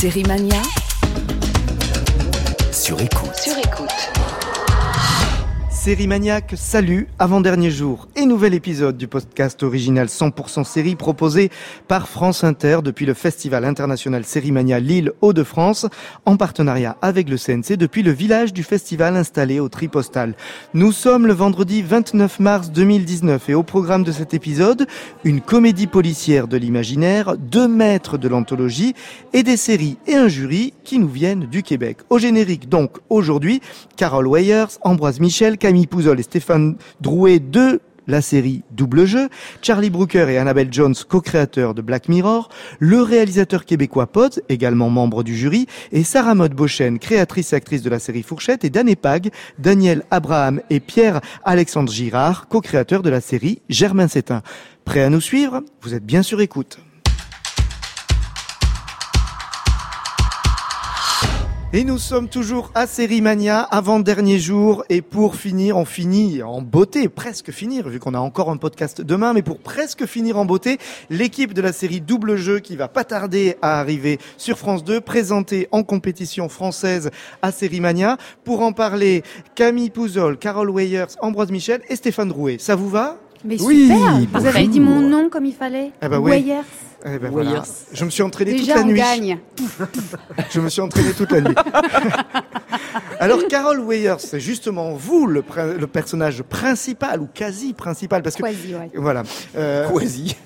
Série 0.00 0.22
Mania 0.22 0.62
Sur 2.70 3.00
écoute. 3.00 3.34
sur 3.34 3.58
écoute. 3.58 4.17
Série 5.88 6.06
Maniaque, 6.06 6.52
salut, 6.54 7.08
avant-dernier 7.18 7.70
jour 7.70 8.08
et 8.14 8.26
nouvel 8.26 8.52
épisode 8.52 8.98
du 8.98 9.08
podcast 9.08 9.62
original 9.62 10.08
100% 10.08 10.62
série 10.62 10.96
proposé 10.96 11.50
par 11.88 12.10
France 12.10 12.44
Inter 12.44 12.80
depuis 12.84 13.06
le 13.06 13.14
Festival 13.14 13.64
international 13.64 14.26
Série 14.26 14.52
Mania 14.52 14.80
Lille 14.80 15.12
Hauts-de-France 15.22 15.86
en 16.26 16.36
partenariat 16.36 16.98
avec 17.00 17.30
le 17.30 17.38
CNC 17.38 17.78
depuis 17.78 18.02
le 18.02 18.10
village 18.10 18.52
du 18.52 18.64
festival 18.64 19.16
installé 19.16 19.60
au 19.60 19.70
Tripostal. 19.70 20.34
Nous 20.74 20.92
sommes 20.92 21.26
le 21.26 21.32
vendredi 21.32 21.80
29 21.80 22.38
mars 22.38 22.70
2019 22.70 23.48
et 23.48 23.54
au 23.54 23.62
programme 23.62 24.04
de 24.04 24.12
cet 24.12 24.34
épisode, 24.34 24.86
une 25.24 25.40
comédie 25.40 25.86
policière 25.86 26.48
de 26.48 26.58
l'imaginaire, 26.58 27.38
deux 27.38 27.66
maîtres 27.66 28.18
de 28.18 28.28
l'anthologie 28.28 28.94
et 29.32 29.42
des 29.42 29.56
séries 29.56 29.96
et 30.06 30.16
un 30.16 30.28
jury 30.28 30.74
qui 30.84 30.98
nous 30.98 31.08
viennent 31.08 31.46
du 31.46 31.62
Québec. 31.62 32.00
Au 32.10 32.18
générique 32.18 32.68
donc 32.68 32.98
aujourd'hui, 33.08 33.62
Carol 33.96 34.28
Weyers, 34.28 34.76
Ambroise 34.82 35.18
Michel, 35.18 35.56
Camille 35.56 35.77
Pouzol 35.86 36.18
et 36.18 36.24
Stéphane 36.24 36.76
Drouet 37.00 37.38
de 37.38 37.80
la 38.08 38.22
série 38.22 38.62
Double 38.70 39.04
Jeu, 39.04 39.28
Charlie 39.62 39.90
Brooker 39.90 40.28
et 40.30 40.38
Annabelle 40.38 40.72
Jones, 40.72 40.94
co-créateurs 41.08 41.74
de 41.74 41.82
Black 41.82 42.08
Mirror, 42.08 42.48
le 42.78 43.02
réalisateur 43.02 43.66
québécois 43.66 44.06
Pod, 44.06 44.42
également 44.48 44.88
membre 44.88 45.22
du 45.22 45.36
jury, 45.36 45.66
et 45.92 46.02
Sarah 46.04 46.34
Maud 46.34 46.54
Beauchesne, 46.54 46.98
créatrice 46.98 47.52
et 47.52 47.56
actrice 47.56 47.82
de 47.82 47.90
la 47.90 47.98
série 47.98 48.22
Fourchette, 48.22 48.64
et 48.64 48.70
Dan 48.70 48.88
Epag, 48.88 49.30
Daniel 49.58 50.04
Abraham 50.10 50.62
et 50.70 50.80
Pierre-Alexandre 50.80 51.92
Girard, 51.92 52.48
co-créateurs 52.48 53.02
de 53.02 53.10
la 53.10 53.20
série 53.20 53.60
Germain 53.68 54.08
Sétain. 54.08 54.42
Prêt 54.84 55.02
à 55.02 55.10
nous 55.10 55.20
suivre? 55.20 55.62
Vous 55.82 55.92
êtes 55.92 56.06
bien 56.06 56.22
sur 56.22 56.40
écoute. 56.40 56.78
Et 61.74 61.84
nous 61.84 61.98
sommes 61.98 62.30
toujours 62.30 62.70
à 62.74 62.86
Série 62.86 63.20
Mania, 63.20 63.60
avant-dernier 63.60 64.38
jour, 64.38 64.84
et 64.88 65.02
pour 65.02 65.36
finir, 65.36 65.76
on 65.76 65.84
finit 65.84 66.42
en 66.42 66.62
beauté, 66.62 67.10
presque 67.10 67.50
finir, 67.50 67.90
vu 67.90 67.98
qu'on 67.98 68.14
a 68.14 68.18
encore 68.18 68.50
un 68.50 68.56
podcast 68.56 69.02
demain, 69.02 69.34
mais 69.34 69.42
pour 69.42 69.58
presque 69.58 70.06
finir 70.06 70.38
en 70.38 70.46
beauté, 70.46 70.78
l'équipe 71.10 71.52
de 71.52 71.60
la 71.60 71.74
série 71.74 72.00
Double 72.00 72.36
Jeu, 72.36 72.60
qui 72.60 72.74
va 72.74 72.88
pas 72.88 73.04
tarder 73.04 73.56
à 73.60 73.80
arriver 73.80 74.18
sur 74.38 74.56
France 74.56 74.82
2, 74.82 75.02
présentée 75.02 75.68
en 75.70 75.82
compétition 75.82 76.48
française 76.48 77.10
à 77.42 77.52
Série 77.52 77.82
Mania. 77.82 78.16
Pour 78.44 78.62
en 78.62 78.72
parler, 78.72 79.22
Camille 79.54 79.90
Pouzol, 79.90 80.38
Carole 80.38 80.70
Weyers, 80.70 81.18
Ambroise 81.20 81.50
Michel 81.50 81.82
et 81.90 81.96
Stéphane 81.96 82.28
Drouet. 82.28 82.56
Ça 82.58 82.76
vous 82.76 82.88
va? 82.88 83.18
Mais 83.44 83.60
Oui, 83.60 83.88
super 83.88 84.40
Vous 84.40 84.46
avez 84.46 84.66
dit 84.68 84.80
mon 84.80 85.00
nom 85.00 85.28
comme 85.28 85.44
il 85.44 85.54
fallait? 85.54 85.92
Eh 86.00 86.08
ben 86.08 86.18
oui. 86.18 86.30
Weyers. 86.30 86.87
Eh 87.04 87.18
ben 87.18 87.30
voilà. 87.30 87.62
Je 87.92 88.04
me 88.04 88.10
suis 88.10 88.22
entraîné 88.22 88.52
Déjà, 88.52 88.74
toute 88.74 88.74
la 88.76 88.82
on 88.82 88.86
nuit. 88.86 88.98
gagne. 88.98 89.38
Je 90.50 90.60
me 90.60 90.68
suis 90.68 90.80
entraîné 90.80 91.12
toute 91.12 91.30
la 91.30 91.40
nuit. 91.42 91.54
Alors, 93.20 93.46
Carol 93.48 93.80
Weyer, 93.80 94.14
c'est 94.18 94.40
justement 94.40 94.92
vous 94.94 95.26
le 95.26 95.42
personnage 95.86 96.42
principal 96.42 97.20
ou 97.20 97.28
quasi 97.32 97.72
principal, 97.72 98.22
parce 98.22 98.34
que 98.36 98.42
Quasi, 98.42 98.74
ouais. 98.74 98.90
voilà. 98.94 99.22
Euh, 99.56 99.88
Quasi. 99.88 100.36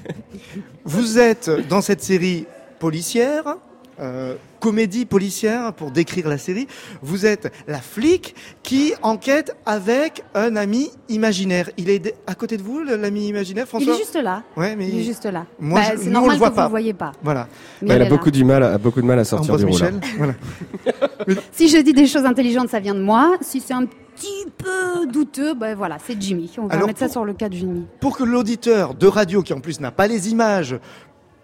vous 0.85 1.19
êtes 1.19 1.51
dans 1.69 1.81
cette 1.81 2.03
série 2.03 2.47
policière, 2.79 3.57
euh, 4.01 4.35
comédie 4.63 5.05
policière 5.07 5.73
pour 5.75 5.91
décrire 5.91 6.29
la 6.29 6.39
série. 6.39 6.69
Vous 7.03 7.27
êtes 7.27 7.53
la 7.67 7.79
flic 7.81 8.35
qui 8.63 8.93
enquête 9.03 9.57
avec 9.67 10.23
un 10.35 10.55
ami 10.55 10.91
imaginaire. 11.09 11.69
Il 11.77 11.91
est 11.91 12.15
à 12.29 12.35
côté 12.37 12.57
de 12.57 12.63
vous, 12.63 12.79
le- 12.79 12.95
l'ami 12.97 13.27
imaginaire, 13.27 13.65
Il 13.67 13.69
François 13.69 13.95
est 13.95 13.99
juste 13.99 14.15
là. 14.23 14.45
Ouais, 14.57 14.77
mais 14.77 14.89
Il 14.89 15.01
est 15.01 15.03
juste 15.03 15.25
là. 15.27 15.47
Moi, 15.59 15.81
Bah, 15.81 15.87
je- 15.93 15.99
c'est 15.99 16.05
nous, 16.05 16.11
on 16.11 16.13
normal 16.21 16.33
le 16.35 16.39
voit 16.39 16.51
que 16.51 16.55
pas. 16.55 16.63
vous 16.63 16.69
le 16.69 16.71
voyez 16.71 16.93
pas. 16.95 17.13
voilà. 17.25 17.49
Mais 17.83 17.89
Bah, 17.89 17.95
elle 17.97 18.03
elle 18.03 18.07
a 18.07 18.11
beaucoup 18.11 18.31
du 18.31 18.45
mal, 18.45 18.63
à, 18.63 18.79
beaucoup 18.79 19.01
de 19.03 19.07
mal 19.07 19.19
à 19.19 19.25
sortir 19.25 19.57
du 19.57 19.65
rôle. 19.65 19.73
Michel, 19.73 20.01
voilà. 20.17 20.35
Si 21.53 21.69
je 21.69 21.79
dis 21.79 21.93
des 21.93 22.07
choses 22.07 22.25
intelligentes, 22.25 22.69
ça 22.69 22.79
vient 22.81 22.95
de 22.95 23.03
moi. 23.03 23.37
Si 23.41 23.61
c'est 23.61 23.75
un 23.75 23.87
petit 23.87 24.47
peu 24.59 25.07
douteux, 25.11 25.55
ben 25.55 25.75
voilà, 25.75 25.99
c'est 26.07 26.21
Jimmy. 26.21 26.51
On 26.59 26.67
va 26.67 26.75
Alors, 26.75 26.87
mettre 26.87 27.01
ça 27.01 27.09
sur 27.09 27.25
le 27.25 27.33
cas 27.35 27.49
de 27.49 27.55
Jimmy. 27.55 27.85
pour 28.01 28.17
que 28.17 28.23
l'auditeur 28.25 28.95
de 28.95 29.07
radio, 29.09 29.43
qui 29.43 29.53
en 29.53 29.61
plus 29.61 29.81
n'a 29.81 29.91
pas 29.91 30.07
les 30.07 30.31
images, 30.31 30.77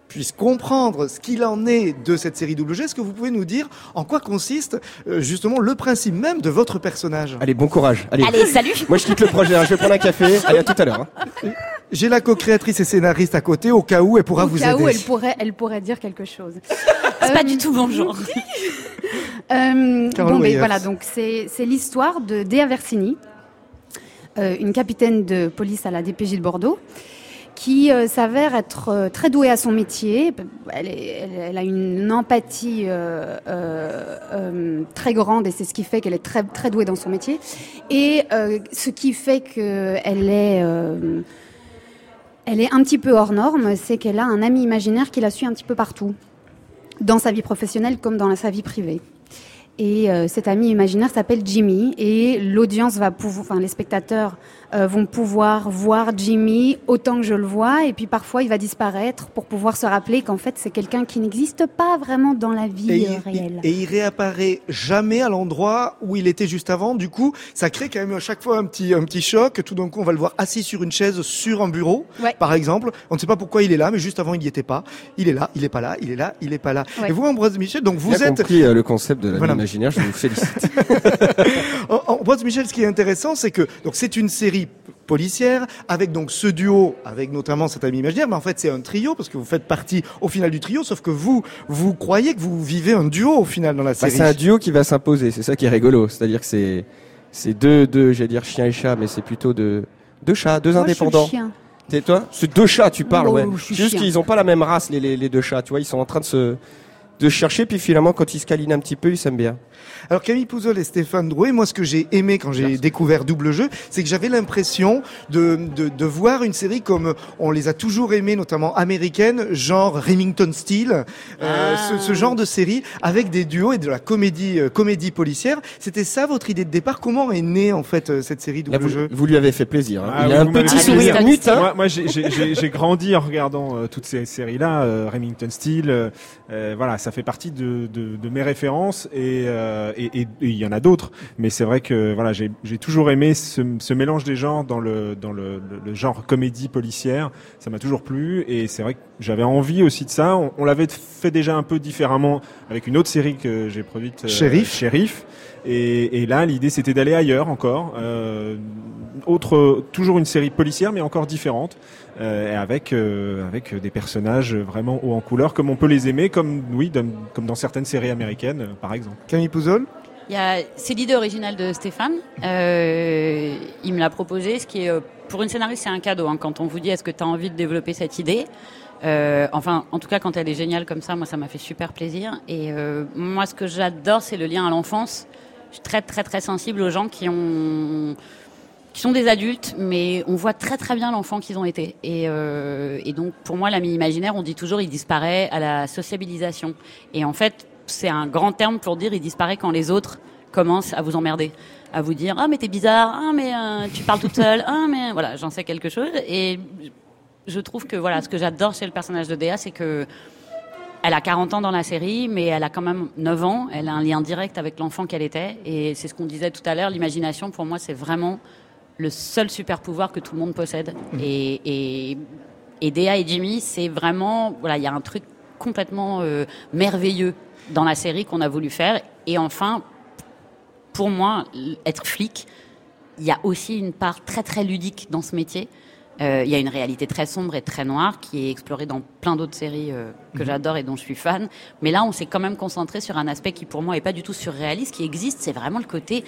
puisse 0.08 0.32
comprendre 0.32 1.06
ce 1.08 1.20
qu'il 1.20 1.44
en 1.44 1.66
est 1.66 1.94
de 2.04 2.16
cette 2.16 2.36
série 2.36 2.54
Double 2.54 2.72
G, 2.74 2.84
est-ce 2.84 2.94
que 2.94 3.00
vous 3.00 3.12
pouvez 3.12 3.30
nous 3.30 3.44
dire 3.44 3.68
en 3.94 4.04
quoi 4.04 4.20
consiste 4.20 4.80
euh, 5.06 5.20
justement 5.20 5.58
le 5.60 5.74
principe 5.74 6.14
même 6.14 6.40
de 6.40 6.48
votre 6.50 6.78
personnage? 6.78 7.36
Allez, 7.40 7.54
bon 7.54 7.68
courage. 7.68 8.08
Allez. 8.10 8.24
Allez, 8.26 8.46
salut 8.46 8.72
Moi, 8.88 8.98
je 8.98 9.04
quitte 9.04 9.20
le 9.20 9.26
projet. 9.26 9.54
hein. 9.54 9.64
Je 9.64 9.70
vais 9.70 9.76
prendre 9.76 9.94
un 9.94 9.98
café. 9.98 10.38
Allez, 10.46 10.58
à 10.60 10.64
tout 10.64 10.74
à 10.76 10.84
l'heure. 10.84 11.06
hein. 11.44 11.50
J'ai 11.92 12.08
la 12.08 12.20
co-créatrice 12.20 12.80
et 12.80 12.84
scénariste 12.84 13.34
à 13.34 13.40
côté 13.40 13.70
au 13.70 13.82
cas 13.82 14.02
où 14.02 14.18
elle 14.18 14.24
pourra 14.24 14.44
Au 14.44 14.48
vous 14.48 14.58
cas 14.58 14.74
aider. 14.74 14.82
où 14.82 14.88
elle 14.88 14.98
pourrait, 14.98 15.36
elle 15.38 15.52
pourrait 15.52 15.80
dire 15.80 16.00
quelque 16.00 16.24
chose. 16.24 16.54
C'est 17.22 17.32
pas 17.32 17.44
du 17.44 17.58
tout 17.58 17.72
genre. 17.90 18.16
Euh, 19.50 20.10
Carole 20.10 20.32
bon, 20.34 20.38
mais 20.40 20.48
Weyers. 20.48 20.58
voilà, 20.58 20.78
donc 20.78 20.98
c'est 21.00 21.46
c'est 21.48 21.64
l'histoire 21.64 22.20
de 22.20 22.42
Dea 22.42 22.66
Versini, 22.66 23.16
euh, 24.38 24.54
une 24.60 24.74
capitaine 24.74 25.24
de 25.24 25.48
police 25.48 25.86
à 25.86 25.90
la 25.90 26.02
DPJ 26.02 26.32
de 26.36 26.42
Bordeaux, 26.42 26.78
qui 27.58 27.90
euh, 27.90 28.06
s'avère 28.06 28.54
être 28.54 28.88
euh, 28.88 29.08
très 29.08 29.30
douée 29.30 29.50
à 29.50 29.56
son 29.56 29.72
métier. 29.72 30.32
Elle, 30.70 31.58
a 31.58 31.64
une 31.64 32.12
empathie 32.12 32.84
euh, 32.86 34.84
très 34.94 35.12
grande 35.12 35.44
et 35.48 35.50
c'est 35.50 35.64
ce 35.64 35.74
qui 35.74 35.82
fait 35.82 36.00
qu'elle 36.00 36.14
est 36.14 36.22
très, 36.22 36.44
très 36.44 36.70
douée 36.70 36.84
dans 36.84 36.94
son 36.94 37.10
métier. 37.10 37.40
Et 37.90 38.22
ce 38.70 38.90
qui 38.90 39.12
fait 39.12 39.40
qu'elle 39.40 40.28
est... 40.30 40.64
elle 42.44 42.60
est 42.60 42.72
un 42.72 42.82
petit 42.84 42.98
peu 42.98 43.10
hors 43.10 43.32
norme, 43.32 43.74
c'est 43.74 43.98
qu'elle 43.98 44.20
a 44.20 44.24
un 44.24 44.40
ami 44.40 44.62
imaginaire 44.62 45.10
qui 45.10 45.20
la 45.20 45.30
suit 45.30 45.46
un 45.46 45.52
petit 45.52 45.64
peu 45.64 45.74
partout, 45.74 46.14
dans 47.00 47.18
sa 47.18 47.32
vie 47.32 47.42
professionnelle 47.42 47.98
comme 47.98 48.16
dans 48.16 48.34
sa 48.36 48.50
vie 48.50 48.62
privée. 48.62 49.00
Et 49.78 50.08
cet 50.28 50.46
ami 50.48 50.68
imaginaire 50.68 51.10
s'appelle 51.10 51.40
Jimmy 51.44 51.94
et 51.98 52.38
l'audience 52.38 52.98
va 52.98 53.10
pouvoir, 53.10 53.40
enfin 53.40 53.58
les 53.58 53.68
spectateurs 53.68 54.36
euh, 54.74 54.86
vont 54.86 55.06
pouvoir 55.06 55.70
voir 55.70 56.10
Jimmy 56.16 56.78
autant 56.86 57.16
que 57.16 57.22
je 57.22 57.34
le 57.34 57.46
vois 57.46 57.84
et 57.86 57.92
puis 57.92 58.06
parfois 58.06 58.42
il 58.42 58.48
va 58.48 58.58
disparaître 58.58 59.28
pour 59.28 59.44
pouvoir 59.46 59.76
se 59.76 59.86
rappeler 59.86 60.22
qu'en 60.22 60.36
fait 60.36 60.54
c'est 60.58 60.70
quelqu'un 60.70 61.04
qui 61.04 61.20
n'existe 61.20 61.66
pas 61.66 61.96
vraiment 61.98 62.34
dans 62.34 62.50
la 62.52 62.66
vie 62.68 62.90
Et 62.90 62.96
il, 62.98 63.18
réelle. 63.24 63.60
et 63.62 63.70
il 63.70 63.86
réapparaît 63.86 64.60
jamais 64.68 65.22
à 65.22 65.28
l'endroit 65.28 65.96
où 66.02 66.16
il 66.16 66.26
était 66.26 66.46
juste 66.46 66.70
avant. 66.70 66.94
Du 66.94 67.08
coup, 67.08 67.32
ça 67.54 67.70
crée 67.70 67.88
quand 67.88 68.00
même 68.00 68.12
à 68.12 68.20
chaque 68.20 68.42
fois 68.42 68.58
un 68.58 68.64
petit, 68.64 68.94
un 68.94 69.04
petit 69.04 69.22
choc. 69.22 69.62
Tout 69.64 69.74
d'un 69.74 69.88
coup, 69.88 70.00
on 70.00 70.04
va 70.04 70.12
le 70.12 70.18
voir 70.18 70.34
assis 70.38 70.62
sur 70.62 70.82
une 70.82 70.92
chaise, 70.92 71.20
sur 71.22 71.62
un 71.62 71.68
bureau, 71.68 72.06
Ouais. 72.22 72.34
par 72.38 72.52
exemple. 72.52 72.90
On 73.10 73.14
ne 73.14 73.20
sait 73.20 73.26
pas 73.26 73.36
pourquoi 73.36 73.62
il 73.62 73.72
est 73.72 73.76
là, 73.76 73.90
mais 73.90 73.98
juste 73.98 74.18
avant, 74.20 74.34
il 74.34 74.40
n'y 74.40 74.46
était 74.46 74.62
pas. 74.62 74.84
Il 75.16 75.28
est 75.28 75.32
là, 75.32 75.50
il 75.54 75.64
est 75.64 75.68
pas 75.68 75.80
là, 75.80 75.96
il 76.02 76.10
est 76.10 76.16
là, 76.16 76.34
il 76.40 76.52
est 76.52 76.58
pas 76.58 76.72
là. 76.72 76.84
Ouais. 77.00 77.08
Et 77.08 77.12
vous, 77.12 77.24
Ambroise 77.24 77.56
Michel, 77.58 77.82
donc 77.82 77.96
vous 77.98 78.12
êtes 78.22 78.36
compris 78.36 78.62
euh, 78.62 78.74
le 78.74 78.82
concept 78.82 79.22
de 79.22 79.30
Voilà. 79.36 79.54
l'imaginaire. 79.54 79.90
Je 79.90 80.00
vous 80.00 80.12
félicite. 80.12 80.68
Boîte 82.24 82.44
Michel, 82.44 82.66
ce 82.66 82.74
qui 82.74 82.82
est 82.82 82.86
intéressant, 82.86 83.34
c'est 83.34 83.50
que 83.50 83.66
donc 83.84 83.94
c'est 83.96 84.16
une 84.16 84.28
série 84.28 84.57
policière 85.08 85.66
avec 85.88 86.12
donc 86.12 86.30
ce 86.30 86.46
duo, 86.46 86.94
avec 87.04 87.32
notamment 87.32 87.66
cet 87.66 87.82
ami 87.82 87.98
imaginaire, 87.98 88.28
mais 88.28 88.36
en 88.36 88.40
fait 88.40 88.60
c'est 88.60 88.70
un 88.70 88.80
trio 88.80 89.16
parce 89.16 89.28
que 89.28 89.36
vous 89.36 89.44
faites 89.44 89.64
partie 89.64 90.04
au 90.20 90.28
final 90.28 90.50
du 90.52 90.60
trio, 90.60 90.84
sauf 90.84 91.00
que 91.00 91.10
vous 91.10 91.42
vous 91.68 91.94
croyez 91.94 92.34
que 92.34 92.40
vous 92.40 92.62
vivez 92.62 92.92
un 92.92 93.04
duo 93.04 93.32
au 93.38 93.44
final 93.44 93.74
dans 93.74 93.82
la 93.82 93.90
Bah, 93.90 93.94
série. 93.94 94.12
c'est 94.12 94.22
un 94.22 94.32
duo 94.34 94.58
qui 94.58 94.70
va 94.70 94.84
s'imposer. 94.84 95.32
C'est 95.32 95.42
ça 95.42 95.56
qui 95.56 95.64
est 95.66 95.68
rigolo. 95.70 96.06
C'est-à-dire 96.08 96.38
que 96.38 96.46
c'est 96.46 96.84
c'est 97.32 97.54
deux 97.54 97.86
deux, 97.88 98.12
j'allais 98.12 98.28
dire 98.28 98.44
chien 98.44 98.66
et 98.66 98.72
chat, 98.72 98.94
mais 98.94 99.06
c'est 99.08 99.22
plutôt 99.22 99.52
deux 99.52 99.84
deux 100.24 100.34
chats, 100.34 100.60
deux 100.60 100.72
Moi, 100.72 100.84
je 100.86 100.92
suis 100.92 101.00
le 101.00 101.06
indépendants. 101.08 101.26
chien. 101.28 101.50
C'est 101.90 102.04
toi? 102.04 102.24
C'est 102.30 102.54
deux 102.54 102.66
chats, 102.66 102.90
tu 102.90 103.04
parles, 103.04 103.28
Oh, 103.28 103.32
ouais. 103.32 103.46
je 103.56 103.62
suis 103.64 103.74
C'est 103.74 103.82
juste 103.84 103.96
qu'ils 103.98 104.18
ont 104.18 104.22
pas 104.22 104.36
la 104.36 104.44
même 104.44 104.60
race, 104.62 104.90
les, 104.90 105.00
les, 105.00 105.16
les 105.16 105.28
deux 105.30 105.40
chats. 105.40 105.62
Tu 105.62 105.70
vois, 105.70 105.80
ils 105.80 105.86
sont 105.86 105.98
en 105.98 106.04
train 106.04 106.20
de 106.20 106.24
se 106.26 106.54
de 107.20 107.28
chercher, 107.28 107.66
puis 107.66 107.78
finalement, 107.78 108.12
quand 108.12 108.34
ils 108.34 108.38
se 108.40 108.46
câlinent 108.46 108.72
un 108.72 108.78
petit 108.78 108.96
peu, 108.96 109.10
ils 109.10 109.18
s'aiment 109.18 109.36
bien. 109.36 109.56
Alors 110.10 110.22
Camille 110.22 110.46
Pouzol 110.46 110.78
et 110.78 110.84
Stéphane 110.84 111.28
Drouet, 111.28 111.50
moi 111.52 111.66
ce 111.66 111.74
que 111.74 111.82
j'ai 111.84 112.06
aimé 112.12 112.38
quand 112.38 112.52
j'ai 112.52 112.78
découvert 112.78 113.24
Double 113.24 113.52
Jeu, 113.52 113.68
c'est 113.90 114.02
que 114.02 114.08
j'avais 114.08 114.28
l'impression 114.28 115.02
de, 115.30 115.58
de, 115.74 115.88
de 115.88 116.04
voir 116.04 116.42
une 116.42 116.52
série 116.52 116.80
comme 116.82 117.14
on 117.38 117.50
les 117.50 117.68
a 117.68 117.74
toujours 117.74 118.12
aimées, 118.12 118.36
notamment 118.36 118.74
américaines, 118.76 119.46
genre 119.52 119.94
Remington 119.94 120.50
Steel, 120.52 120.92
euh, 121.42 121.74
Ah. 121.76 121.76
ce, 121.76 121.98
ce 121.98 122.12
genre 122.14 122.34
de 122.34 122.44
série 122.44 122.82
avec 123.02 123.30
des 123.30 123.44
duos 123.44 123.72
et 123.72 123.78
de 123.78 123.88
la 123.88 123.98
comédie 123.98 124.60
euh, 124.60 124.68
comédie 124.68 125.10
policière. 125.10 125.60
C'était 125.78 126.04
ça 126.04 126.26
votre 126.26 126.50
idée 126.50 126.64
de 126.64 126.70
départ? 126.70 127.00
Comment 127.00 127.30
est 127.32 127.42
née 127.42 127.72
en 127.72 127.82
fait 127.82 128.10
euh, 128.10 128.22
cette 128.22 128.40
série 128.40 128.58
Là, 128.62 128.78
Double 128.78 128.84
vous, 128.84 128.88
Jeu? 128.88 129.08
vous 129.10 129.26
lui 129.26 129.36
avez 129.36 129.52
fait 129.52 129.66
plaisir. 129.66 130.04
hein. 130.04 130.12
Ah 130.14 130.24
Il 130.28 130.32
a 130.34 130.40
un 130.42 130.46
petit 130.46 130.78
sourire 130.78 131.22
mutin. 131.22 131.56
Moi, 131.58 131.74
moi 131.74 131.88
j'ai- 131.88 132.08
j'ai 132.08 132.30
j'ai- 132.30 132.54
j'ai 132.54 132.70
grandi 132.70 133.14
en 133.16 133.20
regardant 133.20 133.76
euh, 133.76 133.86
toutes 133.88 134.06
ces 134.06 134.24
séries-là, 134.26 134.82
euh, 134.82 135.08
Remington 135.12 135.48
Steel. 135.50 136.10
voilà, 136.48 136.98
ça 136.98 137.07
fait 137.10 137.22
partie 137.22 137.50
de, 137.50 137.86
de, 137.92 138.16
de 138.16 138.28
mes 138.28 138.42
références 138.42 139.06
et 139.12 139.44
euh, 139.46 139.92
et- 139.96 140.10
et- 140.20 140.20
et 140.22 140.26
il 140.48 140.56
y 140.56 140.66
en 140.66 140.72
a 140.72 140.80
d'autres. 140.80 141.10
Mais 141.38 141.50
c'est 141.50 141.64
vrai 141.64 141.80
que 141.80 142.12
voilà, 142.14 142.32
j'ai 142.32 142.50
toujours 142.78 143.10
aimé 143.10 143.34
ce, 143.34 143.62
ce 143.78 143.94
mélange 143.94 144.24
des 144.24 144.36
genres 144.36 144.64
dans 144.64 144.80
le 144.80 145.14
dans 145.16 145.32
le, 145.32 145.56
le- 145.70 145.80
le 145.84 145.94
genre 145.94 146.26
comédie 146.26 146.68
policière. 146.68 147.30
Ça 147.58 147.70
m'a 147.70 147.78
toujours 147.78 148.02
plu 148.02 148.44
et 148.48 148.66
c'est 148.66 148.82
vrai 148.82 148.94
que 148.94 149.00
j'avais 149.20 149.42
envie 149.42 149.82
aussi 149.82 150.04
de 150.04 150.10
ça. 150.10 150.36
On, 150.36 150.52
on 150.58 150.64
l'avait 150.64 150.86
fait 150.88 151.30
déjà 151.30 151.56
un 151.56 151.62
peu 151.62 151.78
différemment 151.78 152.40
avec 152.70 152.86
une 152.86 152.96
autre 152.96 153.08
série 153.08 153.36
que 153.36 153.68
j'ai 153.68 153.82
produite, 153.82 154.24
euh. 154.24 154.28
Et, 155.66 156.22
et 156.22 156.26
là, 156.26 156.46
l'idée, 156.46 156.70
c'était 156.70 156.94
d'aller 156.94 157.14
ailleurs 157.14 157.48
encore. 157.48 157.94
Euh, 157.98 158.56
autre, 159.26 159.84
toujours 159.92 160.18
une 160.18 160.24
série 160.24 160.50
policière, 160.50 160.92
mais 160.92 161.00
encore 161.00 161.26
différente, 161.26 161.76
euh, 162.20 162.52
et 162.52 162.56
avec 162.56 162.92
euh, 162.92 163.46
avec 163.46 163.74
des 163.74 163.90
personnages 163.90 164.54
vraiment 164.54 164.98
haut 165.02 165.12
en 165.14 165.20
couleur, 165.20 165.54
comme 165.54 165.70
on 165.70 165.76
peut 165.76 165.86
les 165.86 166.08
aimer, 166.08 166.28
comme 166.30 166.62
oui, 166.72 166.90
dans- 166.90 167.06
comme 167.34 167.46
dans 167.46 167.54
certaines 167.54 167.84
séries 167.84 168.10
américaines, 168.10 168.60
euh, 168.62 168.66
par 168.80 168.92
exemple. 168.94 169.16
Camille 169.28 169.48
Pouzol 169.48 169.86
Il 170.28 170.34
y 170.34 170.36
a- 170.36 170.58
C'est 170.76 170.94
l'idée 170.94 171.14
originale 171.14 171.56
de 171.56 171.72
Stéphane. 171.72 172.12
Euh, 172.44 173.54
il 173.84 173.94
me 173.94 173.98
l'a 173.98 174.10
proposé, 174.10 174.58
ce 174.58 174.66
qui 174.66 174.82
est 174.86 174.92
pour 175.28 175.42
une 175.42 175.48
scénariste 175.48 175.84
c'est 175.84 175.90
un 175.90 176.00
cadeau. 176.00 176.26
hein. 176.28 176.36
quand 176.38 176.60
on 176.60 176.66
vous 176.66 176.80
dit 176.80 176.90
est-ce 176.90 177.04
que 177.04 177.10
tu 177.10 177.22
as 177.22 177.26
envie 177.26 177.50
de 177.50 177.56
développer 177.56 177.92
cette 177.92 178.18
idée, 178.18 178.44
Euh, 179.04 179.46
enfin 179.52 179.84
en 179.92 180.00
tout 180.00 180.08
cas 180.08 180.18
quand 180.18 180.36
elle 180.36 180.48
est 180.48 180.54
géniale 180.54 180.84
comme 180.84 181.02
ça, 181.02 181.14
moi 181.14 181.24
ça 181.24 181.36
m'a 181.36 181.46
fait 181.46 181.58
super 181.70 181.92
plaisir. 181.92 182.40
Et 182.48 182.72
euh, 182.72 183.04
moi 183.14 183.46
ce 183.46 183.54
que 183.54 183.66
j'adore 183.68 184.22
c'est 184.22 184.36
le 184.36 184.46
lien 184.46 184.66
à 184.66 184.70
l'enfance. 184.70 185.28
Je 185.70 185.74
suis 185.76 185.82
très 185.82 186.02
très 186.02 186.24
très 186.24 186.40
sensible 186.40 186.80
aux 186.80 186.90
gens 186.90 187.08
qui 187.08 187.28
ont 187.28 188.16
qui 188.98 189.02
sont 189.02 189.12
des 189.12 189.28
adultes, 189.28 189.76
mais 189.78 190.24
on 190.26 190.34
voit 190.34 190.54
très 190.54 190.76
très 190.76 190.96
bien 190.96 191.12
l'enfant 191.12 191.38
qu'ils 191.38 191.56
ont 191.56 191.64
été. 191.64 191.94
Et, 192.02 192.24
euh, 192.26 192.98
et 193.04 193.12
donc 193.12 193.32
pour 193.44 193.56
moi, 193.56 193.70
l'ami 193.70 193.94
imaginaire, 193.94 194.34
on 194.34 194.42
dit 194.42 194.56
toujours, 194.56 194.80
il 194.80 194.88
disparaît 194.88 195.48
à 195.52 195.60
la 195.60 195.86
sociabilisation. 195.86 196.74
Et 197.14 197.24
en 197.24 197.32
fait, 197.32 197.68
c'est 197.86 198.08
un 198.08 198.26
grand 198.26 198.50
terme 198.50 198.80
pour 198.80 198.96
dire, 198.96 199.14
il 199.14 199.20
disparaît 199.20 199.56
quand 199.56 199.70
les 199.70 199.92
autres 199.92 200.18
commencent 200.50 200.94
à 200.94 201.02
vous 201.02 201.14
emmerder, 201.14 201.52
à 201.92 202.02
vous 202.02 202.12
dire, 202.12 202.34
ah 202.38 202.48
mais 202.48 202.56
t'es 202.58 202.66
bizarre, 202.66 203.14
ah 203.14 203.30
mais 203.32 203.54
euh, 203.54 203.86
tu 203.94 204.02
parles 204.02 204.18
toute 204.18 204.34
seule, 204.34 204.64
ah 204.66 204.86
mais 204.90 205.12
voilà, 205.12 205.36
j'en 205.36 205.50
sais 205.50 205.62
quelque 205.62 205.90
chose. 205.90 206.10
Et 206.26 206.58
je 207.46 207.60
trouve 207.60 207.86
que 207.86 207.94
voilà, 207.94 208.20
ce 208.20 208.28
que 208.28 208.36
j'adore 208.36 208.74
chez 208.74 208.84
le 208.84 208.90
personnage 208.90 209.28
de 209.28 209.36
Déa, 209.36 209.56
c'est 209.58 209.70
que 209.70 210.08
elle 211.04 211.14
a 211.14 211.20
40 211.20 211.54
ans 211.54 211.60
dans 211.60 211.70
la 211.70 211.84
série, 211.84 212.26
mais 212.26 212.46
elle 212.46 212.64
a 212.64 212.68
quand 212.68 212.82
même 212.82 213.10
9 213.16 213.44
ans. 213.44 213.68
Elle 213.72 213.86
a 213.86 213.92
un 213.92 214.02
lien 214.02 214.20
direct 214.20 214.58
avec 214.58 214.80
l'enfant 214.80 215.06
qu'elle 215.06 215.22
était. 215.22 215.56
Et 215.64 215.94
c'est 215.94 216.08
ce 216.08 216.14
qu'on 216.14 216.26
disait 216.26 216.50
tout 216.50 216.62
à 216.66 216.74
l'heure, 216.74 216.90
l'imagination, 216.90 217.52
pour 217.52 217.64
moi, 217.64 217.78
c'est 217.78 217.92
vraiment 217.92 218.40
le 218.98 219.10
seul 219.10 219.48
super 219.48 219.80
pouvoir 219.80 220.12
que 220.12 220.20
tout 220.20 220.34
le 220.34 220.40
monde 220.40 220.54
possède. 220.54 220.94
Et, 221.20 221.60
et, 221.64 222.18
et 222.80 222.90
Dea 222.90 223.16
et 223.16 223.26
Jimmy, 223.26 223.60
c'est 223.60 223.88
vraiment, 223.88 224.56
voilà, 224.60 224.76
il 224.76 224.82
y 224.82 224.86
a 224.86 224.92
un 224.92 225.00
truc 225.00 225.22
complètement 225.58 226.20
euh, 226.20 226.44
merveilleux 226.72 227.34
dans 227.70 227.84
la 227.84 227.94
série 227.94 228.24
qu'on 228.24 228.40
a 228.40 228.48
voulu 228.48 228.70
faire. 228.70 229.00
Et 229.26 229.38
enfin, 229.38 229.82
pour 230.92 231.10
moi, 231.10 231.44
être 231.86 232.06
flic, 232.06 232.46
il 233.18 233.24
y 233.24 233.30
a 233.30 233.38
aussi 233.42 233.78
une 233.78 233.92
part 233.92 234.24
très 234.24 234.42
très 234.42 234.64
ludique 234.64 235.08
dans 235.10 235.22
ce 235.22 235.34
métier. 235.34 235.68
Euh, 236.20 236.42
Il 236.44 236.50
y 236.50 236.54
a 236.56 236.58
une 236.58 236.68
réalité 236.68 237.06
très 237.06 237.26
sombre 237.26 237.54
et 237.54 237.62
très 237.62 237.84
noire 237.84 238.18
qui 238.18 238.46
est 238.46 238.50
explorée 238.50 238.86
dans 238.86 239.02
plein 239.20 239.36
d'autres 239.36 239.54
séries 239.54 239.92
euh, 239.92 240.10
que 240.34 240.44
j'adore 240.44 240.76
et 240.76 240.82
dont 240.82 240.96
je 240.96 241.02
suis 241.02 241.14
fan. 241.14 241.48
Mais 241.82 241.92
là, 241.92 242.02
on 242.02 242.10
s'est 242.10 242.26
quand 242.26 242.40
même 242.40 242.56
concentré 242.56 243.00
sur 243.00 243.16
un 243.16 243.28
aspect 243.28 243.52
qui 243.52 243.66
pour 243.66 243.82
moi 243.82 243.96
est 243.96 244.00
pas 244.00 244.12
du 244.12 244.24
tout 244.24 244.32
surréaliste, 244.32 244.94
qui 244.94 245.04
existe. 245.04 245.38
C'est 245.40 245.52
vraiment 245.52 245.78
le 245.78 245.84
côté 245.84 246.24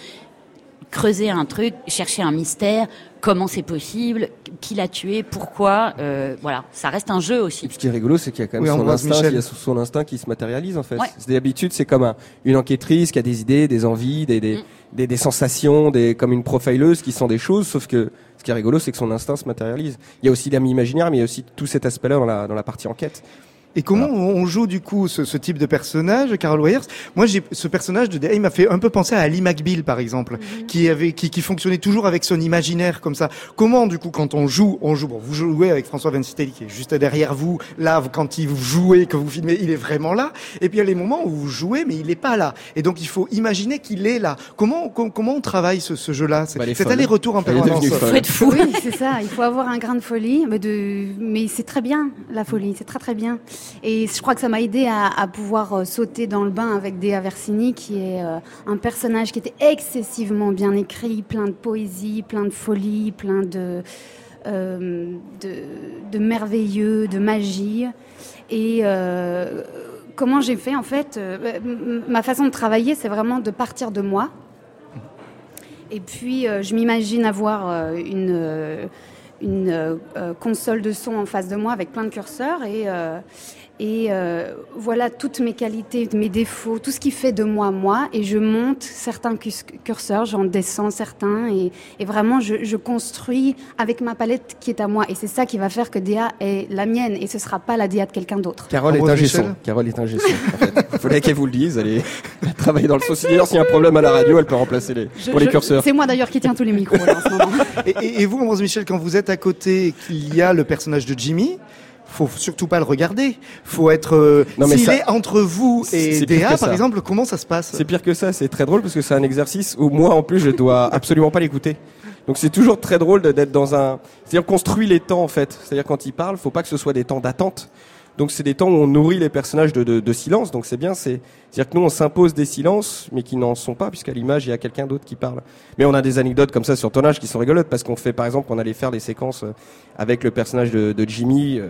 creuser 0.91 1.31
un 1.31 1.45
truc, 1.45 1.75
chercher 1.87 2.23
un 2.23 2.33
mystère, 2.33 2.87
comment 3.21 3.47
c'est 3.47 3.63
possible, 3.63 4.29
qui 4.61 4.75
l'a 4.75 4.89
tué, 4.89 5.23
pourquoi. 5.23 5.95
euh, 5.99 6.37
voilà, 6.43 6.65
ça 6.73 6.89
reste 6.91 7.11
un 7.11 7.21
jeu 7.21 7.41
aussi. 7.43 7.69
Ce 7.71 7.79
qui 7.79 7.87
est 7.87 7.91
rigolo, 7.91 8.19
c'est 8.19 8.33
qu'il 8.33 8.41
y 8.41 8.45
a 8.45 8.47
quand 8.49 8.61
même 8.61 8.73
Oui, 8.73 8.79
son 8.79 8.89
instinct, 8.89 9.29
il 9.29 9.35
y 9.35 9.39
a 9.39 9.43
son 9.43 9.77
instinct 9.79 10.05
qui 10.05 10.19
se 10.19 10.29
matérialise 10.29 10.77
en 10.79 10.83
fait. 10.83 10.97
Ouais. 10.97 11.07
D'habitude, 11.29 11.73
c'est 11.73 11.85
comme 11.85 12.03
un- 12.03 12.17
une 12.45 12.57
enquêtrice 12.57 13.13
qui 13.13 13.19
a 13.19 13.23
des 13.23 13.41
idées, 13.41 13.69
des 13.69 13.85
envies, 13.85 14.27
des, 14.27 14.41
des, 14.41 14.57
Mm. 14.57 14.63
des, 14.95 15.07
des 15.07 15.17
sensations, 15.17 15.91
des, 15.91 16.15
comme 16.15 16.33
une 16.33 16.43
profileuse 16.43 17.03
qui 17.03 17.13
sent 17.13 17.29
des 17.29 17.39
choses, 17.39 17.67
sauf 17.69 17.87
que 17.87 18.11
ce 18.39 18.43
qui 18.45 18.51
est 18.51 18.55
rigolo, 18.55 18.79
c'est 18.79 18.91
que 18.91 18.97
son 18.99 19.11
instinct 19.11 19.37
se 19.37 19.45
matérialise. 19.45 19.99
Il 20.23 20.27
y 20.27 20.29
a 20.29 20.33
aussi 20.33 20.49
l'ami 20.51 20.71
imaginaire, 20.71 21.11
mais 21.11 21.19
il 21.19 21.21
y 21.21 21.23
a 21.23 21.25
aussi 21.25 21.45
tout 21.57 21.67
cet 21.67 21.85
aspect-là 21.87 22.17
dans 22.17 22.25
la, 22.25 22.49
dans 22.49 22.55
la 22.55 22.63
partie 22.63 22.89
enquête. 22.89 23.23
Et 23.77 23.83
comment 23.83 24.07
on 24.07 24.31
on 24.41 24.47
joue 24.47 24.67
du 24.67 24.81
coup 24.81 25.07
ce, 25.09 25.25
ce 25.25 25.37
type 25.37 25.59
de 25.59 25.67
personnage, 25.67 26.37
Carol 26.39 26.61
Weyers? 26.61 26.81
Moi, 27.15 27.27
j'ai 27.27 27.43
ce 27.53 27.69
personnage 27.69 28.09
de 28.09 28.19
il 28.33 28.41
m'a 28.41 28.51
fait 28.51 28.69
un 28.69 28.79
peu 28.79 28.91
penser 28.91 29.15
à 29.15 29.21
Ali 29.21 29.41
McBeal, 29.43 29.85
par 29.85 29.99
exemple, 30.01 30.39
qui 30.67 30.89
avait, 30.89 31.13
qui, 31.13 31.31
qui 31.31 31.41
fonctionnait 31.41 31.79
toujours 31.79 32.07
avec 32.07 32.25
son 32.25 32.41
imaginaire 32.41 33.01
comme 33.01 33.15
ça. 33.15 33.29
Comment, 33.57 33.87
du 33.87 33.99
coup, 33.99 34.11
quand 34.11 34.35
on 34.35 34.47
joue, 34.49 34.79
on 34.83 34.95
joue. 34.95 35.09
Bon, 35.09 35.21
vous 35.23 35.35
jouez 35.35 35.71
avec 35.71 35.87
François 35.87 36.11
Vincitelli 36.11 36.53
qui 36.53 36.65
est 36.65 36.69
juste 36.69 36.95
derrière 36.95 37.35
vous. 37.35 37.59
Là, 37.79 38.03
quand 38.13 38.39
il 38.39 38.49
vous 38.49 38.57
jouez, 38.63 39.07
que 39.07 39.17
vous 39.17 39.29
filmez, 39.29 39.59
il 39.61 39.71
est 39.71 39.77
vraiment 39.77 40.15
là. 40.15 40.33
Et 40.61 40.69
puis 40.69 40.79
il 40.79 40.81
y 40.81 40.83
a 40.83 40.85
les 40.85 40.95
moments 40.95 41.25
où 41.25 41.31
vous 41.31 41.49
jouez, 41.49 41.85
mais 41.85 41.95
il 41.97 42.07
n'est 42.07 42.15
pas 42.17 42.37
là. 42.37 42.55
Et 42.77 42.83
donc 42.83 43.01
il 43.01 43.07
faut 43.09 43.29
imaginer 43.31 43.79
qu'il 43.79 44.07
est 44.07 44.19
là. 44.19 44.37
Comment, 44.57 44.89
com- 44.89 45.11
comment 45.13 45.35
on 45.35 45.41
travaille 45.41 45.81
ce, 45.81 45.97
ce 45.97 46.13
jeu-là? 46.13 46.47
C'est 46.47 46.59
Bah, 46.59 46.65
aller-retour 46.91 47.37
en 47.37 47.43
permanence. 47.43 47.87
folle. 47.89 48.09
Faut 48.11 48.15
être 48.17 48.27
fou. 48.27 48.51
Oui, 48.61 48.73
c'est 48.83 48.97
ça. 48.97 49.19
Il 49.23 49.29
faut 49.29 49.43
avoir 49.43 49.69
un 49.69 49.79
grain 49.79 49.95
de 49.95 50.01
folie, 50.01 50.45
mais, 50.49 50.59
de... 50.59 51.07
mais 51.19 51.47
c'est 51.49 51.63
très 51.63 51.81
bien 51.81 52.11
la 52.33 52.45
folie, 52.45 52.75
c'est 52.77 52.85
très 52.85 52.99
très 52.99 53.15
bien. 53.15 53.39
Et 53.83 54.07
je 54.07 54.21
crois 54.21 54.35
que 54.35 54.41
ça 54.41 54.49
m'a 54.49 54.61
aidé 54.61 54.87
à, 54.89 55.27
pouvoir 55.27 55.73
euh, 55.73 55.85
sauter 55.85 56.27
dans 56.27 56.45
le 56.45 56.51
bain 56.51 56.77
avec 56.77 56.99
Dea 56.99 57.21
Versini, 57.21 57.73
qui 57.75 57.99
est 57.99 58.23
euh, 58.23 58.39
un 58.67 58.77
personnage 58.77 59.33
qui 59.33 59.39
était 59.39 59.55
excessivement 59.61 60.53
bien 60.53 60.73
écrit, 60.73 61.23
plein 61.23 61.47
de 61.47 61.53
poésie, 61.53 62.23
plein 62.27 62.45
de 62.45 62.51
folie, 62.51 63.13
plein 63.13 63.43
de 63.43 63.83
euh, 64.47 65.13
de, 65.41 66.19
merveilleux, 66.19 67.09
de 67.09 67.19
magie. 67.19 67.87
Et 68.51 68.83
comment 70.17 70.41
j'ai 70.41 70.57
fait 70.57 70.75
en 70.75 70.83
fait 70.83 71.21
Ma 72.09 72.23
façon 72.23 72.45
de 72.45 72.51
travailler, 72.51 72.95
c'est 72.95 73.09
vraiment 73.09 73.39
de 73.39 73.51
partir 73.51 73.91
de 73.91 74.01
moi. 74.01 74.31
Et 75.91 76.01
puis, 76.01 76.47
je 76.47 76.75
m'imagine 76.75 77.25
avoir 77.25 77.95
une, 77.95 78.89
une 79.41 79.69
euh, 79.69 79.97
euh, 80.17 80.35
console 80.35 80.83
de 80.83 80.93
son 80.93 81.15
en 81.15 81.27
face 81.27 81.49
de 81.49 81.57
moi 81.57 81.73
avec 81.73 81.93
plein 81.93 82.05
de 82.05 82.09
curseurs 82.11 82.63
et, 82.65 82.85
euh, 82.87 83.19
et 83.81 84.09
euh, 84.11 84.53
voilà 84.77 85.09
toutes 85.09 85.41
mes 85.41 85.55
qualités, 85.55 86.07
mes 86.15 86.29
défauts, 86.29 86.79
tout 86.79 86.91
ce 86.91 87.01
qui 87.01 87.11
fait 87.11 87.33
de 87.33 87.43
moi 87.45 87.71
moi. 87.71 88.09
Et 88.13 88.23
je 88.23 88.37
monte 88.39 88.83
certains 88.83 89.37
curseurs, 89.85 90.27
j'en 90.27 90.45
descends 90.45 90.91
certains 90.91 91.49
et, 91.49 91.73
et 91.99 92.05
vraiment 92.05 92.41
je, 92.41 92.63
je 92.63 92.77
construis 92.77 93.57
avec 93.79 94.03
ma 94.03 94.15
palette 94.15 94.57
qui 94.61 94.69
est 94.71 94.81
à 94.81 94.87
moi. 94.87 95.07
Et 95.09 95.15
c'est 95.15 95.27
ça 95.27 95.47
qui 95.47 95.57
va 95.57 95.71
faire 95.71 95.91
que 95.91 95.99
DA 95.99 96.29
est 96.41 96.71
la 96.71 96.85
mienne 96.85 97.17
et 97.19 97.27
ce 97.27 97.39
sera 97.39 97.59
pas 97.59 97.77
la 97.79 97.89
DA 97.89 98.05
de 98.05 98.13
quelqu'un 98.13 98.37
d'autre. 98.39 98.69
Carole 98.69 98.95
est 98.97 98.99
Ambroise 98.99 99.13
un 99.15 99.17
gesson. 99.17 99.55
Carole 99.65 99.89
est 99.89 99.99
un 99.99 100.07
gesson. 100.07 100.27
En 100.55 100.59
fait. 100.59 100.87
Il 100.93 100.99
fallait 100.99 101.21
qu'elle 101.23 101.35
vous 101.35 101.47
le 101.47 101.53
dise. 101.53 101.79
Elle, 101.79 101.89
est... 101.89 102.03
elle 102.43 102.53
travaille 102.55 102.87
dans 102.87 102.97
le 102.97 103.01
son. 103.01 103.15
D'ailleurs, 103.27 103.47
s'il 103.47 103.57
y 103.57 103.59
a 103.59 103.63
un 103.63 103.65
problème 103.65 103.97
à 103.97 104.03
la 104.03 104.11
radio, 104.11 104.39
elle 104.39 104.45
peut 104.45 104.55
remplacer 104.57 104.93
les, 104.93 105.09
Je- 105.19 105.31
pour 105.31 105.41
les 105.41 105.47
je- 105.47 105.51
curseurs. 105.51 105.83
C'est 105.83 105.93
moi 105.95 106.07
d'ailleurs 106.07 106.29
qui 106.29 106.41
tiens 106.41 106.55
tous 106.55 106.65
les 106.65 106.73
micros 106.73 106.99
là, 106.99 107.17
en 107.17 107.21
ce 107.23 107.31
moment. 107.31 107.51
Et, 107.87 107.91
et- 108.03 108.23
et 108.23 108.27
vous, 108.27 108.39
Ambroise 108.39 108.61
Michel, 108.61 108.85
quand 108.85 108.99
vous 108.99 109.17
êtes 109.17 109.31
à 109.31 109.39
côté 109.39 109.87
et 109.87 109.93
qu'il 109.93 110.35
y 110.35 110.43
a 110.43 110.53
le 110.53 110.65
personnage 110.65 111.07
de 111.07 111.15
Jimmy, 111.19 111.57
faut 112.11 112.29
surtout 112.37 112.67
pas 112.67 112.79
le 112.79 112.85
regarder. 112.85 113.39
Faut 113.65 113.91
être. 113.91 114.15
euh, 114.17 114.45
S'il 114.67 114.81
ça- 114.81 114.95
est 114.97 115.09
entre 115.09 115.41
vous 115.41 115.85
et 115.93 116.21
que 116.27 116.61
par 116.61 116.73
exemple, 116.73 117.01
comment 117.01 117.25
ça 117.25 117.37
se 117.39 117.47
passe? 117.47 117.71
C'est 117.75 117.85
pire 117.85 118.03
que 118.03 118.15
ça, 118.15 118.33
c'est 118.33 118.49
très 118.49 118.67
drôle 118.67 118.83
parce 118.83 118.95
que 118.95 119.01
c'est 119.03 119.15
un 119.15 119.23
exercice 119.23 119.77
où 119.79 119.91
moi 119.91 120.15
en 120.15 120.23
plus 120.23 120.39
je 120.41 120.51
dois 120.51 120.85
absolument 120.95 121.31
pas 121.31 121.41
l'écouter. 121.41 121.77
Donc 122.27 122.37
c'est 122.37 122.51
toujours 122.51 122.79
très 122.79 122.99
drôle 122.99 123.23
d'être 123.23 123.51
dans 123.51 123.75
un... 123.75 123.99
C'est-à-dire 124.25 124.45
qu'on 124.47 124.53
construit 124.55 124.87
les 124.87 125.01
temps 125.01 125.23
en 125.23 125.29
fait. 125.29 125.59
C'est-à-dire 125.65 125.85
quand 125.85 126.05
il 126.07 126.13
parle, 126.13 126.37
faut 126.37 126.51
pas 126.51 126.63
que 126.63 126.69
ce 126.69 126.77
soit 126.77 126.93
des 126.93 127.05
temps 127.05 127.19
d'attente. 127.19 127.71
Donc 128.19 128.31
c'est 128.31 128.43
des 128.43 128.55
temps 128.55 128.69
où 128.69 128.75
on 128.75 128.87
nourrit 128.87 129.19
les 129.19 129.31
personnages 129.31 129.73
de, 129.73 129.83
de, 129.83 130.01
de 130.01 130.13
silence. 130.13 130.51
Donc 130.51 130.67
c'est 130.67 130.77
bien, 130.77 130.93
c'est... 130.95 131.21
C'est-à-dire 131.51 131.71
que 131.71 131.79
nous 131.79 131.85
on 131.85 131.89
s'impose 131.89 132.35
des 132.35 132.45
silences 132.45 133.09
mais 133.11 133.23
qui 133.23 133.37
n'en 133.37 133.55
sont 133.55 133.75
pas 133.75 133.89
puisqu'à 133.91 134.13
l'image 134.13 134.47
il 134.47 134.51
y 134.51 134.53
a 134.53 134.59
quelqu'un 134.59 134.87
d'autre 134.87 135.05
qui 135.07 135.17
parle. 135.17 135.41
Mais 135.79 135.87
on 135.87 135.95
a 135.95 136.03
des 136.03 136.19
anecdotes 136.19 136.53
comme 136.53 136.65
ça 136.65 136.77
sur 136.77 136.91
tournage 136.93 137.19
qui 137.19 137.27
sont 137.27 137.39
rigolotes 137.39 137.69
parce 137.69 137.83
qu'on 137.83 137.97
fait 137.97 138.13
par 138.13 138.27
exemple, 138.27 138.49
on 138.51 138.59
allait 138.59 138.75
faire 138.75 138.91
des 138.91 139.01
séquences 139.01 139.43
euh, 139.43 139.53
avec 139.97 140.23
le 140.23 140.31
personnage 140.31 140.71
de, 140.71 140.93
de 140.93 141.09
Jimmy... 141.09 141.59
euh, 141.59 141.69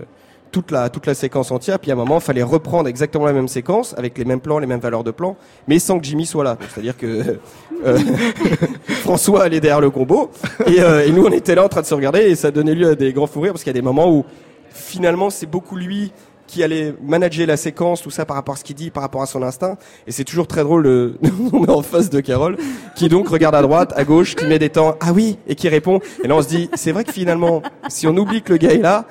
toute 0.50 0.70
la 0.70 0.88
toute 0.88 1.06
la 1.06 1.14
séquence 1.14 1.50
entière 1.50 1.78
puis 1.78 1.90
à 1.90 1.94
un 1.94 1.96
moment 1.96 2.16
il 2.16 2.22
fallait 2.22 2.42
reprendre 2.42 2.88
exactement 2.88 3.24
la 3.24 3.32
même 3.32 3.48
séquence 3.48 3.94
avec 3.96 4.18
les 4.18 4.24
mêmes 4.24 4.40
plans 4.40 4.58
les 4.58 4.66
mêmes 4.66 4.80
valeurs 4.80 5.04
de 5.04 5.10
plan 5.10 5.36
mais 5.68 5.78
sans 5.78 5.98
que 5.98 6.04
Jimmy 6.04 6.26
soit 6.26 6.44
là. 6.44 6.56
C'est 6.74 6.80
à 6.80 6.82
dire 6.82 6.96
que 6.96 7.38
euh, 7.84 7.98
François 8.88 9.44
allait 9.44 9.60
derrière 9.60 9.80
le 9.80 9.90
combo 9.90 10.30
et, 10.66 10.80
euh, 10.80 11.06
et 11.06 11.12
nous 11.12 11.24
on 11.24 11.32
était 11.32 11.54
là 11.54 11.64
en 11.64 11.68
train 11.68 11.82
de 11.82 11.86
se 11.86 11.94
regarder 11.94 12.20
et 12.20 12.34
ça 12.34 12.50
donnait 12.50 12.74
lieu 12.74 12.90
à 12.90 12.94
des 12.94 13.12
grands 13.12 13.26
fous 13.26 13.40
rires 13.40 13.52
parce 13.52 13.62
qu'il 13.62 13.70
y 13.70 13.76
a 13.76 13.80
des 13.80 13.84
moments 13.84 14.10
où 14.10 14.24
finalement 14.70 15.30
c'est 15.30 15.46
beaucoup 15.46 15.76
lui 15.76 16.12
qui 16.50 16.64
allait 16.64 16.94
manager 17.00 17.46
la 17.46 17.56
séquence 17.56 18.02
tout 18.02 18.10
ça 18.10 18.26
par 18.26 18.34
rapport 18.34 18.54
à 18.54 18.58
ce 18.58 18.64
qu'il 18.64 18.74
dit 18.74 18.90
par 18.90 19.04
rapport 19.04 19.22
à 19.22 19.26
son 19.26 19.42
instinct 19.42 19.76
et 20.06 20.12
c'est 20.12 20.24
toujours 20.24 20.48
très 20.48 20.64
drôle 20.64 20.82
de 20.82 21.14
on 21.52 21.64
est 21.64 21.70
en 21.70 21.82
face 21.82 22.10
de 22.10 22.20
Carole 22.20 22.56
qui 22.96 23.08
donc 23.08 23.28
regarde 23.28 23.54
à 23.54 23.62
droite 23.62 23.92
à 23.94 24.04
gauche 24.04 24.34
qui 24.34 24.46
met 24.46 24.58
des 24.58 24.70
temps 24.70 24.96
ah 25.00 25.12
oui! 25.12 25.38
et 25.46 25.54
qui 25.54 25.68
répond 25.68 26.00
et 26.24 26.26
là 26.26 26.34
on 26.34 26.42
se 26.42 26.48
dit 26.48 26.68
c'est 26.74 26.90
vrai 26.90 27.04
que 27.04 27.12
finalement 27.12 27.62
si 27.88 28.08
on 28.08 28.16
oublie 28.16 28.42
que 28.42 28.52
le 28.52 28.58
gars 28.58 28.72
est 28.72 28.78
là 28.78 29.06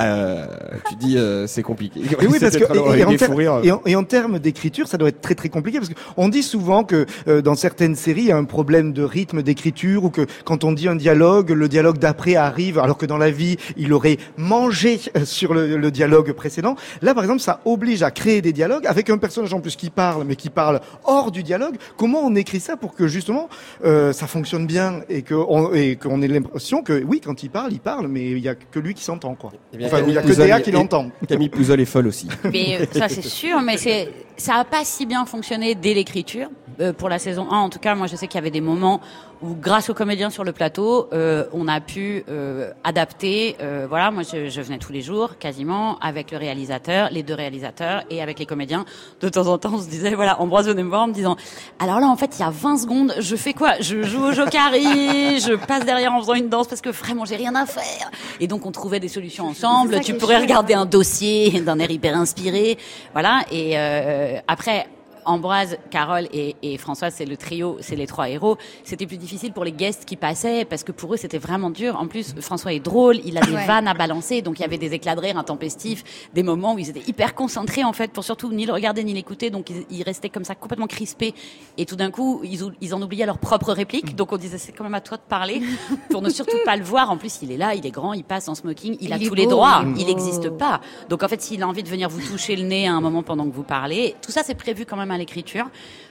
euh, 0.00 0.46
tu 0.88 0.94
dis 0.96 1.18
euh, 1.18 1.46
c'est 1.46 1.62
compliqué. 1.62 2.00
Et 2.20 2.26
oui, 2.26 2.38
parce 2.40 2.56
que 2.56 2.96
et, 2.96 3.04
en 3.04 3.10
des 3.10 3.16
ter- 3.16 3.28
fous 3.28 3.36
rires. 3.36 3.60
et 3.64 3.72
en, 3.72 3.82
et 3.86 3.96
en 3.96 4.04
termes 4.04 4.38
d'écriture, 4.38 4.86
ça 4.88 4.96
doit 4.96 5.08
être 5.08 5.20
très 5.20 5.34
très 5.34 5.48
compliqué 5.48 5.78
parce 5.78 5.90
qu'on 6.14 6.28
dit 6.28 6.42
souvent 6.42 6.84
que 6.84 7.06
euh, 7.26 7.42
dans 7.42 7.54
certaines 7.54 7.96
séries, 7.96 8.22
il 8.22 8.26
y 8.28 8.32
a 8.32 8.36
un 8.36 8.44
problème 8.44 8.92
de 8.92 9.02
rythme 9.02 9.42
d'écriture 9.42 10.04
ou 10.04 10.10
que 10.10 10.26
quand 10.44 10.64
on 10.64 10.72
dit 10.72 10.88
un 10.88 10.96
dialogue, 10.96 11.50
le 11.50 11.68
dialogue 11.68 11.98
d'après 11.98 12.36
arrive 12.36 12.78
alors 12.78 12.96
que 12.98 13.06
dans 13.06 13.18
la 13.18 13.30
vie, 13.30 13.56
il 13.76 13.92
aurait 13.92 14.18
mangé 14.36 15.00
euh, 15.16 15.24
sur 15.24 15.54
le, 15.54 15.76
le 15.76 15.90
dialogue 15.90 16.32
précédent. 16.32 16.76
Là, 17.02 17.14
par 17.14 17.24
exemple, 17.24 17.40
ça 17.40 17.60
oblige 17.64 18.02
à 18.02 18.10
créer 18.10 18.40
des 18.40 18.52
dialogues 18.52 18.86
avec 18.86 19.10
un 19.10 19.18
personnage 19.18 19.52
en 19.54 19.60
plus 19.60 19.76
qui 19.76 19.90
parle, 19.90 20.24
mais 20.26 20.36
qui 20.36 20.50
parle 20.50 20.80
hors 21.04 21.30
du 21.30 21.42
dialogue. 21.42 21.76
Comment 21.96 22.20
on 22.24 22.34
écrit 22.36 22.60
ça 22.60 22.76
pour 22.76 22.94
que 22.94 23.06
justement 23.08 23.48
euh, 23.84 24.12
ça 24.12 24.26
fonctionne 24.26 24.66
bien 24.66 25.00
et 25.08 25.22
que 25.22 25.34
on, 25.34 25.72
et 25.74 25.96
qu'on 25.96 26.22
ait 26.22 26.28
l'impression 26.28 26.82
que 26.82 27.02
oui, 27.04 27.20
quand 27.24 27.42
il 27.42 27.50
parle, 27.50 27.72
il 27.72 27.80
parle, 27.80 28.06
mais 28.08 28.30
il 28.30 28.38
y 28.38 28.48
a 28.48 28.54
que 28.54 28.78
lui 28.78 28.94
qui 28.94 29.02
s'entend 29.04 29.34
quoi. 29.34 29.52
Eh 29.72 29.76
bien, 29.76 29.87
Enfin, 29.88 30.04
il 30.06 30.14
y 30.14 30.18
a 30.18 30.22
que 30.22 30.26
Pouzol 30.28 30.62
qui 30.62 30.70
est- 30.70 30.72
l'entend. 30.72 31.10
Camille 31.28 31.48
Pouzol 31.48 31.80
est 31.80 31.84
folle 31.84 32.06
aussi. 32.06 32.28
Mais 32.44 32.78
euh, 32.80 32.86
ça 32.92 33.08
c'est 33.08 33.22
sûr, 33.22 33.60
mais 33.62 33.76
c'est 33.76 34.08
ça 34.36 34.54
a 34.56 34.64
pas 34.64 34.84
si 34.84 35.04
bien 35.06 35.24
fonctionné 35.26 35.74
dès 35.74 35.94
l'écriture. 35.94 36.48
euh, 36.80 36.92
pour 36.92 37.08
la 37.08 37.18
saison 37.18 37.48
1, 37.50 37.56
en 37.58 37.70
tout 37.70 37.80
cas, 37.80 37.96
moi 37.96 38.06
je 38.06 38.14
sais 38.14 38.28
qu'il 38.28 38.36
y 38.36 38.38
avait 38.38 38.52
des 38.52 38.60
moments 38.60 39.00
où, 39.42 39.54
grâce 39.54 39.90
aux 39.90 39.94
comédiens 39.94 40.30
sur 40.30 40.44
le 40.44 40.52
plateau, 40.52 41.08
euh, 41.12 41.44
on 41.52 41.68
a 41.68 41.80
pu 41.80 42.24
euh, 42.28 42.70
adapter. 42.84 43.56
euh, 43.60 43.86
voilà, 43.88 44.10
moi 44.10 44.22
je, 44.22 44.48
je 44.48 44.60
venais 44.60 44.78
tous 44.78 44.92
les 44.92 45.02
jours, 45.02 45.38
quasiment, 45.38 45.98
avec 46.00 46.30
le 46.30 46.38
réalisateur, 46.38 47.08
les 47.10 47.22
deux 47.22 47.34
réalisateurs 47.34 48.02
et 48.10 48.22
avec 48.22 48.38
les 48.38 48.46
comédiens. 48.46 48.84
De 49.20 49.28
temps 49.28 49.46
en 49.46 49.58
temps, 49.58 49.72
on 49.74 49.80
se 49.80 49.88
disait, 49.88 50.14
voilà, 50.14 50.40
Ambroise 50.40 50.68
venait 50.68 50.82
me 50.82 50.88
voir 50.88 51.02
en 51.02 51.08
me 51.08 51.12
disant, 51.12 51.36
alors 51.78 52.00
là, 52.00 52.06
en 52.06 52.16
fait, 52.16 52.36
il 52.38 52.40
y 52.40 52.44
a 52.44 52.50
20 52.50 52.78
secondes, 52.78 53.14
je 53.18 53.36
fais 53.36 53.52
quoi? 53.52 53.74
Je 53.80 54.02
joue 54.02 54.24
au 54.24 54.32
jokari, 54.32 55.40
je 55.40 55.54
passe 55.54 55.84
derrière 55.84 56.12
en 56.12 56.20
faisant 56.20 56.34
une 56.34 56.48
danse 56.48 56.68
parce 56.68 56.80
que 56.80 56.90
vraiment, 56.90 57.24
j'ai 57.24 57.36
rien 57.36 57.54
à 57.54 57.66
faire. 57.66 58.10
Et 58.40 58.46
donc, 58.46 58.66
on 58.66 58.72
trouvait 58.72 59.00
des 59.00 59.08
solutions 59.08 59.46
ensemble. 59.46 60.00
Tu 60.00 60.14
pourrais 60.14 60.38
regarder 60.38 60.74
un 60.74 60.86
dossier 60.86 61.60
d'un 61.60 61.78
air 61.78 61.90
hyper 61.90 62.16
inspiré. 62.16 62.78
Voilà. 63.12 63.44
Et 63.50 63.78
euh, 63.78 64.38
après, 64.46 64.86
Ambroise, 65.28 65.76
Carole 65.90 66.26
et, 66.32 66.56
et 66.62 66.78
François, 66.78 67.10
c'est 67.10 67.26
le 67.26 67.36
trio, 67.36 67.76
c'est 67.80 67.96
les 67.96 68.06
trois 68.06 68.28
héros. 68.30 68.56
C'était 68.82 69.06
plus 69.06 69.18
difficile 69.18 69.52
pour 69.52 69.64
les 69.64 69.72
guests 69.72 70.04
qui 70.06 70.16
passaient 70.16 70.64
parce 70.64 70.84
que 70.84 70.92
pour 70.92 71.12
eux 71.12 71.16
c'était 71.18 71.38
vraiment 71.38 71.70
dur. 71.70 71.96
En 72.00 72.06
plus, 72.06 72.34
François 72.40 72.72
est 72.72 72.80
drôle, 72.80 73.18
il 73.24 73.36
a 73.36 73.42
des 73.42 73.52
Ouais. 73.52 73.66
vannes 73.66 73.88
à 73.88 73.94
balancer, 73.94 74.40
donc 74.42 74.58
il 74.58 74.62
y 74.62 74.64
avait 74.64 74.78
des 74.78 74.92
éclats 74.94 75.14
de 75.14 75.20
rire 75.20 75.36
intempestifs, 75.36 76.28
des 76.32 76.42
moments 76.42 76.74
où 76.74 76.78
ils 76.78 76.88
étaient 76.90 77.08
hyper 77.08 77.34
concentrés 77.34 77.84
en 77.84 77.92
fait 77.92 78.10
pour 78.10 78.24
surtout 78.24 78.52
ni 78.52 78.64
le 78.66 78.72
regarder 78.72 79.04
ni 79.04 79.12
l'écouter, 79.12 79.50
donc 79.50 79.68
ils, 79.70 79.84
ils 79.90 80.02
restaient 80.02 80.28
comme 80.30 80.44
ça 80.44 80.54
complètement 80.54 80.86
crispés. 80.86 81.34
Et 81.76 81.84
tout 81.86 81.96
d'un 81.96 82.10
coup, 82.10 82.40
ils, 82.44 82.60
ils 82.80 82.94
en 82.94 83.02
oubliaient 83.02 83.26
leurs 83.26 83.38
propres 83.38 83.72
répliques, 83.72 84.16
donc 84.16 84.32
on 84.32 84.36
disait 84.38 84.58
c'est 84.58 84.72
quand 84.72 84.84
même 84.84 84.94
à 84.94 85.00
toi 85.02 85.16
de 85.18 85.22
parler 85.28 85.60
pour 86.10 86.22
ne 86.22 86.30
surtout 86.30 86.56
pas 86.64 86.76
le 86.76 86.84
voir. 86.84 87.10
En 87.10 87.16
plus, 87.18 87.40
il 87.42 87.52
est 87.52 87.56
là, 87.56 87.74
il 87.74 87.84
est 87.86 87.90
grand, 87.90 88.14
il 88.14 88.24
passe 88.24 88.48
en 88.48 88.54
smoking, 88.54 88.96
il, 89.00 89.08
Il 89.08 89.12
a 89.12 89.18
tous 89.18 89.34
les 89.34 89.46
droits, 89.46 89.84
il 89.96 90.06
n'existe 90.06 90.48
pas. 90.50 90.80
Donc 91.10 91.22
en 91.22 91.28
fait, 91.28 91.42
s'il 91.42 91.62
a 91.62 91.68
envie 91.68 91.82
de 91.82 91.88
venir 91.88 92.08
vous 92.08 92.20
toucher 92.26 92.56
le 92.56 92.62
nez 92.64 92.86
à 92.88 92.92
un 92.94 93.00
moment 93.00 93.22
pendant 93.22 93.44
que 93.48 93.54
vous 93.54 93.62
parlez, 93.64 94.14
tout 94.22 94.30
ça 94.32 94.42
c'est 94.42 94.54
prévu 94.54 94.86
quand 94.86 94.96
même 94.96 95.10
à 95.10 95.17
l'écriture. 95.18 95.66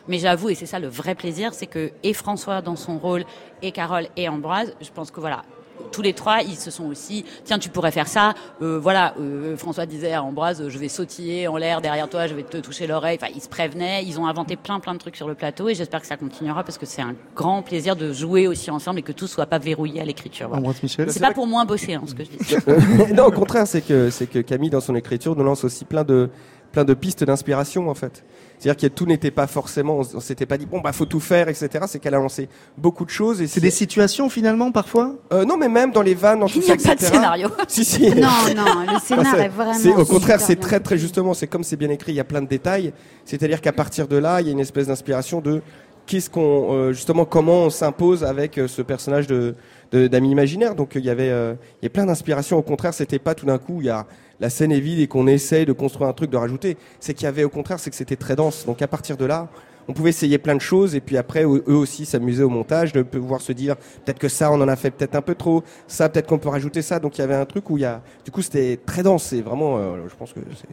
Mais 0.07 0.19
j'avoue, 0.19 0.49
et 0.49 0.55
c'est 0.55 0.65
ça 0.65 0.79
le 0.79 0.87
vrai 0.87 1.15
plaisir, 1.15 1.53
c'est 1.53 1.67
que 1.67 1.91
et 2.03 2.13
François 2.13 2.61
dans 2.61 2.75
son 2.75 2.97
rôle, 2.97 3.23
et 3.61 3.71
Carole 3.71 4.07
et 4.15 4.29
Ambroise, 4.29 4.73
je 4.81 4.89
pense 4.91 5.11
que 5.11 5.19
voilà. 5.19 5.43
Tous 5.91 6.01
les 6.01 6.13
trois, 6.13 6.41
ils 6.41 6.55
se 6.55 6.71
sont 6.71 6.85
aussi. 6.85 7.23
Tiens, 7.43 7.59
tu 7.59 7.69
pourrais 7.69 7.91
faire 7.91 8.07
ça. 8.07 8.33
Euh, 8.63 8.79
voilà, 8.79 9.13
euh, 9.19 9.55
François 9.57 9.85
disait 9.85 10.11
à 10.11 10.23
Ambroise, 10.23 10.67
je 10.67 10.77
vais 10.77 10.89
sautiller 10.89 11.47
en 11.47 11.55
l'air 11.55 11.81
derrière 11.81 12.09
toi, 12.09 12.25
je 12.25 12.33
vais 12.33 12.41
te 12.43 12.57
toucher 12.57 12.87
l'oreille. 12.87 13.17
Enfin, 13.21 13.31
ils 13.33 13.41
se 13.41 13.47
prévenaient. 13.47 14.03
Ils 14.03 14.19
ont 14.19 14.25
inventé 14.25 14.55
plein, 14.55 14.79
plein 14.79 14.93
de 14.93 14.99
trucs 14.99 15.15
sur 15.15 15.27
le 15.27 15.35
plateau, 15.35 15.69
et 15.69 15.75
j'espère 15.75 16.01
que 16.01 16.07
ça 16.07 16.17
continuera 16.17 16.63
parce 16.63 16.79
que 16.79 16.87
c'est 16.87 17.03
un 17.03 17.15
grand 17.35 17.61
plaisir 17.61 17.95
de 17.95 18.11
jouer 18.11 18.47
aussi 18.47 18.71
ensemble 18.71 18.99
et 18.99 19.03
que 19.03 19.11
tout 19.11 19.27
soit 19.27 19.45
pas 19.45 19.59
verrouillé 19.59 20.01
à 20.01 20.05
l'écriture. 20.05 20.47
Voilà. 20.47 20.61
Ambroise 20.61 20.81
Michel. 20.81 21.11
C'est 21.11 21.19
pas 21.19 21.31
pour 21.31 21.45
moins 21.45 21.65
bosser, 21.65 21.93
hein, 21.93 22.03
ce 22.07 22.15
que 22.15 22.23
je 22.23 22.29
dis. 22.29 23.13
non, 23.13 23.25
au 23.25 23.31
contraire, 23.31 23.67
c'est 23.67 23.81
que 23.81 24.09
c'est 24.09 24.27
que 24.27 24.39
Camille 24.39 24.71
dans 24.71 24.81
son 24.81 24.95
écriture 24.95 25.35
nous 25.35 25.43
lance 25.43 25.63
aussi 25.63 25.85
plein 25.85 26.03
de 26.03 26.29
plein 26.71 26.83
de 26.85 26.93
pistes 26.93 27.23
d'inspiration 27.23 27.89
en 27.89 27.93
fait. 27.95 28.23
C'est-à-dire 28.59 28.89
que 28.89 28.93
tout 28.95 29.05
n'était 29.05 29.29
pas 29.31 29.45
forcément, 29.45 29.97
on, 29.99 30.17
on 30.17 30.19
s'était 30.19 30.45
pas 30.47 30.57
dit 30.57 30.65
bon 30.65 30.79
bah 30.79 30.91
faut 30.91 31.05
tout 31.05 31.19
faire, 31.19 31.47
etc. 31.47 31.85
C'est 31.87 31.99
qu'elle 31.99 32.15
a 32.15 32.19
lancé 32.19 32.49
beaucoup 32.77 33.05
de 33.05 33.09
choses 33.11 33.41
et 33.41 33.47
C'est 33.47 33.59
des 33.61 33.69
situations 33.71 34.29
finalement 34.29 34.71
parfois? 34.71 35.15
Euh, 35.31 35.45
non, 35.45 35.57
mais 35.57 35.69
même 35.69 35.91
dans 35.91 36.01
les 36.01 36.15
vannes, 36.15 36.39
dans 36.39 36.47
tout 36.47 36.53
Il 36.55 36.61
n'y 36.61 36.65
ça, 36.67 36.73
a 36.73 36.75
pas 36.77 36.83
de 36.83 36.91
etc. 36.93 37.11
scénario. 37.13 37.49
Si 37.67 37.85
si. 37.85 38.09
Non, 38.09 38.27
non, 38.55 38.65
le 38.93 38.99
scénar 38.99 39.25
c'est- 39.35 39.43
est 39.45 39.47
vraiment. 39.49 39.73
C'est 39.73 39.89
au 39.93 40.05
contraire, 40.05 40.39
super 40.39 40.41
c'est 40.41 40.55
très 40.55 40.79
très 40.79 40.97
justement, 40.97 41.33
c'est 41.33 41.47
comme 41.47 41.63
c'est 41.63 41.75
bien 41.77 41.89
écrit, 41.89 42.13
il 42.13 42.15
y 42.15 42.19
a 42.19 42.23
plein 42.23 42.41
de 42.41 42.47
détails. 42.47 42.93
C'est-à-dire 43.25 43.61
qu'à 43.61 43.73
partir 43.73 44.07
de 44.07 44.17
là, 44.17 44.41
il 44.41 44.47
y 44.47 44.49
a 44.49 44.53
une 44.53 44.59
espèce 44.59 44.87
d'inspiration 44.87 45.39
de 45.41 45.61
qu'est-ce 46.07 46.29
qu'on 46.29 46.73
euh, 46.73 46.93
justement 46.93 47.25
comment 47.25 47.63
on 47.65 47.69
s'impose 47.69 48.23
avec 48.23 48.57
euh, 48.57 48.67
ce 48.67 48.81
personnage 48.81 49.27
de 49.27 49.55
de- 49.91 50.07
d'ami 50.07 50.31
imaginaire. 50.31 50.75
Donc 50.75 50.93
il 50.95 51.03
y 51.05 51.09
avait 51.09 51.29
euh, 51.29 51.53
il 51.81 51.85
y 51.85 51.87
a 51.87 51.89
plein 51.89 52.05
d'inspirations. 52.05 52.57
Au 52.57 52.61
contraire, 52.63 52.93
c'était 52.93 53.19
pas 53.19 53.35
tout 53.35 53.45
d'un 53.45 53.57
coup 53.57 53.77
il 53.81 53.87
y 53.87 53.89
a 53.89 54.05
la 54.39 54.49
scène 54.49 54.71
est 54.71 54.79
vide 54.79 54.99
et 54.99 55.07
qu'on 55.07 55.25
essaye 55.27 55.65
de 55.65 55.73
construire 55.73 56.09
un 56.09 56.13
truc, 56.13 56.29
de 56.29 56.37
rajouter. 56.37 56.77
C'est 56.99 57.13
qu'il 57.13 57.25
y 57.25 57.27
avait 57.27 57.43
au 57.43 57.49
contraire, 57.49 57.79
c'est 57.79 57.89
que 57.89 57.95
c'était 57.95 58.15
très 58.15 58.35
dense. 58.35 58.65
Donc 58.65 58.81
à 58.81 58.87
partir 58.87 59.17
de 59.17 59.25
là, 59.25 59.47
on 59.87 59.93
pouvait 59.93 60.09
essayer 60.09 60.37
plein 60.37 60.53
de 60.55 60.61
choses 60.61 60.95
et 60.95 60.99
puis 60.99 61.17
après 61.17 61.43
eux 61.45 61.63
eux 61.67 61.75
aussi 61.75 62.05
s'amuser 62.05 62.43
au 62.43 62.49
montage, 62.49 62.91
de 62.91 63.01
pouvoir 63.03 63.41
se 63.41 63.53
dire 63.53 63.75
peut-être 64.05 64.19
que 64.19 64.27
ça 64.27 64.51
on 64.51 64.59
en 64.61 64.67
a 64.67 64.75
fait 64.75 64.91
peut-être 64.91 65.15
un 65.15 65.21
peu 65.21 65.33
trop, 65.33 65.63
ça 65.87 66.09
peut-être 66.09 66.27
qu'on 66.27 66.39
peut 66.39 66.49
rajouter 66.49 66.81
ça. 66.81 66.99
Donc 66.99 67.17
il 67.17 67.21
y 67.21 67.23
avait 67.23 67.35
un 67.35 67.45
truc 67.45 67.69
où 67.69 67.77
il 67.77 67.81
y 67.81 67.85
a, 67.85 68.01
du 68.25 68.31
coup 68.31 68.41
c'était 68.41 68.77
très 68.85 69.01
dense. 69.01 69.23
C'est 69.23 69.41
vraiment, 69.41 69.77
euh, 69.77 70.07
je 70.09 70.15
pense 70.15 70.33
que 70.33 70.41
c'est 70.55 70.67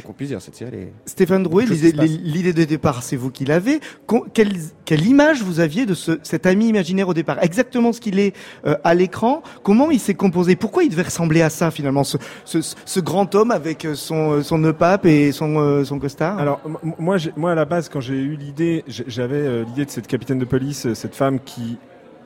c'est 0.00 0.06
qu'on 0.06 0.12
puisse 0.12 0.28
dire 0.28 0.40
cette 0.42 0.56
série. 0.56 0.76
est- 0.76 0.92
Stéphane 1.06 1.42
Drouet, 1.42 1.64
l'idée 1.66 2.52
de 2.52 2.64
départ, 2.64 3.02
c'est 3.02 3.16
vous 3.16 3.30
qui 3.30 3.44
l'avez. 3.44 3.80
Quelle, 4.34 4.52
quelle 4.84 5.06
image 5.06 5.42
vous 5.42 5.60
aviez 5.60 5.86
de 5.86 5.94
ce, 5.94 6.18
cet 6.22 6.46
ami 6.46 6.68
imaginaire 6.68 7.08
au 7.08 7.14
départ? 7.14 7.38
Exactement 7.42 7.92
ce 7.92 8.00
qu'il 8.00 8.18
est 8.18 8.34
euh, 8.66 8.76
à 8.84 8.94
l'écran. 8.94 9.42
Comment 9.62 9.90
il 9.90 10.00
s'est 10.00 10.14
composé? 10.14 10.56
Pourquoi 10.56 10.82
il 10.84 10.90
devait 10.90 11.02
ressembler 11.02 11.42
à 11.42 11.50
ça 11.50 11.70
finalement 11.70 12.04
ce, 12.04 12.16
ce, 12.44 12.58
ce 12.84 13.00
grand 13.00 13.34
homme 13.34 13.50
avec 13.50 13.84
euh, 13.84 13.94
son, 13.94 14.32
euh, 14.32 14.42
son 14.42 14.58
nœud 14.58 14.72
pape 14.72 15.06
et 15.06 15.32
son, 15.32 15.58
euh, 15.58 15.84
son 15.84 15.98
costard? 15.98 16.38
Alors 16.38 16.60
moi, 16.98 17.16
moi 17.36 17.52
à 17.52 17.54
la 17.54 17.64
base, 17.64 17.88
quand 17.88 18.00
j'ai 18.00 18.14
eu 18.18 18.36
l'idée, 18.36 18.84
j'avais 18.88 19.36
euh, 19.36 19.64
l'idée 19.64 19.84
de 19.84 19.90
cette 19.90 20.06
capitaine 20.06 20.38
de 20.38 20.44
police, 20.44 20.92
cette 20.94 21.14
femme 21.14 21.38
qui 21.40 21.76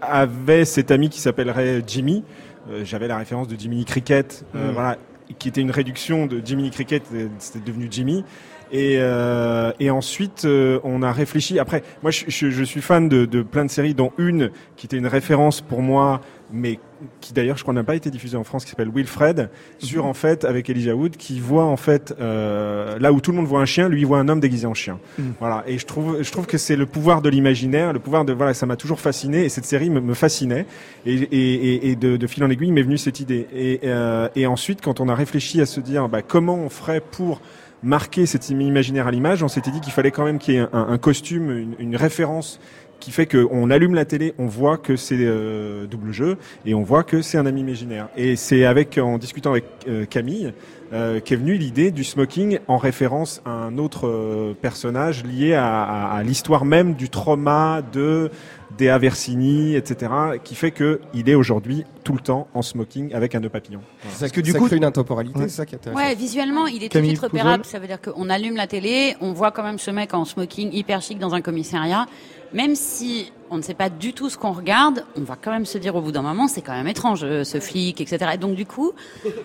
avait 0.00 0.64
cet 0.64 0.90
ami 0.90 1.08
qui 1.08 1.20
s'appellerait 1.20 1.82
Jimmy. 1.86 2.24
Euh, 2.70 2.82
j'avais 2.84 3.08
la 3.08 3.16
référence 3.18 3.48
de 3.48 3.56
Jiminy 3.58 3.84
Cricket, 3.84 4.44
euh, 4.54 4.70
Mm. 4.70 4.74
voilà, 4.74 4.96
qui 5.38 5.48
était 5.48 5.60
une 5.60 5.70
réduction 5.70 6.26
de 6.26 6.40
Jiminy 6.44 6.70
Cricket, 6.70 7.02
euh, 7.12 7.28
c'était 7.38 7.64
devenu 7.64 7.88
Jimmy. 7.90 8.24
Et, 8.72 8.96
euh, 8.98 9.72
et 9.78 9.90
ensuite, 9.90 10.44
euh, 10.44 10.80
on 10.84 11.02
a 11.02 11.12
réfléchi. 11.12 11.58
Après, 11.58 11.82
moi, 12.02 12.10
je, 12.10 12.64
suis 12.64 12.80
fan 12.80 13.08
de 13.08 13.42
plein 13.42 13.64
de 13.64 13.70
séries, 13.70 13.94
dont 13.94 14.12
une 14.18 14.50
qui 14.76 14.86
était 14.86 14.96
une 14.96 15.06
référence 15.06 15.60
pour 15.60 15.82
moi, 15.82 16.20
mais 16.52 16.78
qui 17.20 17.32
d'ailleurs, 17.32 17.56
je 17.56 17.62
crois, 17.62 17.74
n'a 17.74 17.84
pas 17.84 17.96
été 17.96 18.10
diffusée 18.10 18.36
en 18.36 18.44
France, 18.44 18.64
qui 18.64 18.70
s'appelle 18.70 18.90
Wilfred, 18.94 19.50
sur 19.78 20.06
en 20.06 20.14
fait 20.14 20.44
avec 20.44 20.70
Elijah 20.70 20.94
Wood, 20.94 21.16
qui 21.16 21.40
voit 21.40 21.64
en 21.64 21.76
fait 21.76 22.14
euh, 22.20 22.98
là 22.98 23.12
où 23.12 23.20
tout 23.20 23.30
le 23.30 23.36
monde 23.36 23.46
voit 23.46 23.60
un 23.60 23.66
chien, 23.66 23.88
lui 23.88 24.00
il 24.00 24.06
voit 24.06 24.18
un 24.18 24.28
homme 24.28 24.40
déguisé 24.40 24.66
en 24.66 24.74
chien. 24.74 24.98
Mm. 25.18 25.22
Voilà. 25.40 25.64
Et 25.66 25.78
je 25.78 25.86
trouve, 25.86 26.22
je 26.22 26.30
trouve 26.30 26.46
que 26.46 26.58
c'est 26.58 26.76
le 26.76 26.86
pouvoir 26.86 27.22
de 27.22 27.28
l'imaginaire, 27.28 27.92
le 27.92 27.98
pouvoir 27.98 28.24
de 28.24 28.32
voilà, 28.32 28.54
ça 28.54 28.66
m'a 28.66 28.76
toujours 28.76 29.00
fasciné 29.00 29.44
et 29.44 29.48
cette 29.48 29.64
série 29.64 29.90
me, 29.90 30.00
me 30.00 30.14
fascinait. 30.14 30.66
Et, 31.06 31.14
et, 31.14 31.54
et, 31.54 31.90
et 31.90 31.96
de, 31.96 32.16
de 32.16 32.26
fil 32.26 32.44
en 32.44 32.50
aiguille 32.50 32.72
m'est 32.72 32.82
venue 32.82 32.98
cette 32.98 33.20
idée. 33.20 33.46
Et, 33.54 33.80
euh, 33.84 34.28
et 34.36 34.46
ensuite, 34.46 34.80
quand 34.80 35.00
on 35.00 35.08
a 35.08 35.14
réfléchi 35.14 35.60
à 35.60 35.66
se 35.66 35.80
dire 35.80 36.08
bah, 36.08 36.22
comment 36.22 36.56
on 36.56 36.68
ferait 36.68 37.00
pour 37.00 37.40
marquer 37.82 38.24
cet 38.24 38.48
imaginaire 38.48 39.06
à 39.06 39.10
l'image, 39.10 39.42
on 39.42 39.48
s'était 39.48 39.70
dit 39.70 39.80
qu'il 39.80 39.92
fallait 39.92 40.10
quand 40.10 40.24
même 40.24 40.38
qu'il 40.38 40.54
y 40.54 40.56
ait 40.56 40.66
un, 40.72 40.86
un 40.88 40.98
costume, 40.98 41.50
une, 41.50 41.74
une 41.78 41.96
référence 41.96 42.58
qui 43.04 43.10
fait 43.10 43.26
qu'on 43.26 43.70
allume 43.70 43.94
la 43.94 44.06
télé, 44.06 44.32
on 44.38 44.46
voit 44.46 44.78
que 44.78 44.96
c'est 44.96 45.16
euh, 45.20 45.86
double 45.86 46.10
jeu 46.12 46.38
et 46.64 46.72
on 46.72 46.82
voit 46.82 47.02
que 47.04 47.20
c'est 47.20 47.36
un 47.36 47.44
ami 47.44 47.60
imaginaire. 47.60 48.08
Et 48.16 48.34
c'est 48.34 48.64
avec 48.64 48.96
en 48.96 49.18
discutant 49.18 49.50
avec 49.50 49.64
euh, 49.86 50.06
Camille 50.06 50.54
euh, 50.94 51.20
qu'est 51.22 51.36
venue 51.36 51.56
l'idée 51.56 51.90
du 51.90 52.02
smoking 52.02 52.60
en 52.66 52.78
référence 52.78 53.42
à 53.44 53.50
un 53.50 53.76
autre 53.76 54.06
euh, 54.06 54.54
personnage 54.60 55.22
lié 55.24 55.52
à, 55.52 55.82
à- 55.82 56.16
à 56.16 56.22
l'histoire 56.22 56.64
même 56.64 56.94
du 56.94 57.10
trauma 57.10 57.82
de 57.92 58.30
Dea 58.78 58.98
Versini, 58.98 59.76
etc., 59.76 60.10
qui 60.42 60.54
fait 60.54 60.70
que 60.72 61.00
il 61.12 61.28
est 61.28 61.34
aujourd'hui 61.36 61.84
tout 62.04 62.12
le 62.14 62.18
temps 62.20 62.48
en 62.54 62.62
smoking 62.62 63.12
avec 63.14 63.34
un 63.34 63.40
nœud 63.40 63.48
papillon. 63.50 63.80
Voilà. 64.02 64.16
Parce 64.18 64.32
que 64.32 64.40
du 64.40 64.52
coup- 64.54 64.66
crée 64.66 64.76
une 64.76 64.84
intemporalité, 64.84 65.38
Ouais. 65.38 65.48
c'est 65.48 65.56
ça 65.56 65.66
qui 65.66 65.74
est 65.74 65.78
intéressant. 65.78 66.00
Ouais, 66.02 66.14
visuellement, 66.14 66.66
il 66.66 66.82
est 66.82 66.88
Camille 66.88 67.10
tout 67.10 67.14
de 67.16 67.18
suite 67.20 67.30
repérable. 67.32 67.62
Pouzol. 67.62 67.70
Ça 67.72 67.78
veut 67.78 67.86
dire 67.86 68.00
qu'on 68.00 68.28
allume 68.30 68.56
la 68.56 68.66
télé, 68.66 69.14
on 69.20 69.32
voit 69.32 69.50
quand 69.52 69.62
même 69.62 69.78
ce 69.78 69.90
mec 69.92 70.12
en 70.14 70.24
smoking 70.24 70.70
hyper 70.72 71.02
chic 71.02 71.18
dans 71.18 71.34
un 71.34 71.40
commissariat. 71.40 72.06
Même 72.54 72.74
si 72.76 73.30
on 73.50 73.56
ne 73.58 73.62
sait 73.62 73.74
pas 73.74 73.90
du 73.90 74.12
tout 74.14 74.30
ce 74.30 74.38
qu'on 74.38 74.52
regarde, 74.52 75.04
on 75.16 75.22
va 75.22 75.36
quand 75.36 75.50
même 75.50 75.66
se 75.66 75.76
dire 75.76 75.94
au 75.96 76.00
bout 76.00 76.12
d'un 76.12 76.22
moment, 76.22 76.48
c'est 76.48 76.62
quand 76.62 76.72
même 76.72 76.86
étrange, 76.88 77.20
euh, 77.24 77.44
ce 77.44 77.60
flic, 77.60 78.00
etc. 78.00 78.30
Et 78.34 78.38
donc 78.38 78.54
du 78.54 78.64
coup, 78.64 78.92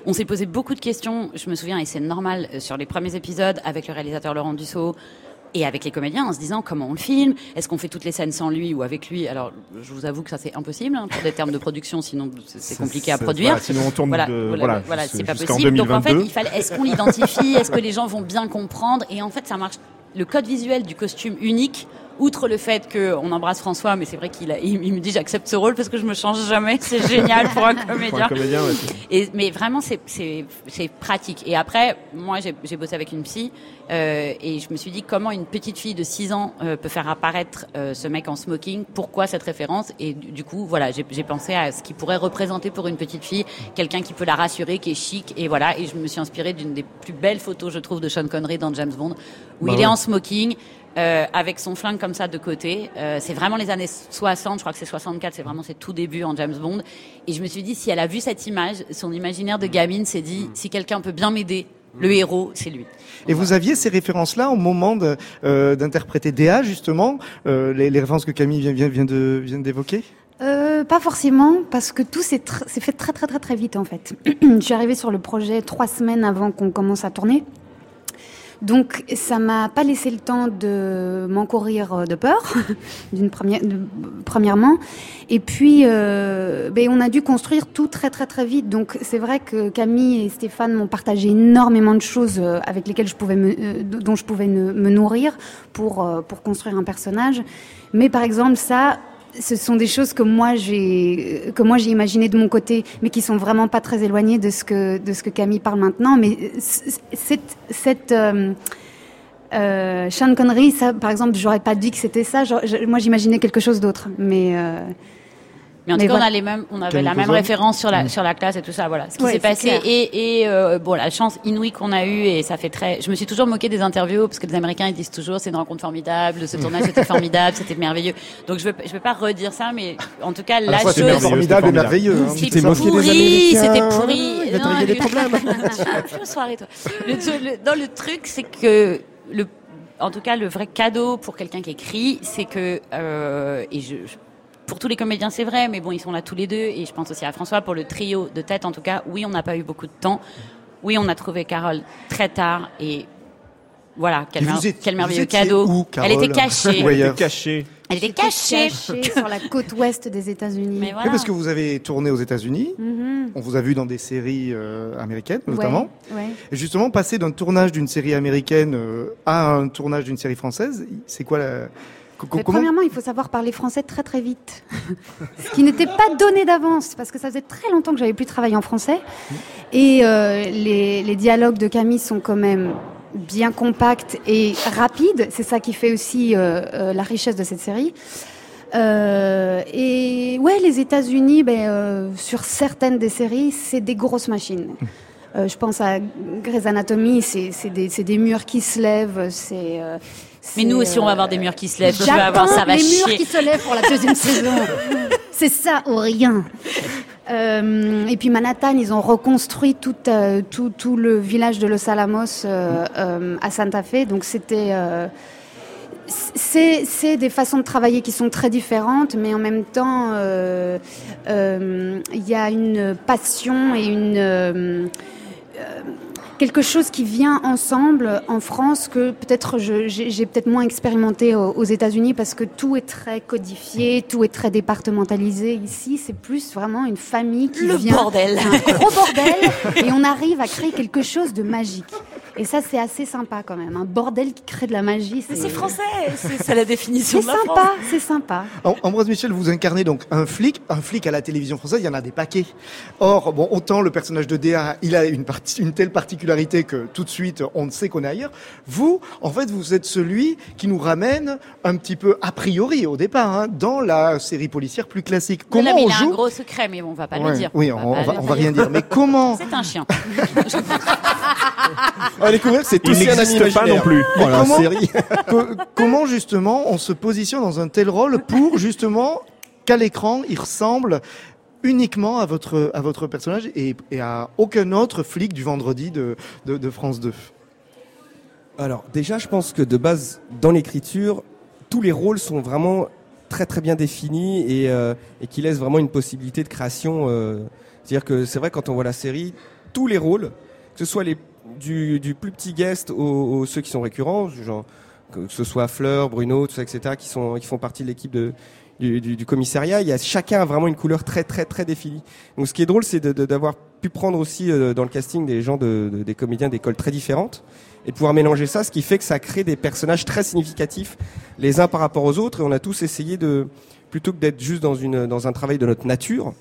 on 0.06 0.14
s'est 0.14 0.26
posé 0.26 0.46
beaucoup 0.46 0.76
de 0.76 0.80
questions. 0.80 1.30
Je 1.34 1.50
me 1.50 1.56
souviens, 1.56 1.78
et 1.80 1.86
c'est 1.86 2.00
normal, 2.00 2.48
euh, 2.54 2.60
sur 2.60 2.78
les 2.78 2.86
premiers 2.86 3.16
épisodes, 3.16 3.60
avec 3.66 3.88
le 3.88 3.94
réalisateur 3.94 4.34
Laurent 4.34 4.54
Dussault, 4.54 4.96
et 5.56 5.66
avec 5.66 5.84
les 5.84 5.90
comédiens 5.90 6.26
en 6.26 6.34
se 6.34 6.38
disant 6.38 6.62
comment 6.62 6.86
on 6.90 6.92
le 6.92 7.00
filme, 7.00 7.34
est-ce 7.56 7.68
qu'on 7.68 7.80
fait 7.80 7.88
toutes 7.88 8.04
les 8.06 8.12
scènes 8.12 8.32
sans 8.32 8.52
lui 8.52 8.76
ou 8.76 8.84
avec 8.84 9.10
lui? 9.10 9.28
Alors 9.28 9.52
je 9.82 9.92
vous 9.94 10.06
avoue 10.06 10.22
que 10.22 10.30
ça 10.30 10.38
c'est 10.38 10.56
impossible 10.56 10.96
hein, 10.96 11.08
pour 11.10 11.24
des 11.24 11.32
termes 11.32 11.50
de 11.52 11.58
production, 11.58 12.04
sinon 12.04 12.30
c'est- 12.46 12.78
compliqué 12.78 13.12
à 13.12 13.18
produire. 13.18 13.50
voilà, 13.54 13.62
sinon 13.64 13.82
on 13.88 13.90
tourne 13.90 14.10
Voilà, 14.10 14.28
de, 14.28 14.54
voilà, 14.56 14.80
voilà, 14.86 15.08
c'est 15.08 15.24
pas 15.24 15.34
2022. 15.34 15.46
possible. 15.48 15.78
Donc 15.78 15.90
en 15.90 16.02
fait, 16.04 16.14
il 16.24 16.30
fallait, 16.30 16.52
est-ce 16.56 16.76
qu'on 16.76 16.84
l'identifie, 16.84 17.56
est-ce 17.56 17.72
que 17.72 17.80
les 17.80 17.92
gens 17.92 18.06
vont 18.06 18.22
bien 18.22 18.48
comprendre? 18.48 19.06
Et 19.10 19.24
en 19.24 19.32
fait, 19.32 19.48
ça 19.48 19.58
marche. 19.58 19.78
Le 20.16 20.24
code 20.26 20.46
visuel 20.46 20.84
du 20.84 20.94
costume 20.94 21.36
unique, 21.42 21.88
outre 22.20 22.48
le 22.48 22.58
fait 22.58 22.92
qu'on 22.92 23.32
embrasse 23.32 23.60
François, 23.60 23.96
mais 23.96 24.06
c'est 24.06 24.18
vrai 24.18 24.30
qu'il 24.30 24.52
a- 24.52 24.60
il, 24.60 24.84
il 24.84 24.94
me 24.94 25.00
dit 25.00 25.12
j'accepte 25.12 25.48
ce 25.48 25.56
rôle 25.56 25.74
parce 25.76 25.90
que 25.90 25.98
je 25.98 26.06
me 26.06 26.14
change 26.14 26.46
jamais, 26.48 26.78
c'est 26.82 27.08
génial 27.08 27.48
pour 27.50 27.66
un 27.66 27.76
Pour 27.80 27.90
un 27.90 27.94
comédien. 27.96 28.28
comédien, 28.28 28.64
ouais, 28.64 28.74
Et, 29.10 29.30
mais 29.34 29.50
vraiment, 29.52 29.82
c'est- 29.82 30.00
pratique. 31.00 31.44
Et 31.48 31.56
après, 31.56 31.98
moi, 32.14 32.40
j'ai 32.64 32.78
bossé 32.78 32.96
avec 32.96 33.12
une 33.12 33.24
psy 33.24 33.52
euh, 33.92 34.34
et 34.40 34.60
je 34.60 34.68
me 34.72 34.76
suis 34.78 34.92
dit 34.92 35.02
comment 35.04 35.32
une 35.32 35.46
petite 35.46 35.78
fille 35.78 35.96
de 35.96 36.04
6 36.04 36.32
ans 36.34 36.54
euh, 36.62 36.76
peut 36.78 36.90
faire 36.90 37.08
apparaître 37.10 37.66
euh, 37.76 37.94
ce 37.94 38.08
mec 38.08 38.28
en 38.28 38.36
smoking. 38.36 38.86
Pourquoi 38.94 39.26
cette 39.28 39.44
référence? 39.44 39.92
Et 40.00 40.14
du, 40.14 40.44
coup, 40.44 40.66
voilà, 40.66 40.92
j'ai 40.92 41.04
pensé 41.24 41.54
à 41.54 41.72
ce 41.72 41.82
qu'il 41.84 41.96
pourrait 41.96 42.18
représenter 42.18 42.70
pour 42.72 42.88
une 42.88 42.98
petite 42.98 43.24
fille, 43.24 43.46
quelqu'un 43.76 44.02
qui 44.02 44.14
peut 44.14 44.26
la 44.26 44.36
rassurer, 44.36 44.78
qui 44.80 44.92
est 44.92 44.96
chic. 44.96 45.34
Et 45.38 45.48
voilà, 45.48 45.78
et 45.78 45.86
je 45.88 45.96
me 45.96 46.08
suis 46.08 46.20
inspirée 46.20 46.54
d'une 46.54 46.74
des 46.74 46.84
plus 46.84 47.14
belles 47.14 47.40
photos, 47.40 47.74
je 47.74 47.80
trouve, 47.80 48.00
de 48.00 48.10
Sean 48.10 48.28
Connery 48.28 48.58
dans 48.58 48.74
James 48.74 48.94
Bond, 48.96 49.16
où 49.62 49.66
Bah 49.66 49.72
il 49.74 49.78
ouais. 49.78 49.82
est 49.84 49.88
en 49.88 49.96
smoking. 49.96 50.56
Euh, 50.98 51.26
avec 51.34 51.60
son 51.60 51.76
flingue 51.76 52.00
comme 52.00 52.14
ça 52.14 52.28
de 52.28 52.38
côté, 52.38 52.90
Euh, 52.98 53.18
c'est 53.22 53.34
vraiment 53.34 53.56
les 53.56 53.70
années 53.70 53.88
60, 53.88 54.60
je 54.60 54.64
crois 54.64 54.74
que 54.74 54.80
c'est 54.80 54.86
64, 54.86 55.34
c'est 55.34 55.44
vraiment 55.44 55.64
ses 55.64 55.74
tout 55.74 55.94
débuts 55.94 56.24
en 56.24 56.36
James 56.36 56.56
Bond. 56.56 56.80
Et 57.28 57.34
je 57.34 57.42
me 57.42 57.48
suis 57.48 57.64
dit, 57.64 57.76
si 57.76 57.90
elle 57.90 58.00
a 58.00 58.08
vu 58.08 58.20
cette 58.20 58.46
image, 58.48 58.78
son 58.92 59.12
imaginaire 59.12 59.60
de 59.60 59.68
gamine 59.68 60.06
s'est 60.06 60.22
dit, 60.22 60.50
si 60.54 60.70
quelqu'un 60.70 61.02
peut 61.02 61.12
bien 61.12 61.32
m'aider 61.32 61.68
Le 62.00 62.12
héros, 62.12 62.52
c'est 62.54 62.70
lui. 62.70 62.86
Et 63.28 63.34
vous 63.34 63.52
aviez 63.54 63.76
ces 63.76 63.90
références-là 63.90 64.50
au 64.50 64.56
moment 64.56 64.98
euh, 65.44 65.76
d'interpréter 65.76 66.32
Déa, 66.32 66.62
justement, 66.62 67.18
euh, 67.48 67.74
les, 67.74 67.90
les, 67.90 68.00
références 68.00 68.26
que 68.26 68.32
Camille 68.32 68.62
vient, 68.62 68.74
vient, 68.74 68.90
vient 68.90 69.06
de 69.06 69.42
vient 69.44 69.60
d'évoquer? 69.60 70.04
Euh, 70.42 70.86
pas 70.86 71.02
forcément, 71.02 71.58
parce 71.70 71.92
que 71.92 72.02
tout 72.02 72.22
s'est 72.22 72.42
fait 72.68 72.92
très 72.94 73.12
très 73.12 73.28
très 73.28 73.40
très 73.40 73.56
vite 73.56 73.76
en 73.76 73.84
fait. 73.84 74.14
je 74.42 74.60
suis 74.62 74.74
arrivée 74.74 74.96
sur 74.96 75.12
le 75.12 75.20
projet 75.20 75.62
trois 75.62 75.88
semaines 75.88 76.24
avant 76.24 76.52
qu'on 76.52 76.72
commence 76.72 77.04
à 77.04 77.12
tourner. 77.12 77.44
Donc 78.62 79.06
ça 79.16 79.40
m'a 79.40 79.70
pas 79.70 79.84
laissé 79.84 80.12
le 80.12 80.20
temps 80.20 80.48
de 80.48 81.28
m'encourir 81.30 81.94
euh, 81.94 82.06
de 82.06 82.16
peur, 82.16 82.54
d'une 83.14 83.30
première, 83.30 83.62
premièrement. 84.26 84.78
Et 85.30 85.40
puis, 85.40 85.84
euh, 85.86 86.70
ben, 86.70 86.90
on 86.90 87.00
a 87.00 87.10
dû 87.10 87.22
construire 87.22 87.68
tout 87.68 87.88
très 87.88 88.10
très 88.10 88.26
très 88.26 88.46
vite. 88.46 88.68
Donc 88.68 88.98
c'est 89.02 89.20
vrai 89.20 89.40
que 89.40 89.70
Camille 89.70 90.26
et 90.26 90.30
Stéphane 90.30 90.74
m'ont 90.74 90.88
partagé 90.88 91.30
énormément 91.30 91.96
de 91.96 92.02
choses 92.02 92.40
euh, 92.40 92.60
avec 92.66 92.88
lesquelles 92.88 93.08
je 93.08 93.16
pouvais 93.16 93.36
me, 93.36 93.52
euh, 93.52 93.84
dont 93.84 94.16
je 94.16 94.26
pouvais 94.26 94.48
me, 94.48 94.74
me 94.74 94.90
nourrir 94.90 95.38
pour 95.72 96.24
pour 96.28 96.42
construire 96.42 96.78
un 96.78 96.84
personnage. 96.84 97.42
Mais 97.94 98.10
par 98.10 98.24
exemple 98.24 98.58
ça, 98.58 98.98
ce 99.40 99.56
sont 99.56 99.76
des 99.76 99.88
choses 99.88 100.14
que 100.14 100.24
moi 100.24 100.56
j'ai 100.56 101.52
que 101.56 101.64
moi 101.64 101.78
j'ai 101.78 101.92
imaginé 101.92 102.30
de 102.30 102.38
mon 102.38 102.50
côté, 102.50 102.84
mais 103.02 103.10
qui 103.10 103.22
sont 103.22 103.38
vraiment 103.38 103.68
pas 103.68 103.82
très 103.82 104.04
éloignées 104.04 104.38
de 104.38 104.50
ce 104.50 104.64
que 104.64 104.98
de 104.98 105.14
ce 105.14 105.24
que 105.24 105.30
Camille 105.30 105.60
parle 105.60 105.80
maintenant. 105.80 106.18
Mais 106.18 106.52
cette 106.60 107.58
cette 107.70 108.12
euh, 108.12 108.54
euh, 109.54 110.10
Sean 110.10 110.36
Connery, 110.36 110.72
ça 110.72 110.94
par 110.94 111.10
exemple, 111.12 111.36
j'aurais 111.36 111.60
pas 111.60 111.76
dit 111.76 111.92
que 111.92 111.98
c'était 111.98 112.24
ça. 112.24 112.44
moi 112.88 113.00
j'imaginais 113.00 113.40
quelque 113.40 113.60
chose 113.60 113.80
d'autre, 113.80 114.10
mais 114.18 114.56
euh, 114.56 114.80
mais 115.90 116.04
en 116.04 116.08
tout 116.08 116.14
cas, 116.14 116.20
on 116.20 116.22
a 116.22 116.30
les 116.30 116.42
mêmes, 116.42 116.66
on 116.72 116.82
avait 116.82 117.02
la 117.02 117.16
même 117.16 117.30
référence 117.30 117.80
sur 117.80 117.90
la 117.90 118.08
sur 118.08 118.24
la 118.24 118.34
classe 118.34 118.56
et 118.56 118.62
tout 118.62 118.72
ça. 118.72 118.88
Voilà, 118.88 119.10
ce 119.10 119.18
qui 119.18 119.26
s'est 119.26 119.40
passé 119.40 119.70
et, 119.84 120.42
et 120.42 120.48
euh, 120.48 120.80
bon, 120.80 120.94
la 120.94 121.10
chance 121.10 121.40
inouïe 121.46 121.72
qu'on 121.72 121.92
a 121.92 122.06
eue 122.06 122.24
et 122.26 122.44
ça 122.44 122.58
fait 122.58 122.70
très. 122.70 123.02
Je 123.02 123.10
me 123.10 123.16
suis 123.16 123.26
toujours 123.26 123.48
moqué 123.48 123.70
des 123.70 123.82
interviews 123.82 124.28
parce 124.28 124.40
que 124.40 124.48
les 124.48 124.56
Américains 124.56 124.88
ils 124.88 124.94
disent 124.94 125.12
toujours 125.12 125.40
c'est 125.40 125.50
une 125.50 125.56
rencontre 125.56 125.82
formidable, 125.82 126.48
ce 126.48 126.58
tournage 126.58 126.84
c'était 126.84 127.04
formidable, 127.16 127.56
c'était 127.56 127.76
merveilleux. 127.76 128.14
Donc 128.48 128.60
je 128.60 128.66
vais 128.66 128.76
je 128.86 128.92
vais 128.92 129.00
pas 129.00 129.14
redire 129.14 129.54
ça, 129.54 129.72
mais 129.74 129.98
en 130.22 130.34
tout 130.34 130.44
cas 130.44 130.60
la 130.60 130.80
chose. 130.80 130.94
C'était 130.94 131.20
formidable 131.20 131.68
et 131.68 131.72
merveilleux. 131.72 132.26
Hein. 132.28 132.34
C'était 132.36 132.62
pourri, 132.62 133.56
c'était 133.56 133.88
pourri. 133.90 134.34
Il 134.46 134.52
va 134.52 134.60
t'arriver 134.60 134.94
des 134.94 135.00
problèmes. 135.00 135.32
soirée 136.24 136.58
toi. 136.58 136.68
Le, 137.08 137.64
dans 137.64 137.76
le 137.76 137.88
truc, 137.88 138.22
c'est 138.24 138.44
que 138.44 139.02
le 139.32 139.48
en 140.00 140.12
tout 140.12 140.22
cas, 140.22 140.36
le 140.36 140.48
vrai 140.48 140.68
cadeau 140.68 141.18
pour 141.18 141.36
quelqu'un 141.36 141.62
qui 141.62 141.72
écrit, 141.72 142.20
c'est 142.22 142.46
que 142.46 142.80
euh, 142.94 143.66
et 143.72 143.82
je 143.82 143.96
pour 144.70 144.80
tous 144.80 144.88
les 144.88 144.96
comédiens, 144.96 145.32
c'est 145.32 145.44
vrai, 145.44 145.68
mais 145.68 145.82
bon, 145.82 145.92
ils 145.92 146.00
sont 146.00 146.12
là 146.12 146.22
tous 146.22 146.36
les 146.36 146.48
deux. 146.48 146.56
Et 146.56 146.86
je 146.86 146.94
pense 146.94 147.10
aussi 147.10 147.26
à 147.26 147.32
François 147.32 147.62
pour 147.62 147.74
le 147.74 147.84
trio 147.84 148.30
de 148.34 148.42
tête. 148.42 148.66
En 148.66 148.72
tout 148.72 148.82
cas, 148.82 149.04
oui, 149.08 149.26
on 149.26 149.30
n'a 149.30 149.44
pas 149.44 149.58
eu 149.58 149.64
beaucoup 149.64 149.88
de 149.88 149.92
temps. 150.00 150.22
Oui, 150.84 150.98
on 150.98 151.08
a 151.10 151.16
trouvé 151.16 151.44
Carole 151.44 151.82
très 152.08 152.30
tard. 152.30 152.70
Et 152.80 153.06
voilà, 153.98 154.28
quel, 154.32 154.48
quel 154.82 154.96
merveilleux 154.96 155.26
cadeau. 155.26 155.68
Où, 155.68 155.88
Elle 156.04 156.12
était 156.14 156.30
cachée. 156.30 156.80
Elle 156.80 157.00
était 157.00 157.14
cachée. 157.14 157.66
Elle 157.90 157.98
était 157.98 158.14
cachée. 158.14 158.70
sur 158.70 159.28
la 159.28 159.40
côte 159.40 159.74
ouest 159.74 160.08
des 160.08 160.30
États-Unis. 160.30 160.78
Mais 160.80 160.92
voilà. 160.92 161.06
Oui, 161.06 161.10
parce 161.10 161.24
que 161.24 161.32
vous 161.32 161.48
avez 161.48 161.80
tourné 161.80 162.12
aux 162.12 162.18
États-Unis. 162.18 162.76
Mm-hmm. 162.80 163.32
On 163.34 163.42
vous 163.42 163.56
a 163.56 163.62
vu 163.62 163.74
dans 163.74 163.88
des 163.88 163.98
séries 163.98 164.52
euh, 164.54 164.98
américaines, 165.00 165.42
notamment. 165.48 165.90
Ouais, 166.12 166.30
Et 166.52 166.56
justement, 166.56 166.92
passer 166.92 167.18
d'un 167.18 167.32
tournage 167.32 167.72
d'une 167.72 167.88
série 167.88 168.14
américaine 168.14 168.76
euh, 168.76 169.16
à 169.26 169.52
un 169.56 169.68
tournage 169.68 170.04
d'une 170.04 170.18
série 170.18 170.36
française, 170.36 170.86
c'est 171.08 171.24
quoi 171.24 171.40
la, 171.40 171.70
premièrement, 172.28 172.82
il 172.82 172.90
faut 172.90 173.02
savoir 173.02 173.30
parler 173.30 173.52
français 173.52 173.84
très 173.84 174.04
très 174.04 174.22
vite, 174.22 174.64
ce 175.44 175.50
qui 175.52 175.64
n'était 175.64 175.86
pas 175.86 176.16
donné 176.18 176.46
d'avance 176.46 176.96
parce 176.96 177.12
que 177.12 177.20
ça 177.20 177.30
faisait 177.30 177.42
très 177.42 177.70
longtemps 177.72 177.92
que 177.92 177.98
j'avais 177.98 178.14
plus 178.14 178.26
travaillé 178.26 178.56
en 178.56 178.62
français 178.62 179.00
et 179.74 180.02
euh, 180.04 180.44
les, 180.44 181.04
les, 181.04 181.16
dialogues 181.16 181.58
de 181.58 181.68
Camille 181.68 182.00
sont 182.00 182.20
quand 182.20 182.36
même 182.36 182.74
bien 183.14 183.52
compacts 183.52 184.20
et 184.28 184.54
rapides. 184.76 185.28
C'est 185.32 185.44
ça 185.44 185.60
qui 185.60 185.74
fait 185.74 185.94
aussi 185.94 186.36
euh, 186.36 186.62
euh, 186.74 186.94
la 186.94 187.04
richesse 187.04 187.36
de 187.36 187.44
cette 187.44 187.60
série. 187.60 187.94
Et 188.74 190.38
ouais, 190.40 190.60
les 190.60 190.80
États-Unis, 190.80 191.44
ben, 191.44 192.12
sur 192.16 192.44
certaines 192.44 193.00
des 193.00 193.10
séries, 193.10 193.52
c'est 193.52 193.82
des 193.82 193.96
grosses 193.96 194.28
machines. 194.28 194.76
Euh, 195.36 195.48
je 195.48 195.58
pense 195.58 195.80
à 195.80 196.00
Grey's 196.44 196.66
Anatomy, 196.66 197.22
c'est 197.22 197.70
des, 197.70 197.88
des, 197.88 198.18
murs 198.18 198.46
qui 198.46 198.62
se 198.62 198.80
lèvent, 198.80 199.30
c'est 199.30 199.80
mais 200.58 200.64
nous 200.64 200.78
aussi, 200.78 201.00
on 201.00 201.06
va 201.06 201.12
avoir 201.12 201.28
des 201.28 201.38
murs 201.38 201.56
qui 201.56 201.68
se 201.68 201.80
lèvent. 201.82 201.98
Tu 201.98 202.04
vas 202.04 202.26
avoir, 202.26 202.48
ça 202.48 202.66
va 202.66 202.76
les 202.76 202.82
chier. 202.82 203.06
murs 203.06 203.18
qui 203.18 203.26
se 203.26 203.44
lèvent 203.44 203.64
pour 203.64 203.76
la 203.76 203.82
deuxième 203.82 204.16
saison. 204.16 204.52
C'est 205.32 205.50
ça 205.50 205.84
ou 205.86 205.96
rien. 205.96 206.44
Euh, 207.30 208.08
et 208.08 208.18
puis 208.18 208.30
Manhattan, 208.30 208.76
ils 208.78 208.94
ont 208.94 209.02
reconstruit 209.02 209.76
tout, 209.76 209.96
euh, 210.08 210.42
tout, 210.50 210.72
tout, 210.76 210.98
le 210.98 211.18
village 211.20 211.60
de 211.60 211.68
Los 211.68 211.90
Alamos 211.90 212.46
euh, 212.46 213.38
à 213.42 213.52
Santa 213.52 213.84
Fe. 213.84 214.08
Donc 214.08 214.24
c'était, 214.24 214.74
c'est 216.08 217.18
des 217.18 217.30
façons 217.30 217.58
de 217.58 217.64
travailler 217.64 218.02
qui 218.02 218.12
sont 218.12 218.30
très 218.30 218.50
différentes, 218.50 219.16
mais 219.16 219.34
en 219.34 219.40
même 219.40 219.64
temps, 219.64 220.14
il 221.28 222.28
y 222.28 222.36
a 222.36 222.50
une 222.50 222.96
passion 223.06 223.76
et 223.76 223.86
une 223.86 224.90
quelque 226.40 226.62
chose 226.62 226.90
qui 226.90 227.04
vient 227.04 227.42
ensemble 227.44 228.24
en 228.28 228.40
France 228.40 228.88
que 228.88 229.12
peut-être 229.12 229.58
j'ai 229.60 230.26
peut-être 230.26 230.48
moins 230.48 230.64
expérimenté 230.64 231.36
aux, 231.36 231.64
États-Unis 231.64 232.14
parce 232.16 232.34
que 232.34 232.46
tout 232.46 232.76
est 232.78 232.88
très 232.88 233.20
codifié, 233.20 234.02
tout 234.02 234.24
est 234.24 234.34
très 234.34 234.50
départementalisé. 234.50 235.56
Ici, 235.56 236.00
c'est 236.04 236.16
plus 236.16 236.54
vraiment 236.54 236.86
une 236.86 236.98
famille 236.98 237.50
qui 237.50 237.68
Le 237.68 237.76
vient. 237.76 237.94
bordel. 237.94 238.40
Un 238.40 238.72
gros 238.74 238.90
bordel. 238.90 239.36
et 239.86 239.92
on 239.92 240.04
arrive 240.04 240.40
à 240.40 240.48
créer 240.48 240.72
quelque 240.72 241.02
chose 241.04 241.34
de 241.34 241.44
magique. 241.44 241.94
Et 242.40 242.46
ça, 242.46 242.62
c'est 242.62 242.80
assez 242.80 243.06
sympa 243.06 243.44
quand 243.44 243.58
même. 243.58 243.76
Un 243.76 243.84
bordel 243.84 244.32
qui 244.32 244.44
crée 244.44 244.66
de 244.66 244.72
la 244.72 244.82
magie. 244.82 245.22
C'est 245.28 245.50
français, 245.50 245.82
c'est 246.16 246.56
la 246.56 246.64
définition 246.76 247.20
de 247.20 247.28
la 247.28 247.34
sympa, 247.34 247.74
C'est 247.90 248.00
sympa, 248.00 248.46
c'est 248.64 248.64
sympa. 248.64 248.80
Ambroise 248.82 249.10
Michel, 249.10 249.34
vous 249.34 249.50
incarnez 249.50 249.84
donc 249.84 250.04
un 250.10 250.26
flic. 250.26 250.62
Un 250.70 250.80
flic 250.82 251.06
à 251.06 251.12
la 251.12 251.22
télévision 251.22 251.58
française, 251.58 251.82
il 251.82 251.86
y 251.86 251.90
en 251.90 251.94
a 251.94 252.00
des 252.00 252.12
paquets. 252.12 252.46
Or, 253.02 253.34
bon, 253.34 253.50
autant 253.52 253.82
le 253.82 253.92
personnage 253.92 254.26
de 254.26 254.38
DA, 254.38 254.78
il 254.82 254.96
a 254.96 255.04
une, 255.04 255.26
une 255.58 255.74
telle 255.74 255.92
particularité 255.92 256.64
que 256.64 256.88
tout 256.94 257.04
de 257.04 257.10
suite, 257.10 257.44
on 257.56 257.66
ne 257.66 257.72
sait 257.72 257.90
qu'on 257.90 258.06
est 258.06 258.08
ailleurs. 258.08 258.32
Vous, 258.66 259.02
en 259.22 259.32
fait, 259.32 259.52
vous 259.52 259.74
êtes 259.74 259.84
celui 259.84 260.38
qui 260.56 260.70
nous 260.70 260.80
ramène 260.80 261.40
un 261.66 261.76
petit 261.76 261.98
peu 261.98 262.18
a 262.22 262.32
priori 262.32 262.86
au 262.86 262.96
départ 262.96 263.36
hein, 263.38 263.48
dans 263.50 263.82
la 263.82 264.18
série 264.18 264.48
policière 264.48 264.88
plus 264.88 265.04
classique. 265.04 265.42
Comment 265.50 265.76
on 265.76 265.90
il 265.90 265.92
joue 265.92 266.06
a 266.06 266.08
un 266.08 266.12
gros 266.12 266.30
secret, 266.30 266.70
mais 266.70 266.82
on 266.82 266.94
va 266.94 267.10
pas 267.10 267.20
le 267.20 267.34
dire. 267.34 267.50
Oui, 267.54 267.70
on, 267.70 268.02
va, 268.02 268.14
on 268.18 268.26
va 268.26 268.34
rien 268.34 268.54
dire. 268.54 268.70
Mais 268.70 268.82
comment 268.82 269.36
C'est 269.40 269.54
un 269.54 269.62
chien. 269.64 269.86
on 272.20 272.24
va 272.24 272.32
découvrir 272.32 272.66
c'est 272.66 272.80
tout 272.80 272.92
n'existe 272.92 273.54
pas 273.54 273.66
non 273.66 273.80
plus. 273.80 274.04
Voilà, 274.18 274.42
comment, 274.42 274.58
série. 274.58 274.92
comment 275.76 276.06
justement 276.06 276.72
on 276.72 276.78
se 276.78 276.94
positionne 276.94 277.42
dans 277.42 277.60
un 277.60 277.68
tel 277.68 277.90
rôle 277.90 278.20
pour 278.20 278.58
justement 278.58 279.22
qu'à 279.66 279.78
l'écran 279.78 280.22
il 280.28 280.40
ressemble 280.40 281.02
uniquement 281.64 282.20
à 282.20 282.26
votre 282.26 282.72
à 282.74 282.82
votre 282.82 283.08
personnage 283.08 283.50
et, 283.56 283.76
et, 283.92 284.00
à 284.00 284.30
aucun 284.38 284.72
autre 284.72 285.04
flic 285.04 285.34
du 285.34 285.44
vendredi 285.44 285.92
de, 285.92 286.16
de, 286.46 286.58
de 286.58 286.70
France 286.70 287.00
2 287.00 287.14
Alors 288.58 288.86
déjà, 288.94 289.18
je 289.18 289.28
pense 289.28 289.54
que 289.54 289.62
de 289.62 289.78
base, 289.78 290.22
dans 290.42 290.52
l'écriture, 290.52 291.24
tous 291.70 291.82
les 291.82 291.92
rôles 291.92 292.20
sont 292.20 292.42
vraiment 292.42 292.88
très 293.30 293.46
très 293.46 293.62
bien 293.62 293.76
définis 293.76 294.42
et, 294.52 294.70
euh, 294.70 294.96
et 295.22 295.28
qui 295.28 295.42
laissent 295.42 295.60
vraiment 295.60 295.80
une 295.80 295.90
possibilité 295.90 296.44
de 296.44 296.50
création. 296.50 297.06
Euh, 297.08 297.44
C'est-à-dire 297.84 298.06
que 298.06 298.26
c'est 298.26 298.40
vrai 298.40 298.50
quand 298.52 298.70
on 298.70 298.74
voit 298.74 298.84
la 298.84 298.94
série, 298.94 299.34
tous 299.72 299.88
les 299.88 299.98
rôles, 299.98 300.32
que 300.80 300.86
ce 300.86 300.92
soit 300.94 301.04
les 301.04 301.18
du, 301.60 302.00
du 302.00 302.16
plus 302.16 302.32
petit 302.32 302.54
guest 302.54 302.90
aux, 302.90 302.96
aux, 302.96 303.46
ceux 303.46 303.60
qui 303.60 303.70
sont 303.70 303.82
récurrents, 303.82 304.30
genre 304.30 304.64
que 305.12 305.28
ce 305.28 305.44
soit 305.44 305.68
Fleur, 305.68 306.10
Bruno, 306.10 306.48
tout 306.48 306.54
ça, 306.54 306.62
etc., 306.62 306.96
qui 306.98 307.10
sont 307.10 307.36
qui 307.36 307.48
font 307.48 307.58
partie 307.58 307.84
de 307.84 307.90
l'équipe 307.90 308.12
de 308.12 308.32
du, 308.80 309.02
du, 309.02 309.26
commissariat, 309.26 309.82
il 309.82 309.90
y 309.90 309.92
a 309.92 309.98
chacun 309.98 310.46
vraiment 310.46 310.68
une 310.68 310.78
couleur 310.78 311.04
très 311.04 311.26
très 311.26 311.44
très 311.44 311.66
définie. 311.66 312.02
Donc 312.38 312.48
ce 312.48 312.54
qui 312.54 312.62
est 312.62 312.66
drôle, 312.66 312.86
c'est 312.86 313.06
d'avoir 313.06 313.56
pu 313.82 313.90
prendre 313.90 314.18
aussi 314.18 314.50
euh, 314.50 314.74
dans 314.74 314.84
le 314.84 314.90
casting 314.90 315.26
des 315.26 315.42
gens 315.42 315.58
de, 315.58 315.90
de 315.92 316.04
des 316.04 316.16
comédiens 316.16 316.48
d'écoles 316.48 316.78
très 316.78 316.92
différentes 316.92 317.44
et 317.86 317.92
de 317.92 317.96
pouvoir 317.98 318.14
mélanger 318.14 318.46
ça, 318.46 318.64
ce 318.64 318.72
qui 318.72 318.82
fait 318.82 318.98
que 318.98 319.04
ça 319.04 319.20
crée 319.20 319.44
des 319.44 319.58
personnages 319.58 320.06
très 320.06 320.24
significatifs 320.24 320.98
les 321.40 321.60
uns 321.60 321.68
par 321.68 321.82
rapport 321.82 322.06
aux 322.06 322.20
autres. 322.20 322.40
Et 322.40 322.44
on 322.44 322.54
a 322.54 322.60
tous 322.60 322.84
essayé 322.84 323.18
de 323.18 323.50
plutôt 323.92 324.14
que 324.14 324.18
d'être 324.20 324.40
juste 324.40 324.64
dans 324.64 324.76
une 324.76 325.08
dans 325.08 325.28
un 325.28 325.34
travail 325.34 325.58
de 325.58 325.66
notre 325.66 325.86
nature, 325.86 326.34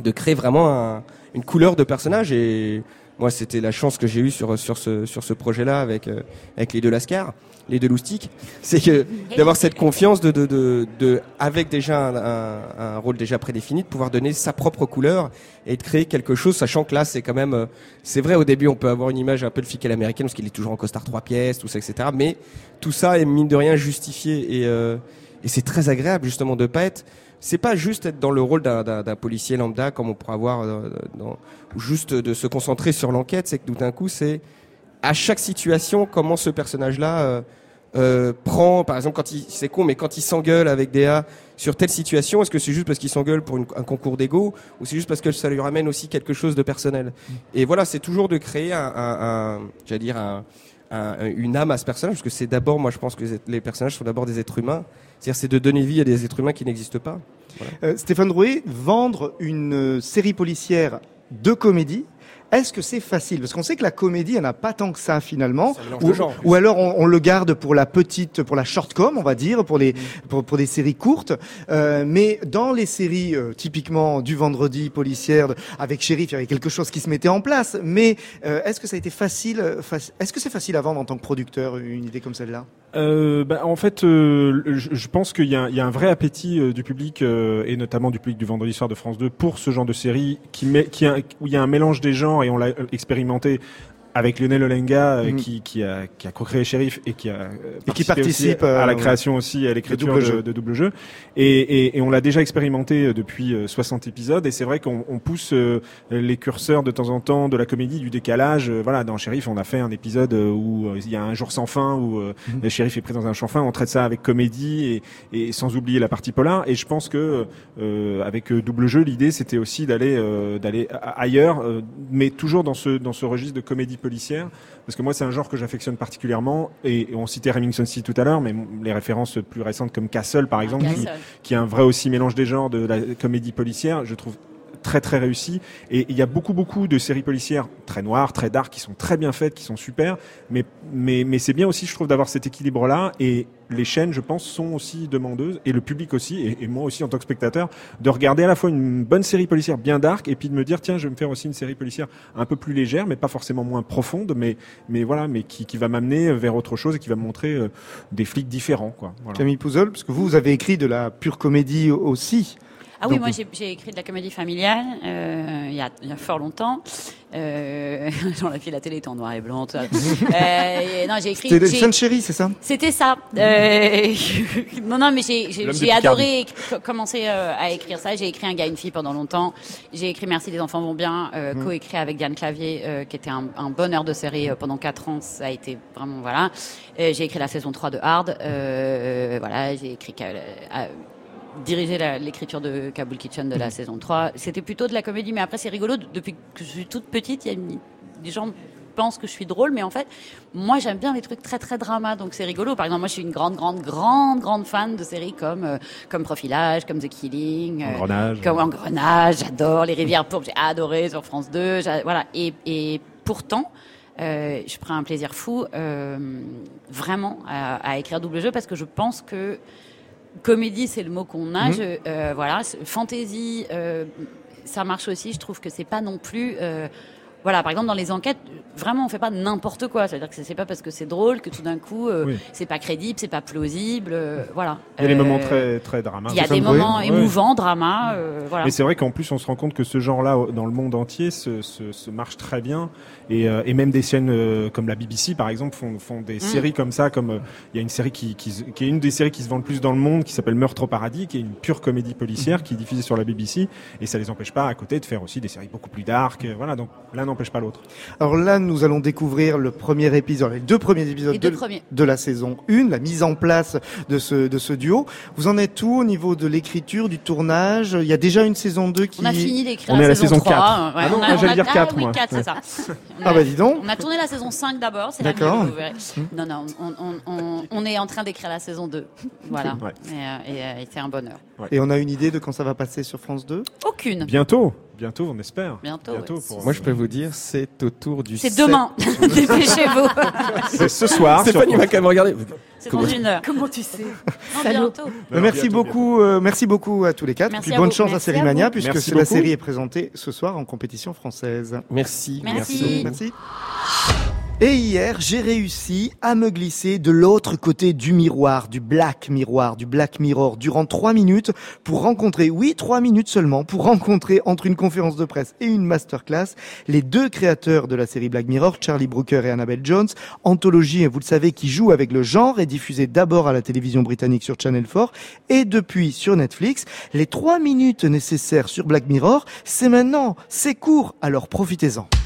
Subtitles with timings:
[0.00, 1.02] de créer vraiment un,
[1.34, 2.84] une couleur de personnage et
[3.18, 6.22] moi, c'était la chance que j'ai eue sur sur ce sur ce projet-là avec euh,
[6.56, 7.32] avec les deux Lascar,
[7.68, 8.28] les deux loustiques,
[8.62, 13.16] c'est que d'avoir cette confiance de de, de de avec déjà un, un, un, rôle
[13.16, 15.30] déjà prédéfini, de pouvoir donner sa propre couleur
[15.66, 17.66] et de créer quelque chose, sachant que là, c'est quand même euh,
[18.02, 20.26] c'est vrai au début, on peut avoir une image un peu de flic à l'américaine
[20.26, 22.08] parce qu'il est toujours en costard trois pièces, tout ça, etc.
[22.12, 22.36] Mais
[22.80, 24.96] tout ça est mine de rien justifié et euh,
[25.44, 27.04] et c'est très agréable justement de pas être
[27.40, 30.66] c'est pas juste être dans le rôle d'un policier lambda comme on pourrait avoir
[31.18, 31.36] dans,
[31.76, 34.40] juste de se concentrer sur l'enquête, c'est que tout d'un coup c'est
[35.02, 37.42] à chaque situation comment ce personnage-là euh,
[37.96, 41.76] euh, prend, par exemple, quand il, c'est con, mais quand il s'engueule avec Déa sur
[41.76, 44.84] telle situation, est-ce que c'est juste parce qu'il s'engueule pour une- un concours d'ego ou
[44.84, 47.12] c'est juste parce que ça lui ramène aussi quelque chose de personnel?
[47.54, 49.18] Et voilà, c'est toujours de créer un, un,
[49.56, 50.44] un j'allais dire un,
[50.90, 53.60] un- une âme à ce personnage, parce que c'est d'abord, moi je pense que les
[53.60, 54.84] personnages sont d'abord des êtres humains.
[55.24, 57.18] C'est-à-dire, c'est de donner vie à des êtres humains qui n'existent pas.
[57.82, 62.04] Euh, Stéphane Drouet, vendre une euh, série policière de comédie,
[62.58, 63.40] est-ce que c'est facile?
[63.40, 65.74] Parce qu'on sait que la comédie, elle n'a pas tant que ça finalement.
[66.44, 69.64] Ou, alors on, on le garde pour la petite, pour la shortcom, on va dire,
[69.64, 69.94] pour les
[70.28, 71.32] pour, pour des séries courtes.
[71.70, 76.46] Euh, mais dans les séries euh, typiquement du vendredi policière avec Shérif, il y avait
[76.46, 77.76] quelque chose qui se mettait en place.
[77.82, 81.00] Mais euh, est-ce que ça a été facile faci- Est-ce que c'est facile à vendre
[81.00, 82.64] en tant que producteur une idée comme celle-là?
[82.96, 85.86] Euh, bah, en fait, euh, je, je pense qu'il y, a un- il y a
[85.86, 89.18] un vrai appétit euh, du public et notamment du public du Vendredi soir de France
[89.18, 91.66] 2 pour ce genre de série qui met, qui a, où il y a un
[91.66, 93.60] mélange des genres et on l'a expérimenté
[94.14, 95.36] avec Lionel Olenga euh, Mhm.
[95.36, 97.48] qui, qui a, qui a co-créé Shérif et qui a euh,
[97.86, 100.42] Et qui participe, à la euh, création aussi à l'écriture double de, jeu.
[100.42, 100.92] de double jeu.
[101.36, 104.44] Et, et, et on l'a déjà expérimenté euh, depuis euh, 60 épisodes.
[104.46, 107.66] Et c'est vrai qu'on on pousse euh, les curseurs de temps en temps de la
[107.66, 108.70] comédie du décalage.
[108.70, 111.22] Euh, voilà dans Shérif on a fait un épisode euh, où euh, il y a
[111.24, 113.62] un jour sans fin où euh, le shérif est pris dans un champ fin.
[113.62, 116.62] On traite ça avec comédie et, et sans oublier la partie polar.
[116.68, 117.46] Et je pense que
[117.80, 122.62] euh, avec euh, double jeu l'idée c'était aussi d'aller euh, d'aller ailleurs euh, mais toujours
[122.64, 124.50] dans ce dans ce registre de comédie policière
[124.86, 128.02] parce que moi c'est un genre que j'affectionne particulièrement et, et on citait Remington Steele
[128.02, 131.06] tout à l'heure mais les références plus récentes comme Castle par exemple qui,
[131.42, 134.36] qui est un vrai aussi mélange des genres de la comédie policière, je trouve
[134.84, 135.60] très très réussi.
[135.90, 138.94] Et il y a beaucoup beaucoup de séries policières très noires, très dark qui sont
[138.94, 140.16] très bien faites, qui sont super.
[140.50, 144.12] Mais mais mais c'est bien aussi je trouve d'avoir cet équilibre là et les chaînes
[144.12, 145.60] je pense sont aussi demandeuses.
[145.64, 147.68] Et le public aussi et, moi aussi en tant que spectateur
[148.00, 150.64] de regarder à la fois une bonne série policière bien dark et puis de me
[150.64, 153.16] dire tiens je vais me faire aussi une série policière un peu plus légère mais
[153.16, 154.56] pas forcément moins profonde mais
[154.88, 157.54] mais voilà mais qui qui va m'amener vers autre chose et qui va me montrer
[157.54, 157.68] euh,
[158.12, 159.14] des flics différents quoi.
[159.22, 159.36] Voilà.
[159.36, 162.56] Camille Pouzol, parce que vous avez écrit de la pure comédie aussi.
[163.04, 166.08] Ah oui, Donc- moi j'ai écrit de la comédie familiale euh, il, y a, il
[166.08, 166.82] y a fort longtemps.
[167.34, 168.10] Euh,
[168.54, 169.66] ai fait la télé était en noir et blanc.
[169.74, 171.48] euh, non, j'ai écrit.
[171.48, 172.50] C'était Sean Chéri, c'est ça?
[172.60, 173.16] C'était ça.
[173.36, 174.14] Euh,
[174.84, 176.46] non, non, mais j'ai adoré
[176.82, 178.14] commencer euh, à écrire ça.
[178.16, 179.52] J'ai écrit un gars, une fille pendant longtemps.
[179.92, 183.30] J'ai écrit Merci les enfants vont bien, euh, coécrit avec Diane Clavier, euh, qui était
[183.30, 185.18] un, un bonheur de série euh, pendant quatre ans.
[185.20, 186.50] Ça a été vraiment voilà.
[186.96, 188.36] J'ai écrit la saison 3 de Hard.
[188.40, 190.14] Euh, voilà, j'ai écrit
[191.64, 194.32] diriger l'écriture de Kabul Kitchen de la saison 3.
[194.34, 195.96] C'était plutôt de la comédie, mais après c'est rigolo.
[195.96, 197.78] de- Depuis que je suis toute petite, il y a une-
[198.22, 198.48] des gens
[198.96, 200.06] pensent que je suis drôle, mais en fait,
[200.54, 202.76] moi j'aime bien les trucs très très drama, donc c'est rigolo.
[202.76, 205.78] Par exemple, moi je suis une grande grande grande grande fan de séries comme euh,
[206.08, 208.40] comme Profilage, comme The Killing, euh, Engrenage.
[208.40, 209.38] comme Engrenage.
[209.38, 211.80] J'adore les Rivières pourpres, j'ai adoré sur France 2.
[211.80, 213.70] j'a- Voilà, et, et pourtant.
[214.20, 216.16] euh, je prends un plaisir fou euh,
[216.88, 219.58] vraiment à, à écrire double jeu parce que je pense que
[220.42, 221.70] comédie c'est le mot qu'on a.
[221.70, 224.04] Je, euh, voilà fantasy euh,
[224.64, 225.32] ça marche aussi.
[225.32, 226.88] Je trouve que c'est pas non plus euh,
[227.44, 228.38] voilà par exemple dans les enquêtes
[228.76, 231.06] vraiment on fait pas n'importe quoi c'est à dire que c'est- pas parce que c'est
[231.06, 232.38] drôle que tout d'un coup euh, Oui.
[232.52, 235.78] c'est pas crédible c'est pas plausible euh, voilà Il y a des Euh, moments très
[235.80, 236.36] très dramatiques.
[236.38, 239.38] il y a des moments émouvants drama euh, voilà Et c'est vrai qu'en plus, on
[239.38, 242.60] se rend compte que ce genre-là, dans le monde entier, se, se, se marche très
[242.60, 242.88] bien.
[243.30, 246.92] Et, et même des chaînes comme la BBC, par exemple, font, font des séries comme
[246.92, 247.10] ça.
[247.10, 247.40] Comme
[247.72, 249.48] il y a une série qui, qui, se- qui est une des séries qui se
[249.48, 251.80] vend le plus dans le monde, qui s'appelle Meurtre au paradis, qui est une pure
[251.80, 253.68] comédie policière, qui est diffusée sur la BBC.
[254.00, 256.46] Et ça les empêche pas à côté de faire aussi des séries beaucoup plus dark.
[256.56, 257.80] Voilà, donc l'un n'empêche pas l'autre.
[258.20, 261.82] Alors là, nous allons découvrir le premier épisode, les deux premiers épisodes deux de, premiers.
[261.92, 263.76] de la saison 1, la mise en place
[264.08, 265.06] de ce, de ce duo.
[265.36, 267.96] Vous en êtes où au niveau de l'écriture, du tournage?
[268.00, 269.20] Il y a déjà une saison 2 qui...
[269.20, 270.96] on a fini d'écrire On la, est à la saison 3 4.
[270.96, 272.12] ouais, Ah non, on a- moi, j'allais on a- dire ah 4, oui, moi.
[272.12, 272.54] 4 c'est ça
[272.88, 272.92] On
[273.24, 275.64] Ah a- bah dis donc On a tourné la saison 5 d'abord, c'est la D'accord.
[275.64, 275.92] verrez.
[276.36, 279.06] Non, non, on, on, on, on est en train d'écrire la saison 2.
[279.50, 279.76] Voilà.
[279.82, 279.92] Ouais.
[280.06, 281.38] Et, euh, et, euh, et c'est un bonheur.
[281.70, 284.24] Et on a une idée de quand ça va passer sur France 2 Aucune.
[284.24, 285.78] Bientôt, bientôt, on espère.
[285.82, 286.40] Bientôt, ouais.
[286.48, 288.38] pour- Moi, je peux vous dire, c'est autour du.
[288.38, 288.66] C'est 7.
[288.66, 288.90] demain.
[289.20, 290.08] Dépêchez-vous.
[290.70, 291.40] C'est ce soir.
[291.44, 292.34] sur Stéphanie va quand même regarder.
[292.78, 293.40] C'est dans une heure.
[293.44, 295.02] Comment tu sais Non, bientôt.
[295.30, 297.52] Non, merci bientôt, beaucoup, euh, merci beaucoup à tous les quatre.
[297.52, 299.24] Merci Puis bonne chance à Série Mania puisque la beaucoup.
[299.24, 301.80] série est présentée ce soir en compétition française.
[301.90, 302.42] Merci.
[302.44, 303.00] Merci.
[303.04, 303.32] Merci.
[304.60, 309.76] Et hier, j'ai réussi à me glisser de l'autre côté du miroir, du black miroir,
[309.76, 311.50] du black mirror, durant trois minutes
[311.82, 315.84] pour rencontrer, oui, trois minutes seulement, pour rencontrer entre une conférence de presse et une
[315.84, 316.54] masterclass
[316.86, 320.08] les deux créateurs de la série Black Mirror, Charlie Brooker et Annabelle Jones,
[320.44, 323.24] anthologie, vous le savez, qui joue avec le genre et diffusée d'abord à la télévision
[323.24, 323.24] britannique sur Channel 4 et depuis sur Netflix.
[323.24, 323.24] Les trois minutes nécessaires sur Black Mirror, c'est maintenant, c'est court, alors profitez-en.
[323.24, 323.24] Black Mirror, Black Mirror, du rentre 3 minutes pour rencontrer entre une conférence de presse
[323.24, 323.24] et une masterclass les deux créateurs de la série Black Mirror, Charlie Brooker et Annabelle
[323.24, 323.62] Jones, anthologie, vous le savez, qui joue avec le genre et diffusée d'abord à la
[323.62, 325.12] télévision britannique sur Channel 4
[325.48, 326.84] et depuis sur Netflix.
[327.12, 332.23] Les trois minutes nécessaires sur Black Mirror, c'est maintenant, c'est court, alors profitez-en.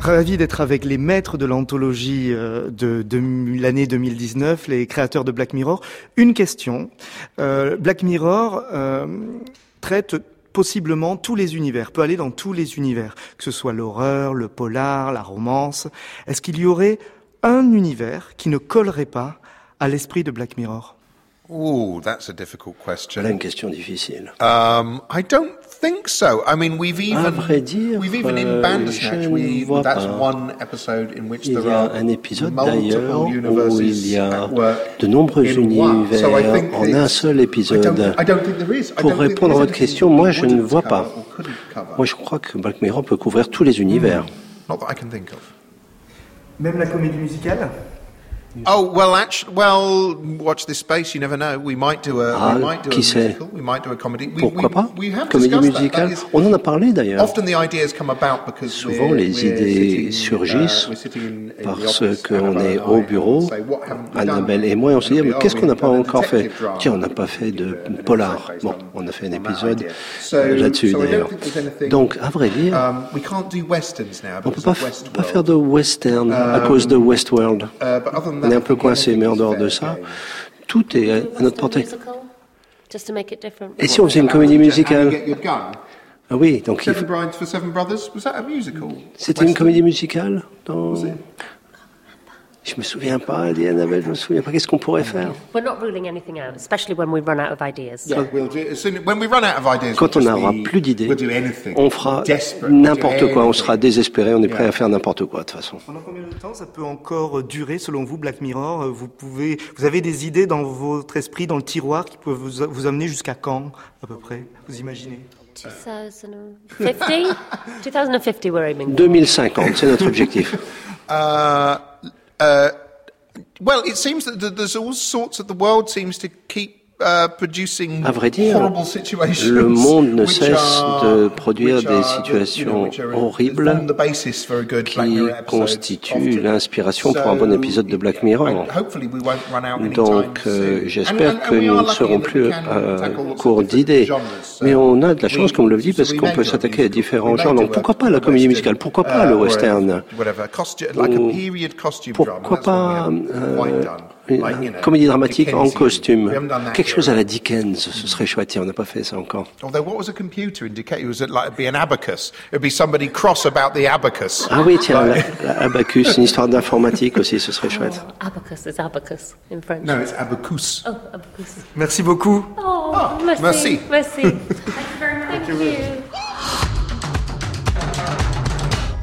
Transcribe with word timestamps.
Ravi 0.00 0.38
d'être 0.38 0.62
avec 0.62 0.86
les 0.86 0.96
maîtres 0.96 1.36
de 1.36 1.44
l'anthologie 1.44 2.32
euh, 2.32 2.70
de, 2.70 3.02
de 3.02 3.60
l'année 3.60 3.86
2019, 3.86 4.66
les 4.68 4.86
créateurs 4.86 5.24
de 5.24 5.30
Black 5.30 5.52
Mirror. 5.52 5.82
Une 6.16 6.32
question. 6.32 6.90
Euh, 7.38 7.76
Black 7.76 8.02
Mirror 8.02 8.62
euh, 8.72 9.06
traite 9.82 10.16
possiblement 10.54 11.18
tous 11.18 11.34
les 11.34 11.54
univers, 11.54 11.92
peut 11.92 12.00
aller 12.00 12.16
dans 12.16 12.30
tous 12.30 12.54
les 12.54 12.78
univers, 12.78 13.14
que 13.36 13.44
ce 13.44 13.50
soit 13.50 13.74
l'horreur, 13.74 14.32
le 14.32 14.48
polar, 14.48 15.12
la 15.12 15.22
romance. 15.22 15.86
Est-ce 16.26 16.40
qu'il 16.40 16.58
y 16.58 16.64
aurait 16.64 16.98
un 17.42 17.70
univers 17.70 18.36
qui 18.38 18.48
ne 18.48 18.56
collerait 18.56 19.04
pas 19.04 19.38
à 19.80 19.88
l'esprit 19.88 20.24
de 20.24 20.30
Black 20.30 20.56
Mirror? 20.56 20.96
Oh, 21.50 22.00
that's 22.02 22.30
a 22.30 22.32
difficult 22.32 22.76
question. 22.82 23.20
Voilà 23.20 23.34
une 23.34 23.38
question 23.38 23.68
difficile. 23.68 24.32
Um, 24.40 25.02
I 25.12 25.22
don't 25.22 25.59
think 25.80 26.08
so. 26.08 26.42
I 26.46 26.54
mean, 26.56 26.78
we've 26.78 27.00
even, 27.00 27.24
À 27.24 27.30
vrai 27.30 27.60
dire, 27.60 27.98
we've 27.98 28.14
even 28.14 28.36
in 28.36 28.46
euh, 28.46 28.62
Bandersnatch, 28.62 29.26
we, 29.28 29.64
vois 29.64 29.82
that's 29.82 30.04
pas. 30.06 30.18
one 30.18 30.52
episode 30.60 31.12
in 31.16 31.28
which 31.30 31.46
Il 31.46 31.54
there 31.54 31.64
y 31.64 31.70
a 31.70 31.78
are 31.84 31.90
un 31.94 32.06
épisode 32.08 32.52
multiple 32.52 32.80
d'ailleurs 32.80 33.20
où 33.20 33.28
universes 33.28 33.78
il 33.80 34.06
y 34.12 34.16
a 34.16 34.44
at 34.44 34.48
work 34.48 34.78
de 35.00 35.06
nombreux 35.06 35.44
in 35.46 35.58
one. 35.78 35.96
univers 36.06 36.20
So 36.20 36.38
I 36.38 36.42
think 36.42 36.74
en 36.74 36.94
un 36.94 37.08
seul 37.08 37.36
I 37.36 37.36
don't, 37.38 37.44
épisode. 37.44 38.14
I 38.18 38.24
don't 38.24 38.42
think 38.44 38.58
there 38.58 38.72
is. 38.78 38.90
I 38.90 38.94
Pour 39.00 39.10
don't 39.10 39.18
think 39.18 39.28
répondre 39.30 39.56
à 39.56 39.58
votre 39.60 39.72
question, 39.72 40.10
moi 40.10 40.30
je 40.30 40.46
ne 40.46 40.60
vois 40.60 40.82
cover 40.82 40.90
pas. 40.90 41.12
Moi 41.96 42.06
je 42.06 42.14
crois 42.14 42.38
que 42.38 42.58
Black 42.58 42.82
Mirror 42.82 43.02
peut 43.04 43.16
couvrir 43.16 43.48
tous 43.48 43.64
les 43.64 43.80
univers. 43.80 44.26
Not 44.68 44.78
that 44.78 44.86
I 44.90 44.94
can 44.94 45.08
think 45.08 45.32
of. 45.32 45.40
Même 46.60 46.78
la 46.78 46.86
comédie 46.86 47.16
musicale? 47.16 47.70
Oh 48.66 48.82
well, 48.92 49.14
actually, 49.14 49.54
well, 49.54 50.16
watch 50.40 50.66
this 50.66 50.78
space. 50.78 51.14
You 51.14 51.20
never 51.20 51.36
know. 51.36 51.56
We 51.56 51.76
might 51.76 52.02
do 52.02 52.20
a, 52.20 52.34
Ah, 52.36 52.56
we 52.56 52.64
might 52.64 52.82
do 52.82 52.90
qui 52.90 52.98
a 53.00 53.02
sait? 53.04 53.20
musical. 53.38 53.48
We 53.54 53.60
might 53.62 53.84
do 53.84 53.92
a 53.92 53.96
comedy. 53.96 54.26
We, 54.26 54.40
Pourquoi 54.40 54.68
we, 54.68 54.74
pas? 54.74 54.88
We 54.98 55.10
have 55.12 55.28
Comédie 55.28 55.50
discussed 55.60 55.72
that. 55.72 55.90
That 55.92 56.08
musicale. 56.08 56.12
is- 56.12 56.26
On 56.32 56.44
en 56.44 56.52
a 56.52 56.58
parlé 56.58 56.92
d'ailleurs. 56.92 57.22
Often 57.22 57.44
the 57.44 57.54
ideas 57.54 57.92
come 57.96 58.10
about 58.10 58.46
because 58.46 58.72
Souvent, 58.72 59.10
we're- 59.10 59.18
les 59.22 59.30
we're 59.34 59.54
idées 59.54 60.08
uh, 60.08 60.12
surgissent 60.12 60.88
in- 60.88 60.90
in 60.90 61.74
the 61.74 61.80
parce 61.84 62.22
qu'on 62.22 62.58
est 62.58 62.78
au 62.78 63.02
bureau, 63.02 63.42
say, 63.48 63.62
Annabelle 64.16 64.64
et 64.64 64.74
moi, 64.74 64.92
on 64.94 65.00
se 65.00 65.12
dit, 65.14 65.22
mais 65.22 65.32
qu'est-ce 65.38 65.54
qu'on 65.54 65.66
n'a 65.66 65.76
pas 65.76 65.88
encore 65.88 66.24
fait. 66.24 66.50
Tiens, 66.80 66.92
on 66.94 66.98
n'a 66.98 67.08
pas 67.08 67.28
fait 67.28 67.52
de 67.52 67.78
polar. 68.04 68.50
Bon, 68.64 68.74
on- 68.94 69.06
a 69.06 69.12
fait 69.12 69.28
un 69.28 69.32
épisode 69.32 69.84
là-dessus 70.32 70.92
d'ailleurs. 70.92 71.30
Donc, 71.88 72.18
à 72.20 72.30
vrai 72.30 72.48
dire, 72.50 72.74
Um, 72.74 73.04
on 73.12 73.18
peut 74.50 74.50
because 74.50 74.64
pas, 74.64 74.74
pas 75.14 75.22
faire 75.22 75.44
de 75.44 75.52
western 75.54 76.32
à 76.32 76.60
cause 76.66 76.86
de 76.88 76.96
Westworld. 76.96 77.68
On 78.42 78.50
est 78.50 78.54
un 78.54 78.60
peu 78.60 78.76
coincé, 78.76 79.16
mais 79.16 79.26
en 79.26 79.36
dehors 79.36 79.56
de 79.56 79.68
ça, 79.68 79.98
tout 80.66 80.96
est 80.96 81.10
à 81.10 81.42
notre 81.42 81.56
portée. 81.58 81.80
musical, 81.80 82.14
just 82.90 83.06
to 83.06 83.12
make 83.12 83.32
it 83.32 83.40
different. 83.42 83.70
Et 83.78 83.86
si 83.88 84.00
on 84.00 84.08
faisait 84.08 84.20
une 84.20 84.28
comédie 84.28 84.58
musicale? 84.58 85.12
Ah 86.32 86.36
oui, 86.36 86.62
donc 86.64 86.82
il 86.82 86.84
Seven 86.94 87.06
faut- 87.06 87.12
Brides 87.12 87.32
for 87.34 87.46
Seven 87.46 87.70
Brothers, 87.70 88.10
was 88.14 88.20
that 88.22 88.30
a 88.36 88.42
musical? 88.42 88.88
c'était 89.16 89.44
une 89.44 89.54
comédie 89.54 89.82
musicale 89.82 90.44
dans... 90.64 90.94
Je 92.62 92.74
me 92.76 92.82
souviens 92.82 93.18
pas, 93.18 93.52
dit 93.54 93.66
Annabelle, 93.66 94.02
je 94.04 94.10
me 94.10 94.14
souviens 94.14 94.42
pas. 94.42 94.52
Qu'est-ce 94.52 94.68
qu'on 94.68 94.78
pourrait 94.78 95.02
faire? 95.02 95.32
We're 95.54 95.64
not 95.64 95.78
ruling 95.80 96.06
anything 96.06 96.38
out, 96.38 96.54
especially 96.56 96.94
when 96.94 97.08
we 97.08 97.22
run 97.26 97.40
out 97.40 97.52
of 97.52 97.62
ideas. 97.62 98.06
Yeah, 98.06 98.24
we'll 98.32 98.48
do, 98.48 98.58
as 98.72 98.74
soon, 98.76 98.96
when 99.06 99.18
we 99.18 99.26
run 99.26 99.42
out 99.44 99.58
of 99.58 99.66
ideas, 99.66 99.96
Quand 99.96 100.14
we'll 100.14 100.28
on 100.28 100.32
n'aura 100.38 100.52
plus 100.62 100.82
d'idées, 100.82 101.06
we'll 101.06 101.16
do 101.16 101.30
anything. 101.30 101.72
on 101.76 101.88
fera 101.88 102.22
Desperate, 102.22 102.70
we'll 102.70 102.82
do 102.82 102.88
n'importe 102.88 103.32
quoi. 103.32 103.46
On 103.46 103.54
sera 103.54 103.78
désespéré, 103.78 104.34
on 104.34 104.42
est 104.42 104.48
prêt 104.48 104.66
à 104.66 104.72
faire 104.72 104.90
n'importe 104.90 105.24
quoi 105.24 105.40
de 105.40 105.46
toute 105.46 105.56
façon. 105.56 105.78
Pendant 105.86 106.00
combien 106.00 106.22
de 106.22 106.34
temps 106.34 106.52
ça 106.52 106.66
peut 106.66 106.84
encore 106.84 107.42
durer 107.42 107.78
selon 107.78 108.04
vous 108.04 108.18
Black 108.18 108.42
Mirror? 108.42 108.82
Euh, 108.82 108.88
Vous 108.90 109.08
pouvez, 109.08 109.56
vous 109.78 109.86
avez 109.86 110.02
des 110.02 110.26
idées 110.26 110.46
dans 110.46 110.62
votre 110.62 111.16
esprit, 111.16 111.46
dans 111.46 111.56
le 111.56 111.62
tiroir 111.62 112.04
qui 112.04 112.18
peuvent 112.18 112.34
vous, 112.34 112.62
vous 112.70 112.86
amener 112.86 113.08
jusqu'à 113.08 113.34
quand 113.34 113.72
à 114.02 114.06
peu 114.06 114.16
près? 114.16 114.44
Vous 114.68 114.78
imaginez? 114.80 115.20
2050? 115.62 116.26
2050 116.78 118.44
we're 118.52 118.64
aiming. 118.64 118.94
2050, 118.94 119.76
c'est 119.76 119.86
notre 119.86 120.06
objectif. 120.06 120.56
Uh, 121.10 121.74
uh, 122.40 122.70
well, 123.60 123.82
it 123.82 123.96
seems 123.96 124.24
that 124.24 124.56
there's 124.56 124.76
all 124.76 124.92
sorts 124.92 125.38
of 125.38 125.46
the 125.46 125.54
world 125.54 125.88
seems 125.88 126.18
to 126.18 126.28
keep 126.28 126.79
À 127.00 128.12
vrai 128.12 128.30
dire, 128.30 128.60
le 128.60 129.68
monde 129.68 130.08
ne 130.12 130.26
cesse 130.26 130.82
de 131.02 131.28
produire 131.28 131.82
des 131.82 132.02
situations 132.02 132.90
horribles 133.14 133.86
qui 134.84 134.98
constituent 135.46 136.40
l'inspiration 136.40 137.12
pour 137.12 137.26
un 137.28 137.36
bon 137.36 137.46
So, 137.50 137.54
épisode 137.54 137.86
de 137.86 137.96
Black 137.96 138.22
Mirror. 138.22 138.48
and 138.48 138.66
hopefully 138.76 139.06
we 139.12 139.20
won't 139.22 139.40
run 139.52 139.64
out 139.64 139.80
anytime 139.80 139.92
Donc, 140.04 140.40
euh, 140.46 140.82
j'espère 140.86 141.40
que 141.40 141.54
nous 141.54 141.80
ne 141.82 141.86
serons 141.86 142.20
plus 142.20 142.50
à 142.52 143.06
of 143.08 143.36
court 143.38 143.62
d'idées. 143.62 144.08
Mais 144.62 144.74
on 144.74 145.02
a 145.02 145.14
de 145.14 145.22
la 145.22 145.28
chance, 145.28 145.52
comme 145.52 145.68
le 145.70 145.76
dit, 145.78 145.92
parce 145.92 146.12
qu'on 146.12 146.30
peut 146.30 146.44
s'attaquer 146.44 146.84
à 146.84 146.88
différents 146.88 147.36
genres. 147.36 147.54
do 147.54 147.60
Donc, 147.62 147.70
a- 147.70 147.74
pourquoi 147.74 147.94
pas 147.94 148.10
la 148.10 148.20
comédie 148.20 148.48
musicale? 148.48 148.76
Pourquoi 148.76 149.04
pas 149.04 149.24
uh, 149.24 149.28
le 149.28 149.34
a- 149.34 149.38
western? 149.38 150.02
Whatever, 150.18 150.44
costume, 150.52 150.88
like 150.96 151.14
a 151.16 151.20
Ou 151.20 151.30
period 151.30 151.74
costume 151.76 152.12
drama. 152.12 152.40
Pourquoi 152.40 152.60
pas 152.60 153.08
euh. 153.10 153.84
Une 154.30 154.72
comédie 154.82 155.06
dramatique 155.06 155.52
en 155.54 155.68
costume 155.70 156.32
Quelque 156.74 156.90
chose 156.90 157.08
à 157.08 157.14
la 157.14 157.24
Dickens, 157.24 157.76
ce 157.78 158.06
serait 158.06 158.26
chouette. 158.26 158.56
On 158.60 158.64
n'a 158.64 158.72
pas 158.72 158.84
fait 158.84 159.04
ça 159.04 159.18
encore. 159.18 159.46
Although, 159.62 159.82
what 159.82 159.96
was 159.96 160.08
a 160.08 160.12
computer 160.12 160.66
in 160.66 160.74
Decay? 160.74 161.00
It 161.00 161.06
was 161.06 161.20
like 161.20 161.46
it'd 161.46 161.56
be 161.56 161.66
an 161.66 161.74
abacus. 161.74 162.32
It'd 162.52 162.62
be 162.62 162.70
somebody 162.70 163.08
cross 163.08 163.46
about 163.46 163.74
the 163.74 163.86
abacus. 163.86 164.46
Ah 164.50 164.62
oui, 164.64 164.78
tiens, 164.78 165.04
la, 165.06 165.16
la 165.44 165.62
Abacus, 165.62 166.16
une 166.16 166.24
histoire 166.24 166.48
d'informatique 166.48 167.18
aussi, 167.18 167.38
ce 167.40 167.52
serait 167.52 167.70
chouette. 167.70 168.00
Abacus 168.20 168.66
is 168.66 168.80
abacus 168.80 169.34
in 169.50 169.60
French. 169.60 169.84
No, 169.84 170.00
it's 170.00 170.12
abacus. 170.18 170.84
Oh, 170.86 170.90
abacus. 171.12 171.56
Merci 171.76 172.02
beaucoup. 172.02 172.44
Oh, 172.58 172.94
merci. 173.24 173.42
merci. 173.42 173.80
Merci. 173.90 174.22
Thank 174.22 174.32
you 174.32 174.98
very 174.98 175.18
much. 175.18 175.46
Thank 175.46 175.60
you. 175.60 176.29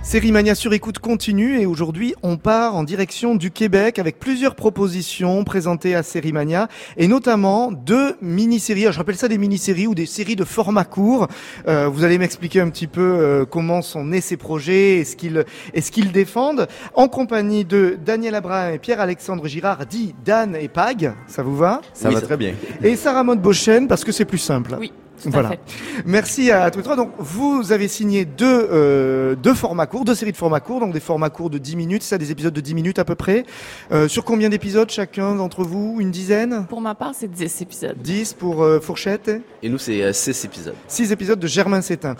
Série 0.08 0.32
Mania 0.32 0.56
sur 0.56 0.72
écoute 0.72 1.00
continue 1.00 1.60
et 1.60 1.66
aujourd'hui 1.66 2.16
on 2.24 2.38
part 2.38 2.78
en 2.78 2.84
direction 2.84 3.36
du 3.36 3.52
Québec 3.52 4.00
avec 4.00 4.20
plusieurs 4.20 4.56
propositions 4.56 5.44
présentées 5.44 5.96
à 5.96 6.02
Série 6.02 6.32
Mania 6.32 6.70
et 6.96 7.10
notamment 7.10 7.74
deux 7.74 8.16
mini-séries. 8.22 8.84
Alors, 8.84 8.94
Je 8.94 9.00
rappelle 9.00 9.18
ça 9.18 9.28
des 9.28 9.38
mini-séries 9.38 9.86
ou 9.86 9.96
des 9.96 10.06
séries 10.06 10.38
de 10.38 10.46
format 10.46 10.86
court. 10.86 11.28
Euh, 11.68 11.90
vous 11.90 12.06
allez 12.06 12.18
m'expliquer 12.20 12.62
un 12.62 12.70
petit 12.70 12.88
peu 12.88 13.02
euh, 13.02 13.44
comment 13.44 13.82
sont 13.82 14.06
nés 14.06 14.22
ces 14.22 14.38
projets 14.38 15.00
et 15.00 15.04
ce 15.04 15.18
qu'ils 15.18 15.44
et 15.74 15.82
ce 15.82 15.92
qu'ils 15.92 16.14
défendent 16.14 16.70
en 16.94 17.10
compagnie 17.10 17.66
de 17.66 18.00
Daniel 18.02 18.36
Abraham 18.36 18.76
et 18.76 18.80
Pierre-Alexandre 18.80 19.46
Girard, 19.46 19.86
dit 19.88 20.16
Dan 20.24 20.56
et 20.56 20.70
Pag. 20.70 21.16
Ça 21.28 21.44
vous 21.44 21.58
va? 21.58 21.82
Ça 21.92 22.10
va 22.10 22.22
très 22.22 22.38
bien. 22.38 22.54
Et 22.82 22.96
Sarah 22.96 23.26
Maud 23.26 23.42
parce 23.90 24.06
que 24.06 24.14
c'est 24.14 24.24
plus 24.24 24.38
simple. 24.38 24.78
Oui, 24.80 24.94
Voilà. 25.26 25.50
fait. 25.50 25.60
Merci 26.06 26.52
à 26.52 26.70
tous 26.72 26.80
les 26.80 26.84
trois. 26.84 26.96
Donc, 26.96 27.12
vous 27.18 27.72
avez 27.72 27.88
signé 27.88 28.26
deux, 28.26 28.68
euh, 28.72 29.36
deux 29.36 29.54
formats 29.54 29.88
courts, 29.88 30.06
deux 30.06 30.16
séries 30.16 30.32
de 30.32 30.38
formats 30.38 30.60
courts, 30.60 30.80
donc 30.80 30.94
des 30.94 31.00
formats 31.00 31.30
courts 31.30 31.50
de 31.50 31.58
10 31.58 31.76
minutes, 31.76 32.04
ça, 32.04 32.18
des 32.18 32.32
épisodes 32.32 32.54
de 32.54 32.62
10 32.62 32.74
minutes 32.74 33.00
à 33.00 33.06
peu 33.06 33.16
près. 33.16 33.46
Euh, 33.92 34.08
sur 34.08 34.24
combien 34.24 34.50
d'épisodes 34.50 34.90
chacun 34.90 35.36
d'entre 35.36 35.64
vous 35.64 35.98
Une 36.00 36.12
dizaine? 36.12 36.66
Pour 36.70 36.82
ma 36.82 36.96
part, 36.96 37.14
c'est 37.14 37.32
10 37.32 37.62
épisodes. 37.62 37.98
10 37.98 38.34
pour 38.34 38.64
euh, 38.64 38.80
Fourchette 38.80 39.32
Et 39.64 39.70
nous, 39.70 39.78
c'est 39.78 40.14
6 40.14 40.46
épisodes. 40.46 40.76
6 40.88 41.12
épisodes 41.12 41.40
de 41.40 41.48
Germain 41.48 41.82
Sétain. 41.82 42.16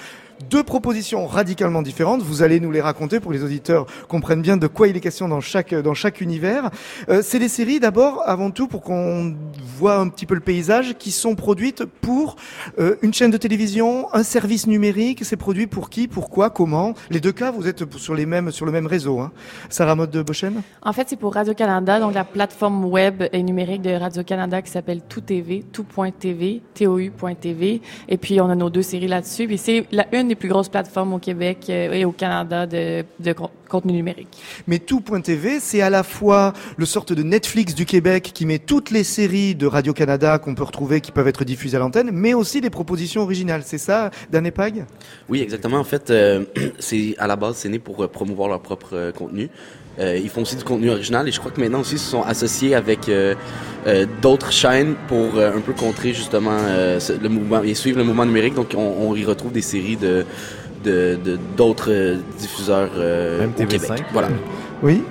Deux 0.50 0.64
propositions 0.64 1.26
radicalement 1.26 1.82
différentes. 1.82 2.22
Vous 2.22 2.44
allez 2.44 2.60
nous 2.60 2.72
les 2.72 2.80
raconter 2.80 3.20
pour 3.20 3.32
que 3.32 3.38
les 3.38 3.44
auditeurs 3.44 3.88
comprennent 4.08 4.44
bien 4.44 4.56
de 4.56 4.68
quoi 4.68 4.88
il 4.88 4.96
est 4.96 5.00
question 5.00 5.28
dans 5.28 5.42
chaque 5.42 5.74
dans 5.74 5.96
chaque 5.96 6.22
univers. 6.22 6.70
Euh, 7.10 7.22
c'est 7.24 7.40
des 7.40 7.50
séries 7.50 7.80
d'abord, 7.80 8.22
avant 8.26 8.52
tout, 8.52 8.68
pour 8.68 8.82
qu'on 8.82 9.36
voit 9.78 9.98
un 9.98 10.08
petit 10.10 10.28
peu 10.28 10.36
le 10.36 10.42
paysage, 10.42 10.96
qui 11.00 11.12
sont 11.12 11.36
produites 11.36 11.86
pour 11.86 12.36
euh, 12.78 12.98
une 13.02 13.14
chaîne 13.14 13.32
de 13.32 13.38
télévision, 13.38 14.14
un 14.14 14.22
service 14.22 14.68
numérique. 14.68 15.26
C'est 15.26 15.38
produit 15.38 15.66
pour 15.66 15.90
qui, 15.90 16.08
pourquoi, 16.08 16.52
comment? 16.52 16.94
Les 17.10 17.20
deux 17.20 17.32
cas, 17.32 17.50
vous 17.50 17.68
êtes 17.68 17.98
sur 17.98 18.14
les 18.14 18.28
mêmes 18.28 18.52
sur 18.52 18.66
le 18.66 18.72
même 18.72 18.86
réseau. 18.86 19.20
Hein. 19.20 19.32
Sarah 19.70 19.96
Mode 19.96 20.12
de 20.12 20.22
Bochen. 20.22 20.62
En 20.84 20.94
fait, 20.94 21.10
c'est 21.10 21.16
pour 21.16 21.34
Radio-Canada, 21.34 22.00
donc 22.00 22.14
la 22.14 22.24
plateforme 22.24 22.86
web 22.86 23.24
et 23.32 23.42
numérique 23.42 23.82
de 23.82 23.92
Radio-Canada 23.92 24.62
qui 24.62 24.70
s'appelle 24.70 25.02
Tout 25.10 25.22
TV, 25.22 25.66
tout.tv, 25.72 26.62
tou.tv. 26.76 27.82
Et 28.08 28.18
puis, 28.18 28.40
on 28.40 28.50
a 28.50 28.56
nos 28.56 28.70
deux 28.70 28.84
séries 28.84 29.08
là-dessus. 29.08 29.48
Puis 29.48 29.58
c'est 29.58 29.86
la 29.92 30.06
une 30.12 30.27
des 30.28 30.36
plus 30.36 30.50
grosses 30.50 30.70
plateformes 30.70 31.14
au 31.14 31.20
Québec 31.20 31.68
euh, 31.70 31.92
et 31.94 32.06
au 32.06 32.12
Canada 32.12 32.66
de, 32.66 33.04
de 33.20 33.34
con- 33.34 33.50
contenu 33.70 33.94
numérique. 33.94 34.28
Mais 34.68 34.80
tout.tv, 34.80 35.60
c'est 35.60 35.82
à 35.82 35.90
la 35.90 36.04
fois 36.04 36.54
le 36.78 36.86
sorte 36.86 37.14
de 37.14 37.24
Netflix 37.24 37.74
du 37.76 37.86
Québec 37.86 38.32
qui 38.34 38.46
met 38.46 38.60
toutes 38.60 38.92
les 38.92 39.04
séries 39.04 39.56
de 39.56 39.66
Radio-Canada 39.68 40.40
qu'on 40.40 40.56
peut 40.56 40.64
retrouver, 40.64 41.02
qui 41.02 41.12
peuvent 41.12 41.28
être 41.28 41.44
diffusées 41.44 41.78
à 41.78 41.80
l'antenne, 41.80 42.10
mais 42.12 42.34
aussi 42.34 42.62
des 42.62 42.70
propositions 42.70 43.22
originales. 43.22 43.64
C'est 43.66 43.78
ça, 43.78 44.12
Dan 44.32 44.46
et 44.46 44.52
Pag? 44.52 44.86
Oui, 45.30 45.42
exactement. 45.42 45.78
En 45.78 45.84
fait, 45.84 46.10
euh, 46.10 46.46
c'est 46.80 47.16
à 47.18 47.28
la 47.28 47.36
base, 47.36 47.58
c'est 47.58 47.70
né 47.70 47.80
pour 47.80 48.04
euh, 48.04 48.08
promouvoir 48.08 48.50
leur 48.50 48.62
propre 48.62 49.12
contenu. 49.18 49.50
Euh, 50.00 50.18
ils 50.22 50.30
font 50.30 50.42
aussi 50.44 50.56
du 50.56 50.64
contenu 50.64 50.92
original 50.92 51.28
et 51.28 51.32
je 51.32 51.40
crois 51.40 51.52
que 51.52 51.60
maintenant 51.60 51.80
aussi 51.80 51.96
ils 51.96 52.00
se 52.00 52.12
sont 52.12 52.22
associés 52.22 52.76
avec 52.76 53.10
euh, 53.10 53.34
euh, 53.88 54.06
d'autres 54.22 54.52
chaînes 54.52 54.94
pour 55.08 55.36
euh, 55.38 55.58
un 55.58 55.60
peu 55.62 55.74
contrer 55.74 56.14
justement 56.14 56.52
euh, 56.68 57.00
le 57.22 57.30
mouvement 57.30 57.64
et 57.64 57.74
suivre 57.74 57.98
le 57.98 58.04
mouvement 58.04 58.26
numérique. 58.26 58.54
Donc 58.54 58.74
on, 58.78 58.80
on 59.10 59.16
y 59.16 59.26
retrouve 59.26 59.52
des 59.52 59.62
séries 59.64 59.98
de 59.98 60.24
de 60.86 61.18
de- 61.26 61.40
d'autres 61.58 61.90
euh, 61.92 62.18
diffuseurs 62.38 62.92
euh, 62.96 63.40
Même 63.40 63.54
au 63.58 63.62
TV5, 63.64 63.68
Québec. 63.68 64.04
Voilà. 64.14 64.30
Oui 64.84 65.02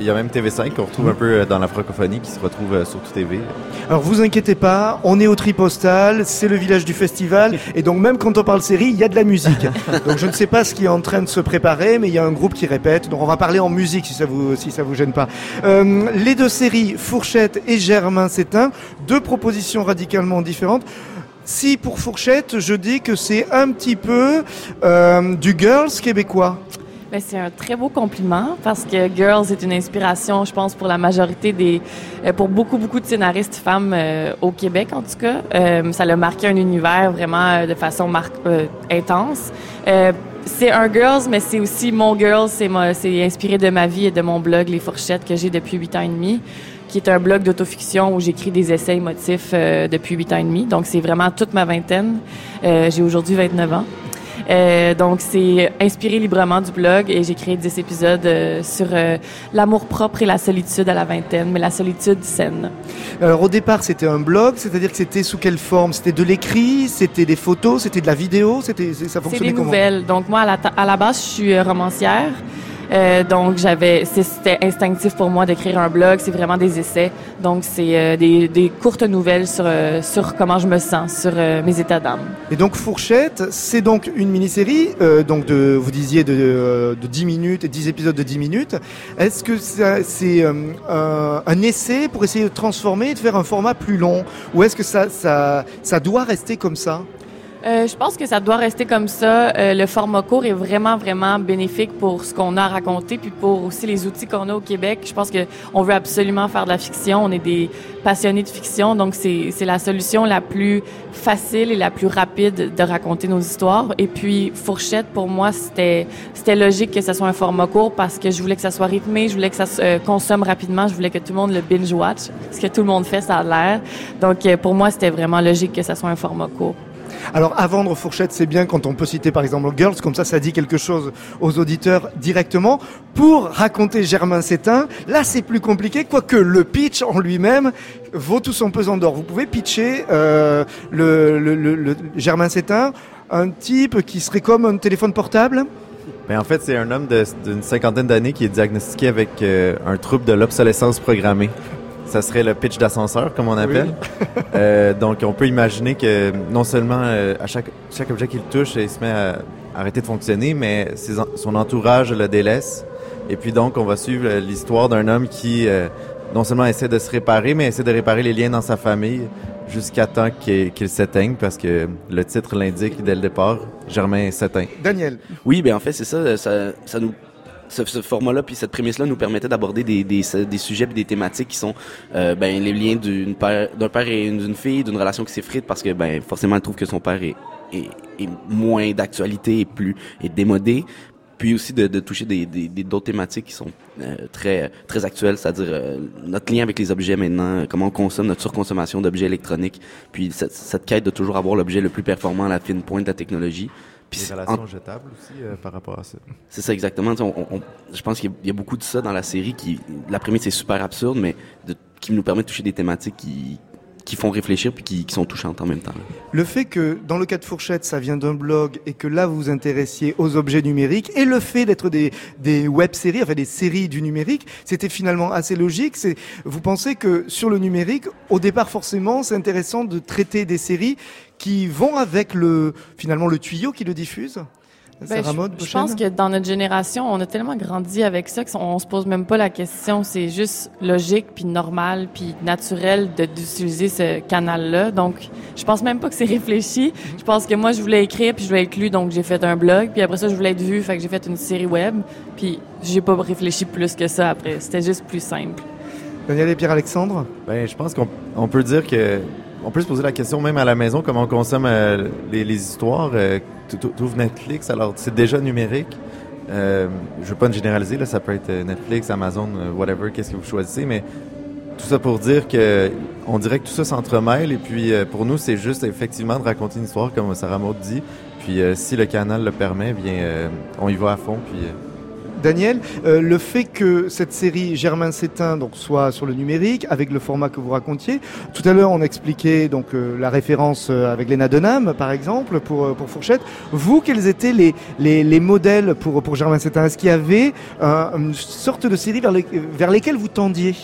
il 0.00 0.06
y 0.06 0.10
a 0.10 0.14
même 0.14 0.28
TV5 0.28 0.72
qu'on 0.74 0.84
retrouve 0.84 1.08
un 1.08 1.14
peu 1.14 1.40
euh, 1.40 1.46
dans 1.46 1.58
la 1.58 1.68
francophonie 1.68 2.20
qui 2.20 2.30
se 2.30 2.40
retrouve 2.40 2.74
euh, 2.74 2.84
sur 2.84 3.00
tout 3.00 3.12
TV. 3.12 3.40
Alors 3.88 4.02
vous 4.02 4.20
inquiétez 4.20 4.54
pas, 4.54 5.00
on 5.04 5.20
est 5.20 5.26
au 5.26 5.34
Tripostal, 5.34 6.24
c'est 6.26 6.48
le 6.48 6.56
village 6.56 6.84
du 6.84 6.92
festival, 6.92 7.58
et 7.74 7.82
donc 7.82 8.00
même 8.00 8.18
quand 8.18 8.38
on 8.38 8.44
parle 8.44 8.62
série, 8.62 8.86
il 8.86 8.96
y 8.96 9.04
a 9.04 9.08
de 9.08 9.14
la 9.14 9.24
musique. 9.24 9.66
Donc 10.06 10.18
je 10.18 10.26
ne 10.26 10.32
sais 10.32 10.46
pas 10.46 10.64
ce 10.64 10.74
qui 10.74 10.84
est 10.84 10.88
en 10.88 11.00
train 11.00 11.22
de 11.22 11.28
se 11.28 11.40
préparer, 11.40 11.98
mais 11.98 12.08
il 12.08 12.14
y 12.14 12.18
a 12.18 12.24
un 12.24 12.32
groupe 12.32 12.54
qui 12.54 12.66
répète, 12.66 13.08
donc 13.08 13.20
on 13.22 13.26
va 13.26 13.36
parler 13.36 13.58
en 13.58 13.68
musique 13.68 14.06
si 14.06 14.14
ça 14.14 14.26
vous 14.26 14.56
si 14.56 14.70
ça 14.70 14.82
vous 14.82 14.94
gêne 14.94 15.12
pas. 15.12 15.28
Euh, 15.64 16.10
les 16.14 16.34
deux 16.34 16.48
séries, 16.48 16.94
Fourchette 16.96 17.62
et 17.66 17.78
Germain 17.78 18.28
Sétain, 18.28 18.70
deux 19.06 19.20
propositions 19.20 19.84
radicalement 19.84 20.42
différentes. 20.42 20.82
Si 21.44 21.76
pour 21.76 21.98
Fourchette, 21.98 22.58
je 22.58 22.74
dis 22.74 23.00
que 23.00 23.16
c'est 23.16 23.46
un 23.52 23.70
petit 23.70 23.96
peu 23.96 24.44
euh, 24.82 25.34
du 25.36 25.54
girls 25.56 25.90
québécois. 25.90 26.58
Ben, 27.14 27.22
c'est 27.24 27.38
un 27.38 27.48
très 27.50 27.76
beau 27.76 27.88
compliment 27.88 28.56
parce 28.64 28.84
que 28.84 29.08
Girls 29.14 29.46
est 29.52 29.62
une 29.62 29.72
inspiration, 29.72 30.44
je 30.44 30.52
pense, 30.52 30.74
pour 30.74 30.88
la 30.88 30.98
majorité 30.98 31.52
des, 31.52 31.80
euh, 32.26 32.32
pour 32.32 32.48
beaucoup, 32.48 32.76
beaucoup 32.76 32.98
de 32.98 33.06
scénaristes 33.06 33.54
femmes 33.54 33.92
euh, 33.94 34.32
au 34.42 34.50
Québec, 34.50 34.88
en 34.90 35.00
tout 35.00 35.16
cas. 35.20 35.42
Euh, 35.54 35.92
ça 35.92 36.04
l'a 36.06 36.16
marqué 36.16 36.48
un 36.48 36.56
univers 36.56 37.12
vraiment 37.12 37.50
euh, 37.50 37.66
de 37.68 37.74
façon 37.76 38.08
mar- 38.08 38.30
euh, 38.46 38.66
intense. 38.90 39.52
Euh, 39.86 40.10
c'est 40.44 40.72
un 40.72 40.92
Girls, 40.92 41.22
mais 41.30 41.38
c'est 41.38 41.60
aussi 41.60 41.92
mon 41.92 42.18
Girls. 42.18 42.48
C'est 42.48 42.68
c'est 42.94 43.22
inspiré 43.24 43.58
de 43.58 43.70
ma 43.70 43.86
vie 43.86 44.06
et 44.06 44.10
de 44.10 44.20
mon 44.20 44.40
blog 44.40 44.68
Les 44.68 44.80
Fourchettes 44.80 45.24
que 45.24 45.36
j'ai 45.36 45.50
depuis 45.50 45.76
huit 45.76 45.94
ans 45.94 46.00
et 46.00 46.08
demi 46.08 46.40
qui 46.88 46.98
est 46.98 47.08
un 47.08 47.18
blog 47.20 47.42
d'autofiction 47.44 48.14
où 48.14 48.20
j'écris 48.20 48.50
des 48.50 48.72
essais 48.72 48.96
émotifs 48.96 49.50
euh, 49.52 49.86
depuis 49.88 50.16
huit 50.16 50.32
ans 50.32 50.36
et 50.36 50.42
demi. 50.44 50.64
Donc, 50.64 50.86
c'est 50.86 51.00
vraiment 51.00 51.30
toute 51.30 51.52
ma 51.54 51.64
vingtaine. 51.64 52.18
Euh, 52.64 52.90
j'ai 52.90 53.02
aujourd'hui 53.02 53.36
29 53.36 53.72
ans. 53.72 53.84
Euh, 54.50 54.94
donc, 54.94 55.20
c'est 55.20 55.72
inspiré 55.80 56.18
librement 56.18 56.60
du 56.60 56.70
blog 56.70 57.10
et 57.10 57.22
j'ai 57.22 57.34
créé 57.34 57.56
10 57.56 57.78
épisodes 57.78 58.24
euh, 58.26 58.62
sur 58.62 58.86
euh, 58.92 59.16
l'amour 59.52 59.86
propre 59.86 60.22
et 60.22 60.26
la 60.26 60.38
solitude 60.38 60.88
à 60.88 60.94
la 60.94 61.04
vingtaine, 61.04 61.50
mais 61.52 61.60
la 61.60 61.70
solitude 61.70 62.22
saine. 62.24 62.70
Alors 63.20 63.42
au 63.42 63.48
départ, 63.48 63.82
c'était 63.82 64.06
un 64.06 64.18
blog, 64.20 64.54
c'est-à-dire 64.56 64.90
que 64.90 64.96
c'était 64.96 65.22
sous 65.22 65.38
quelle 65.38 65.58
forme? 65.58 65.92
C'était 65.92 66.12
de 66.12 66.22
l'écrit, 66.22 66.88
c'était 66.88 67.24
des 67.24 67.36
photos, 67.36 67.82
c'était 67.82 68.00
de 68.00 68.06
la 68.06 68.14
vidéo, 68.14 68.60
c'était 68.62 68.92
c'est- 68.92 69.04
ça 69.08 69.14
C'est 69.14 69.20
fonctionnait 69.22 69.50
des 69.50 69.54
comment? 69.54 69.66
nouvelles. 69.66 70.04
Donc, 70.04 70.28
moi, 70.28 70.40
à 70.40 70.46
la, 70.46 70.56
ta- 70.56 70.72
à 70.76 70.84
la 70.84 70.96
base, 70.96 71.16
je 71.18 71.28
suis 71.28 71.60
romancière. 71.60 72.30
Euh, 72.92 73.24
donc, 73.24 73.58
j'avais, 73.58 74.04
c'était 74.04 74.58
instinctif 74.62 75.14
pour 75.14 75.30
moi 75.30 75.46
d'écrire 75.46 75.78
un 75.78 75.88
blog. 75.88 76.18
C'est 76.20 76.30
vraiment 76.30 76.56
des 76.56 76.78
essais. 76.78 77.10
Donc, 77.42 77.64
c'est 77.64 77.98
euh, 77.98 78.16
des, 78.16 78.72
courtes 78.80 79.02
nouvelles 79.02 79.46
sur, 79.46 79.64
euh, 79.66 80.02
sur 80.02 80.34
comment 80.36 80.58
je 80.58 80.66
me 80.66 80.78
sens, 80.78 81.20
sur 81.20 81.32
mes 81.34 81.80
états 81.80 82.00
d'âme. 82.00 82.20
Et 82.50 82.56
donc 82.56 82.74
Fourchette, 82.76 83.44
c'est 83.50 83.80
donc 83.80 84.10
une 84.14 84.30
mini-série, 84.30 84.90
donc 85.26 85.50
vous 85.50 85.90
disiez 85.90 86.24
de, 86.24 86.96
de 87.00 87.06
10 87.06 87.24
minutes, 87.26 87.66
10 87.66 87.88
épisodes 87.88 88.14
de 88.14 88.22
10 88.22 88.38
minutes. 88.38 88.76
Est-ce 89.18 89.44
que 89.44 89.56
c'est 89.58 90.44
un, 90.44 91.62
essai 91.62 92.08
pour 92.08 92.24
essayer 92.24 92.44
de 92.44 92.50
transformer 92.50 93.14
de 93.14 93.18
faire 93.18 93.36
un 93.36 93.44
format 93.44 93.74
plus 93.74 93.96
long? 93.96 94.24
Ou 94.54 94.62
est-ce 94.62 94.76
que 94.76 94.82
ça, 94.82 95.08
ça, 95.08 95.64
ça 95.82 96.00
doit 96.00 96.24
rester 96.24 96.56
comme 96.56 96.76
ça? 96.76 97.02
Euh, 97.66 97.86
je 97.86 97.96
pense 97.96 98.18
que 98.18 98.26
ça 98.26 98.40
doit 98.40 98.56
rester 98.56 98.84
comme 98.84 99.08
ça. 99.08 99.48
Euh, 99.56 99.72
le 99.72 99.86
format 99.86 100.20
court 100.20 100.44
est 100.44 100.52
vraiment, 100.52 100.98
vraiment 100.98 101.38
bénéfique 101.38 101.96
pour 101.98 102.22
ce 102.22 102.34
qu'on 102.34 102.58
a 102.58 102.64
à 102.64 102.68
raconter, 102.68 103.16
puis 103.16 103.30
pour 103.30 103.64
aussi 103.64 103.86
les 103.86 104.06
outils 104.06 104.26
qu'on 104.26 104.50
a 104.50 104.54
au 104.54 104.60
Québec. 104.60 104.98
Je 105.06 105.14
pense 105.14 105.30
que 105.30 105.46
on 105.72 105.80
veut 105.80 105.94
absolument 105.94 106.46
faire 106.48 106.64
de 106.64 106.68
la 106.68 106.76
fiction. 106.76 107.24
On 107.24 107.30
est 107.30 107.38
des 107.38 107.70
passionnés 108.02 108.42
de 108.42 108.50
fiction, 108.50 108.94
donc 108.94 109.14
c'est 109.14 109.64
la 109.64 109.78
solution 109.78 110.26
la 110.26 110.42
plus 110.42 110.82
facile 111.12 111.72
et 111.72 111.76
la 111.76 111.90
plus 111.90 112.06
rapide 112.06 112.74
de 112.74 112.82
raconter 112.82 113.28
nos 113.28 113.38
histoires. 113.40 113.94
Et 113.96 114.08
puis 114.08 114.52
Fourchette, 114.54 115.06
pour 115.06 115.26
moi, 115.26 115.50
c'était 115.52 116.06
logique 116.46 116.90
que 116.90 117.00
ça 117.00 117.14
soit 117.14 117.28
un 117.28 117.32
format 117.32 117.66
court 117.66 117.92
parce 117.92 118.18
que 118.18 118.30
je 118.30 118.42
voulais 118.42 118.56
que 118.56 118.62
ça 118.62 118.72
soit 118.72 118.86
rythmé, 118.86 119.28
je 119.28 119.34
voulais 119.34 119.48
que 119.48 119.56
ça 119.56 119.64
se 119.64 119.80
euh, 119.80 119.98
consomme 119.98 120.42
rapidement, 120.42 120.86
je 120.86 120.94
voulais 120.94 121.08
que 121.08 121.18
tout 121.18 121.32
le 121.32 121.36
monde 121.36 121.52
le 121.52 121.62
binge 121.62 121.94
watch, 121.94 122.28
ce 122.50 122.60
que 122.60 122.66
tout 122.66 122.82
le 122.82 122.88
monde 122.88 123.06
fait, 123.06 123.22
ça 123.22 123.38
a 123.38 123.42
l'air. 123.42 123.80
Donc 124.20 124.44
euh, 124.44 124.58
pour 124.58 124.74
moi, 124.74 124.90
c'était 124.90 125.10
vraiment 125.10 125.40
logique 125.40 125.72
que 125.72 125.82
ça 125.82 125.94
soit 125.94 126.10
un 126.10 126.16
format 126.16 126.48
court. 126.48 126.74
Alors 127.32 127.54
à 127.58 127.66
vendre 127.66 127.94
Fourchette, 127.94 128.32
c'est 128.32 128.46
bien 128.46 128.66
quand 128.66 128.86
on 128.86 128.94
peut 128.94 129.06
citer 129.06 129.32
par 129.32 129.42
exemple 129.42 129.70
Girls, 129.76 129.96
comme 130.02 130.14
ça 130.14 130.24
ça 130.24 130.40
dit 130.40 130.52
quelque 130.52 130.76
chose 130.76 131.12
aux 131.40 131.58
auditeurs 131.58 132.10
directement. 132.16 132.80
Pour 133.14 133.44
raconter 133.44 134.02
Germain 134.02 134.42
Sétain, 134.42 134.88
là 135.06 135.24
c'est 135.24 135.42
plus 135.42 135.60
compliqué, 135.60 136.04
quoique 136.04 136.36
le 136.36 136.64
pitch 136.64 137.02
en 137.02 137.20
lui-même 137.20 137.72
vaut 138.12 138.40
tout 138.40 138.52
son 138.52 138.70
pesant 138.70 138.96
d'or. 138.96 139.14
Vous 139.14 139.22
pouvez 139.22 139.46
pitcher 139.46 140.04
euh, 140.10 140.64
le, 140.90 141.96
Germain 142.16 142.48
Sétain, 142.48 142.92
un 143.30 143.50
type 143.50 144.02
qui 144.02 144.20
serait 144.20 144.40
comme 144.40 144.64
un 144.64 144.76
téléphone 144.76 145.12
portable 145.12 145.64
Ben, 146.28 146.38
en 146.38 146.44
fait, 146.44 146.62
c'est 146.62 146.76
un 146.76 146.90
homme 146.90 147.06
d'une 147.44 147.62
cinquantaine 147.62 148.06
d'années 148.06 148.32
qui 148.32 148.44
est 148.44 148.48
diagnostiqué 148.48 149.08
avec 149.08 149.42
euh, 149.42 149.76
un 149.86 149.96
trouble 149.96 150.24
de 150.24 150.32
l'obsolescence 150.32 151.00
programmée. 151.00 151.50
Ça 152.06 152.22
serait 152.22 152.42
le 152.42 152.54
pitch 152.54 152.78
d'ascenseur, 152.78 153.34
comme 153.34 153.48
on 153.48 153.58
appelle. 153.58 153.94
Euh, 154.54 154.94
donc, 154.94 155.18
on 155.24 155.32
peut 155.32 155.48
imaginer 155.48 155.96
que 155.96 156.32
non 156.52 156.62
seulement 156.62 157.00
euh, 157.02 157.34
à 157.40 157.48
chaque, 157.48 157.70
chaque 157.90 158.08
objet 158.10 158.28
qu'il 158.28 158.42
touche, 158.42 158.76
il 158.76 158.88
se 158.88 159.00
met 159.00 159.10
à 159.10 159.40
arrêter 159.74 160.00
de 160.00 160.06
fonctionner, 160.06 160.54
mais 160.54 160.92
ses 160.94 161.14
son 161.34 161.56
entourage 161.56 162.12
le 162.12 162.28
délaisse. 162.28 162.84
Et 163.28 163.36
puis 163.36 163.52
donc, 163.52 163.76
on 163.76 163.84
va 163.84 163.96
suivre 163.96 164.26
euh, 164.26 164.40
l'histoire 164.40 164.88
d'un 164.88 165.08
homme 165.08 165.28
qui 165.28 165.66
euh, 165.66 165.88
non 166.34 166.44
seulement 166.44 166.66
essaie 166.66 166.88
de 166.88 166.98
se 166.98 167.10
réparer, 167.10 167.54
mais 167.54 167.66
essaie 167.66 167.82
de 167.82 167.92
réparer 167.92 168.22
les 168.22 168.32
liens 168.32 168.50
dans 168.50 168.60
sa 168.60 168.76
famille 168.76 169.22
jusqu'à 169.68 170.06
temps 170.06 170.28
qu'il 170.30 170.72
qu'il 170.72 170.88
s'éteigne, 170.88 171.34
parce 171.34 171.56
que 171.56 171.88
le 172.10 172.24
titre 172.24 172.54
l'indique 172.54 173.02
dès 173.02 173.14
le 173.14 173.22
départ, 173.22 173.58
Germain 173.88 174.30
s'éteint. 174.30 174.66
Daniel. 174.82 175.18
Oui, 175.44 175.62
ben 175.62 175.74
en 175.74 175.80
fait, 175.80 175.92
c'est 175.92 176.04
ça, 176.04 176.36
ça, 176.36 176.72
ça 176.84 177.00
nous 177.00 177.14
ce, 177.68 177.84
ce 177.84 178.02
format-là 178.02 178.42
puis 178.42 178.54
cette 178.54 178.70
prémisse-là 178.70 179.06
nous 179.06 179.16
permettait 179.16 179.48
d'aborder 179.48 179.84
des, 179.84 180.04
des, 180.04 180.22
des 180.48 180.58
sujets 180.58 180.84
et 180.90 180.94
des 180.94 181.04
thématiques 181.04 181.48
qui 181.48 181.56
sont 181.56 181.74
euh, 182.14 182.34
ben 182.34 182.62
les 182.62 182.72
liens 182.72 182.96
d'une 182.96 183.34
père 183.34 183.68
d'un 183.76 183.88
père 183.88 184.06
et 184.08 184.30
d'une 184.30 184.54
fille 184.54 184.84
d'une 184.84 184.96
relation 184.96 185.24
qui 185.24 185.32
s'effrite 185.32 185.64
parce 185.66 185.82
que 185.82 185.92
ben 185.92 186.20
forcément 186.22 186.56
elle 186.56 186.62
trouve 186.62 186.76
que 186.76 186.86
son 186.86 187.00
père 187.00 187.22
est, 187.22 187.34
est, 187.72 187.88
est 188.18 188.28
moins 188.48 188.90
d'actualité 188.92 189.60
et 189.60 189.64
plus 189.64 189.94
est 190.22 190.28
démodé. 190.28 190.84
Puis 191.36 191.52
aussi 191.52 191.72
de, 191.72 191.88
de 191.88 191.98
toucher 192.00 192.24
des 192.24 192.46
des- 192.46 192.68
des- 192.68 192.84
d'autres 192.84 193.06
thématiques 193.06 193.46
qui 193.46 193.52
sont 193.52 193.66
euh, 194.00 194.16
très 194.30 194.70
très 194.86 195.04
actuelles 195.04 195.36
c'est-à-dire 195.36 195.66
euh, 195.68 195.98
notre 196.24 196.52
lien 196.54 196.62
avec 196.62 196.78
les 196.78 196.92
objets 196.92 197.16
maintenant 197.16 197.58
euh, 197.62 197.66
comment 197.68 197.86
on 197.86 197.90
consomme 197.90 198.28
notre 198.28 198.40
surconsommation 198.40 199.00
d'objets 199.00 199.26
électroniques. 199.26 199.80
Puis 200.12 200.30
cette, 200.30 200.52
cette 200.52 200.84
quête 200.86 201.04
de 201.04 201.10
toujours 201.10 201.36
avoir 201.36 201.56
l'objet 201.56 201.80
le 201.80 201.88
plus 201.88 202.04
performant 202.04 202.44
à 202.44 202.48
la 202.48 202.60
fine 202.60 202.82
pointe 202.82 203.02
de 203.02 203.08
la 203.08 203.14
technologie 203.14 203.68
puis 204.10 204.20
Les 204.20 204.26
c'est- 204.26 204.34
relations 204.34 204.62
en- 204.62 204.66
jetables 204.66 205.10
aussi 205.12 205.42
euh, 205.42 205.56
par 205.56 205.72
rapport 205.72 205.98
à 205.98 206.04
ça. 206.04 206.18
c'est 206.48 206.62
ça 206.62 206.72
exactement. 206.72 207.14
On- 207.20 207.46
on- 207.50 207.60
je 207.92 208.02
pense 208.02 208.20
qu'il 208.20 208.30
y 208.30 208.32
a- 208.32 208.36
il 208.42 208.46
y 208.48 208.50
a 208.50 208.54
beaucoup 208.54 208.76
de 208.76 208.82
ça 208.82 209.00
dans 209.02 209.12
la 209.12 209.22
série 209.22 209.54
qui, 209.54 209.80
la 210.08 210.18
prémisse 210.18 210.46
est 210.46 210.50
super 210.50 210.82
absurde, 210.82 211.18
mais 211.18 211.34
de- 211.66 211.74
qui 212.00 212.12
nous 212.12 212.22
permet 212.22 212.42
de 212.42 212.48
toucher 212.48 212.62
des 212.62 212.72
thématiques 212.72 213.16
qui, 213.16 213.58
qui 214.04 214.16
font 214.16 214.28
réfléchir 214.28 214.70
puis 214.74 214.84
qui, 214.84 215.04
qui 215.06 215.14
sont 215.14 215.24
touchantes 215.24 215.62
en 215.62 215.66
même 215.66 215.78
temps. 215.78 215.94
Le 216.32 216.44
fait 216.44 216.66
que 216.66 216.98
dans 217.08 217.16
le 217.16 217.24
cas 217.24 217.38
de 217.38 217.44
Fourchette, 217.46 217.86
ça 217.86 217.98
vient 218.00 218.18
d'un 218.18 218.34
blog 218.34 218.78
et 218.84 218.92
que 218.92 219.06
là 219.08 219.26
vous 219.26 219.34
vous 219.36 219.48
intéressiez 219.48 220.14
aux 220.18 220.36
objets 220.36 220.60
numériques 220.60 221.10
et 221.16 221.24
le 221.24 221.40
fait 221.40 221.64
d'être 221.64 221.88
des, 221.88 222.12
des 222.38 222.68
web-séries, 222.68 223.22
enfin 223.22 223.32
des 223.32 223.46
séries 223.46 223.88
du 223.88 224.02
numérique, 224.02 224.46
c'était 224.66 224.90
finalement 224.90 225.32
assez 225.32 225.56
logique. 225.56 225.96
C'est, 225.96 226.16
vous 226.44 226.60
pensez 226.60 226.96
que 226.96 227.24
sur 227.28 227.48
le 227.48 227.56
numérique, 227.56 228.04
au 228.28 228.38
départ 228.38 228.68
forcément, 228.68 229.22
c'est 229.22 229.36
intéressant 229.36 229.84
de 229.84 229.98
traiter 229.98 230.44
des 230.44 230.58
séries 230.58 230.98
qui 231.38 231.66
vont 231.66 231.96
avec 231.96 232.34
le 232.34 232.74
finalement 232.96 233.26
le 233.26 233.38
tuyau 233.38 233.72
qui 233.72 233.84
le 233.84 233.94
diffuse? 233.94 234.38
Ben, 235.00 235.22
je, 235.24 235.72
pense 235.72 235.94
que 235.94 236.08
dans 236.08 236.28
notre 236.28 236.46
génération, 236.46 237.12
on 237.12 237.20
a 237.20 237.26
tellement 237.26 237.56
grandi 237.56 238.02
avec 238.02 238.28
ça 238.28 238.44
qu'on 238.44 238.60
on 238.60 238.78
se 238.78 238.86
pose 238.86 239.06
même 239.06 239.26
pas 239.26 239.36
la 239.36 239.50
question. 239.50 240.02
C'est 240.02 240.28
juste 240.28 240.70
logique, 240.80 241.26
puis 241.34 241.44
normal, 241.44 242.08
puis 242.12 242.34
naturel 242.44 243.10
de- 243.16 243.26
d'utiliser 243.26 243.88
ce 243.88 244.20
canal-là. 244.20 244.92
Donc, 244.92 245.28
je 245.56 245.64
pense 245.64 245.82
même 245.82 245.98
pas 245.98 246.08
que 246.08 246.14
c'est 246.14 246.24
réfléchi. 246.24 246.92
Je 247.18 247.24
pense 247.24 247.46
que 247.46 247.54
moi, 247.54 247.72
je 247.72 247.82
voulais 247.82 248.04
écrire, 248.04 248.34
puis 248.34 248.44
je 248.44 248.48
voulais 248.48 248.62
être 248.62 248.76
lu, 248.76 248.88
donc 248.88 249.10
j'ai 249.10 249.24
fait 249.24 249.42
un 249.42 249.56
blog. 249.56 249.90
Puis 249.92 250.00
après 250.00 250.16
ça, 250.16 250.28
je 250.28 250.34
voulais 250.36 250.52
être 250.52 250.62
vu, 250.62 250.80
fait 250.80 250.96
que 250.96 251.02
j'ai 251.02 251.08
fait 251.08 251.26
une 251.26 251.36
série 251.36 251.66
web. 251.66 251.96
Puis 252.36 252.60
j'ai 252.82 253.00
pas 253.00 253.16
réfléchi 253.16 253.64
plus 253.64 253.96
que 253.96 254.06
ça 254.06 254.30
après. 254.30 254.60
C'était 254.60 254.82
juste 254.82 255.04
plus 255.04 255.22
simple. 255.22 255.62
Daniel 256.28 256.48
et 256.48 256.54
Pierre-Alexandre? 256.54 257.26
Ben, 257.46 257.66
je 257.66 257.74
pense 257.74 257.92
qu'on 257.94 258.08
on 258.36 258.48
peut 258.48 258.62
dire 258.62 258.86
que 258.86 259.20
on 259.64 259.70
peut 259.70 259.80
se 259.80 259.86
poser 259.86 260.02
la 260.02 260.12
question 260.12 260.40
même 260.40 260.56
à 260.56 260.64
la 260.64 260.74
maison 260.74 261.02
comment 261.02 261.22
on 261.22 261.26
consomme 261.26 261.66
euh, 261.66 262.08
les, 262.30 262.54
histoires. 262.54 263.10
Euh, 263.14 263.38
tu 263.68 263.76
Netflix, 264.16 264.70
alors 264.70 264.92
c'est 264.96 265.14
déjà 265.14 265.40
numérique. 265.40 265.96
Euh, 266.50 266.88
je 267.22 267.28
veux 267.28 267.34
pas 267.36 267.50
généraliser 267.50 267.96
là, 267.96 268.04
ça 268.04 268.20
peut 268.20 268.34
être 268.34 268.50
euh, 268.50 268.64
Netflix, 268.64 269.08
Amazon, 269.10 269.48
euh, 269.56 269.72
whatever, 269.72 270.10
qu'est-ce 270.12 270.30
que 270.30 270.36
vous 270.36 270.44
choisissez, 270.44 270.84
mais 270.84 271.02
tout 271.78 271.86
ça 271.86 271.98
pour 271.98 272.18
dire 272.18 272.46
que 272.46 272.90
on 273.26 273.38
dirait 273.38 273.58
que 273.58 273.64
tout 273.64 273.72
ça 273.72 273.84
s'entremêle 273.84 274.52
et 274.52 274.58
puis 274.58 274.92
pour 275.10 275.24
nous 275.24 275.38
c'est 275.38 275.56
juste 275.56 275.82
effectivement 275.82 276.38
de 276.38 276.44
raconter 276.44 276.78
une 276.78 276.84
histoire 276.84 277.12
comme 277.12 277.34
Sarah 277.34 277.58
Maud 277.58 277.76
dit. 277.80 278.00
Puis 278.40 278.60
si 278.74 278.94
le 278.94 279.06
canal 279.06 279.42
le 279.42 279.50
permet, 279.50 279.92
bien 279.92 280.50
on 280.78 280.88
y 280.88 280.94
va 280.94 281.12
à 281.12 281.16
fond 281.16 281.38
puis. 281.50 281.66
Daniel, 282.44 282.78
euh, 283.06 283.20
le 283.22 283.38
fait 283.38 283.64
que 283.64 284.08
cette 284.08 284.32
série 284.32 284.76
Germain 284.76 285.12
s'éteint 285.12 285.56
donc 285.56 285.70
soit 285.74 286.12
sur 286.12 286.26
le 286.26 286.34
numérique 286.34 286.86
avec 286.90 287.10
le 287.10 287.18
format 287.18 287.48
que 287.48 287.58
vous 287.58 287.70
racontiez. 287.70 288.20
Tout 288.52 288.62
à 288.68 288.72
l'heure, 288.74 288.90
on 288.90 289.00
expliquait 289.00 289.68
donc 289.68 289.86
euh, 289.94 290.18
la 290.18 290.28
référence 290.28 290.88
euh, 290.90 291.12
avec 291.12 291.28
Léna 291.30 291.48
Denham, 291.48 291.94
par 291.96 292.10
exemple, 292.10 292.60
pour 292.60 292.94
pour 292.94 293.08
Fourchette. 293.08 293.40
Vous, 293.72 294.02
quels 294.02 294.26
étaient 294.28 294.52
les 294.52 294.74
les, 294.98 295.24
les 295.24 295.40
modèles 295.40 295.94
pour 295.94 296.22
pour 296.22 296.36
Germain 296.36 296.58
s'éteint? 296.58 296.84
Est-ce 296.84 296.98
qu'il 296.98 297.08
y 297.08 297.12
avait 297.12 297.52
une 297.80 298.34
sorte 298.34 298.86
de 298.86 298.96
série 298.96 299.20
vers, 299.20 299.32
les, 299.32 299.46
vers 299.78 299.90
lesquelles 299.90 300.16
vous 300.16 300.28
tendiez? 300.28 300.74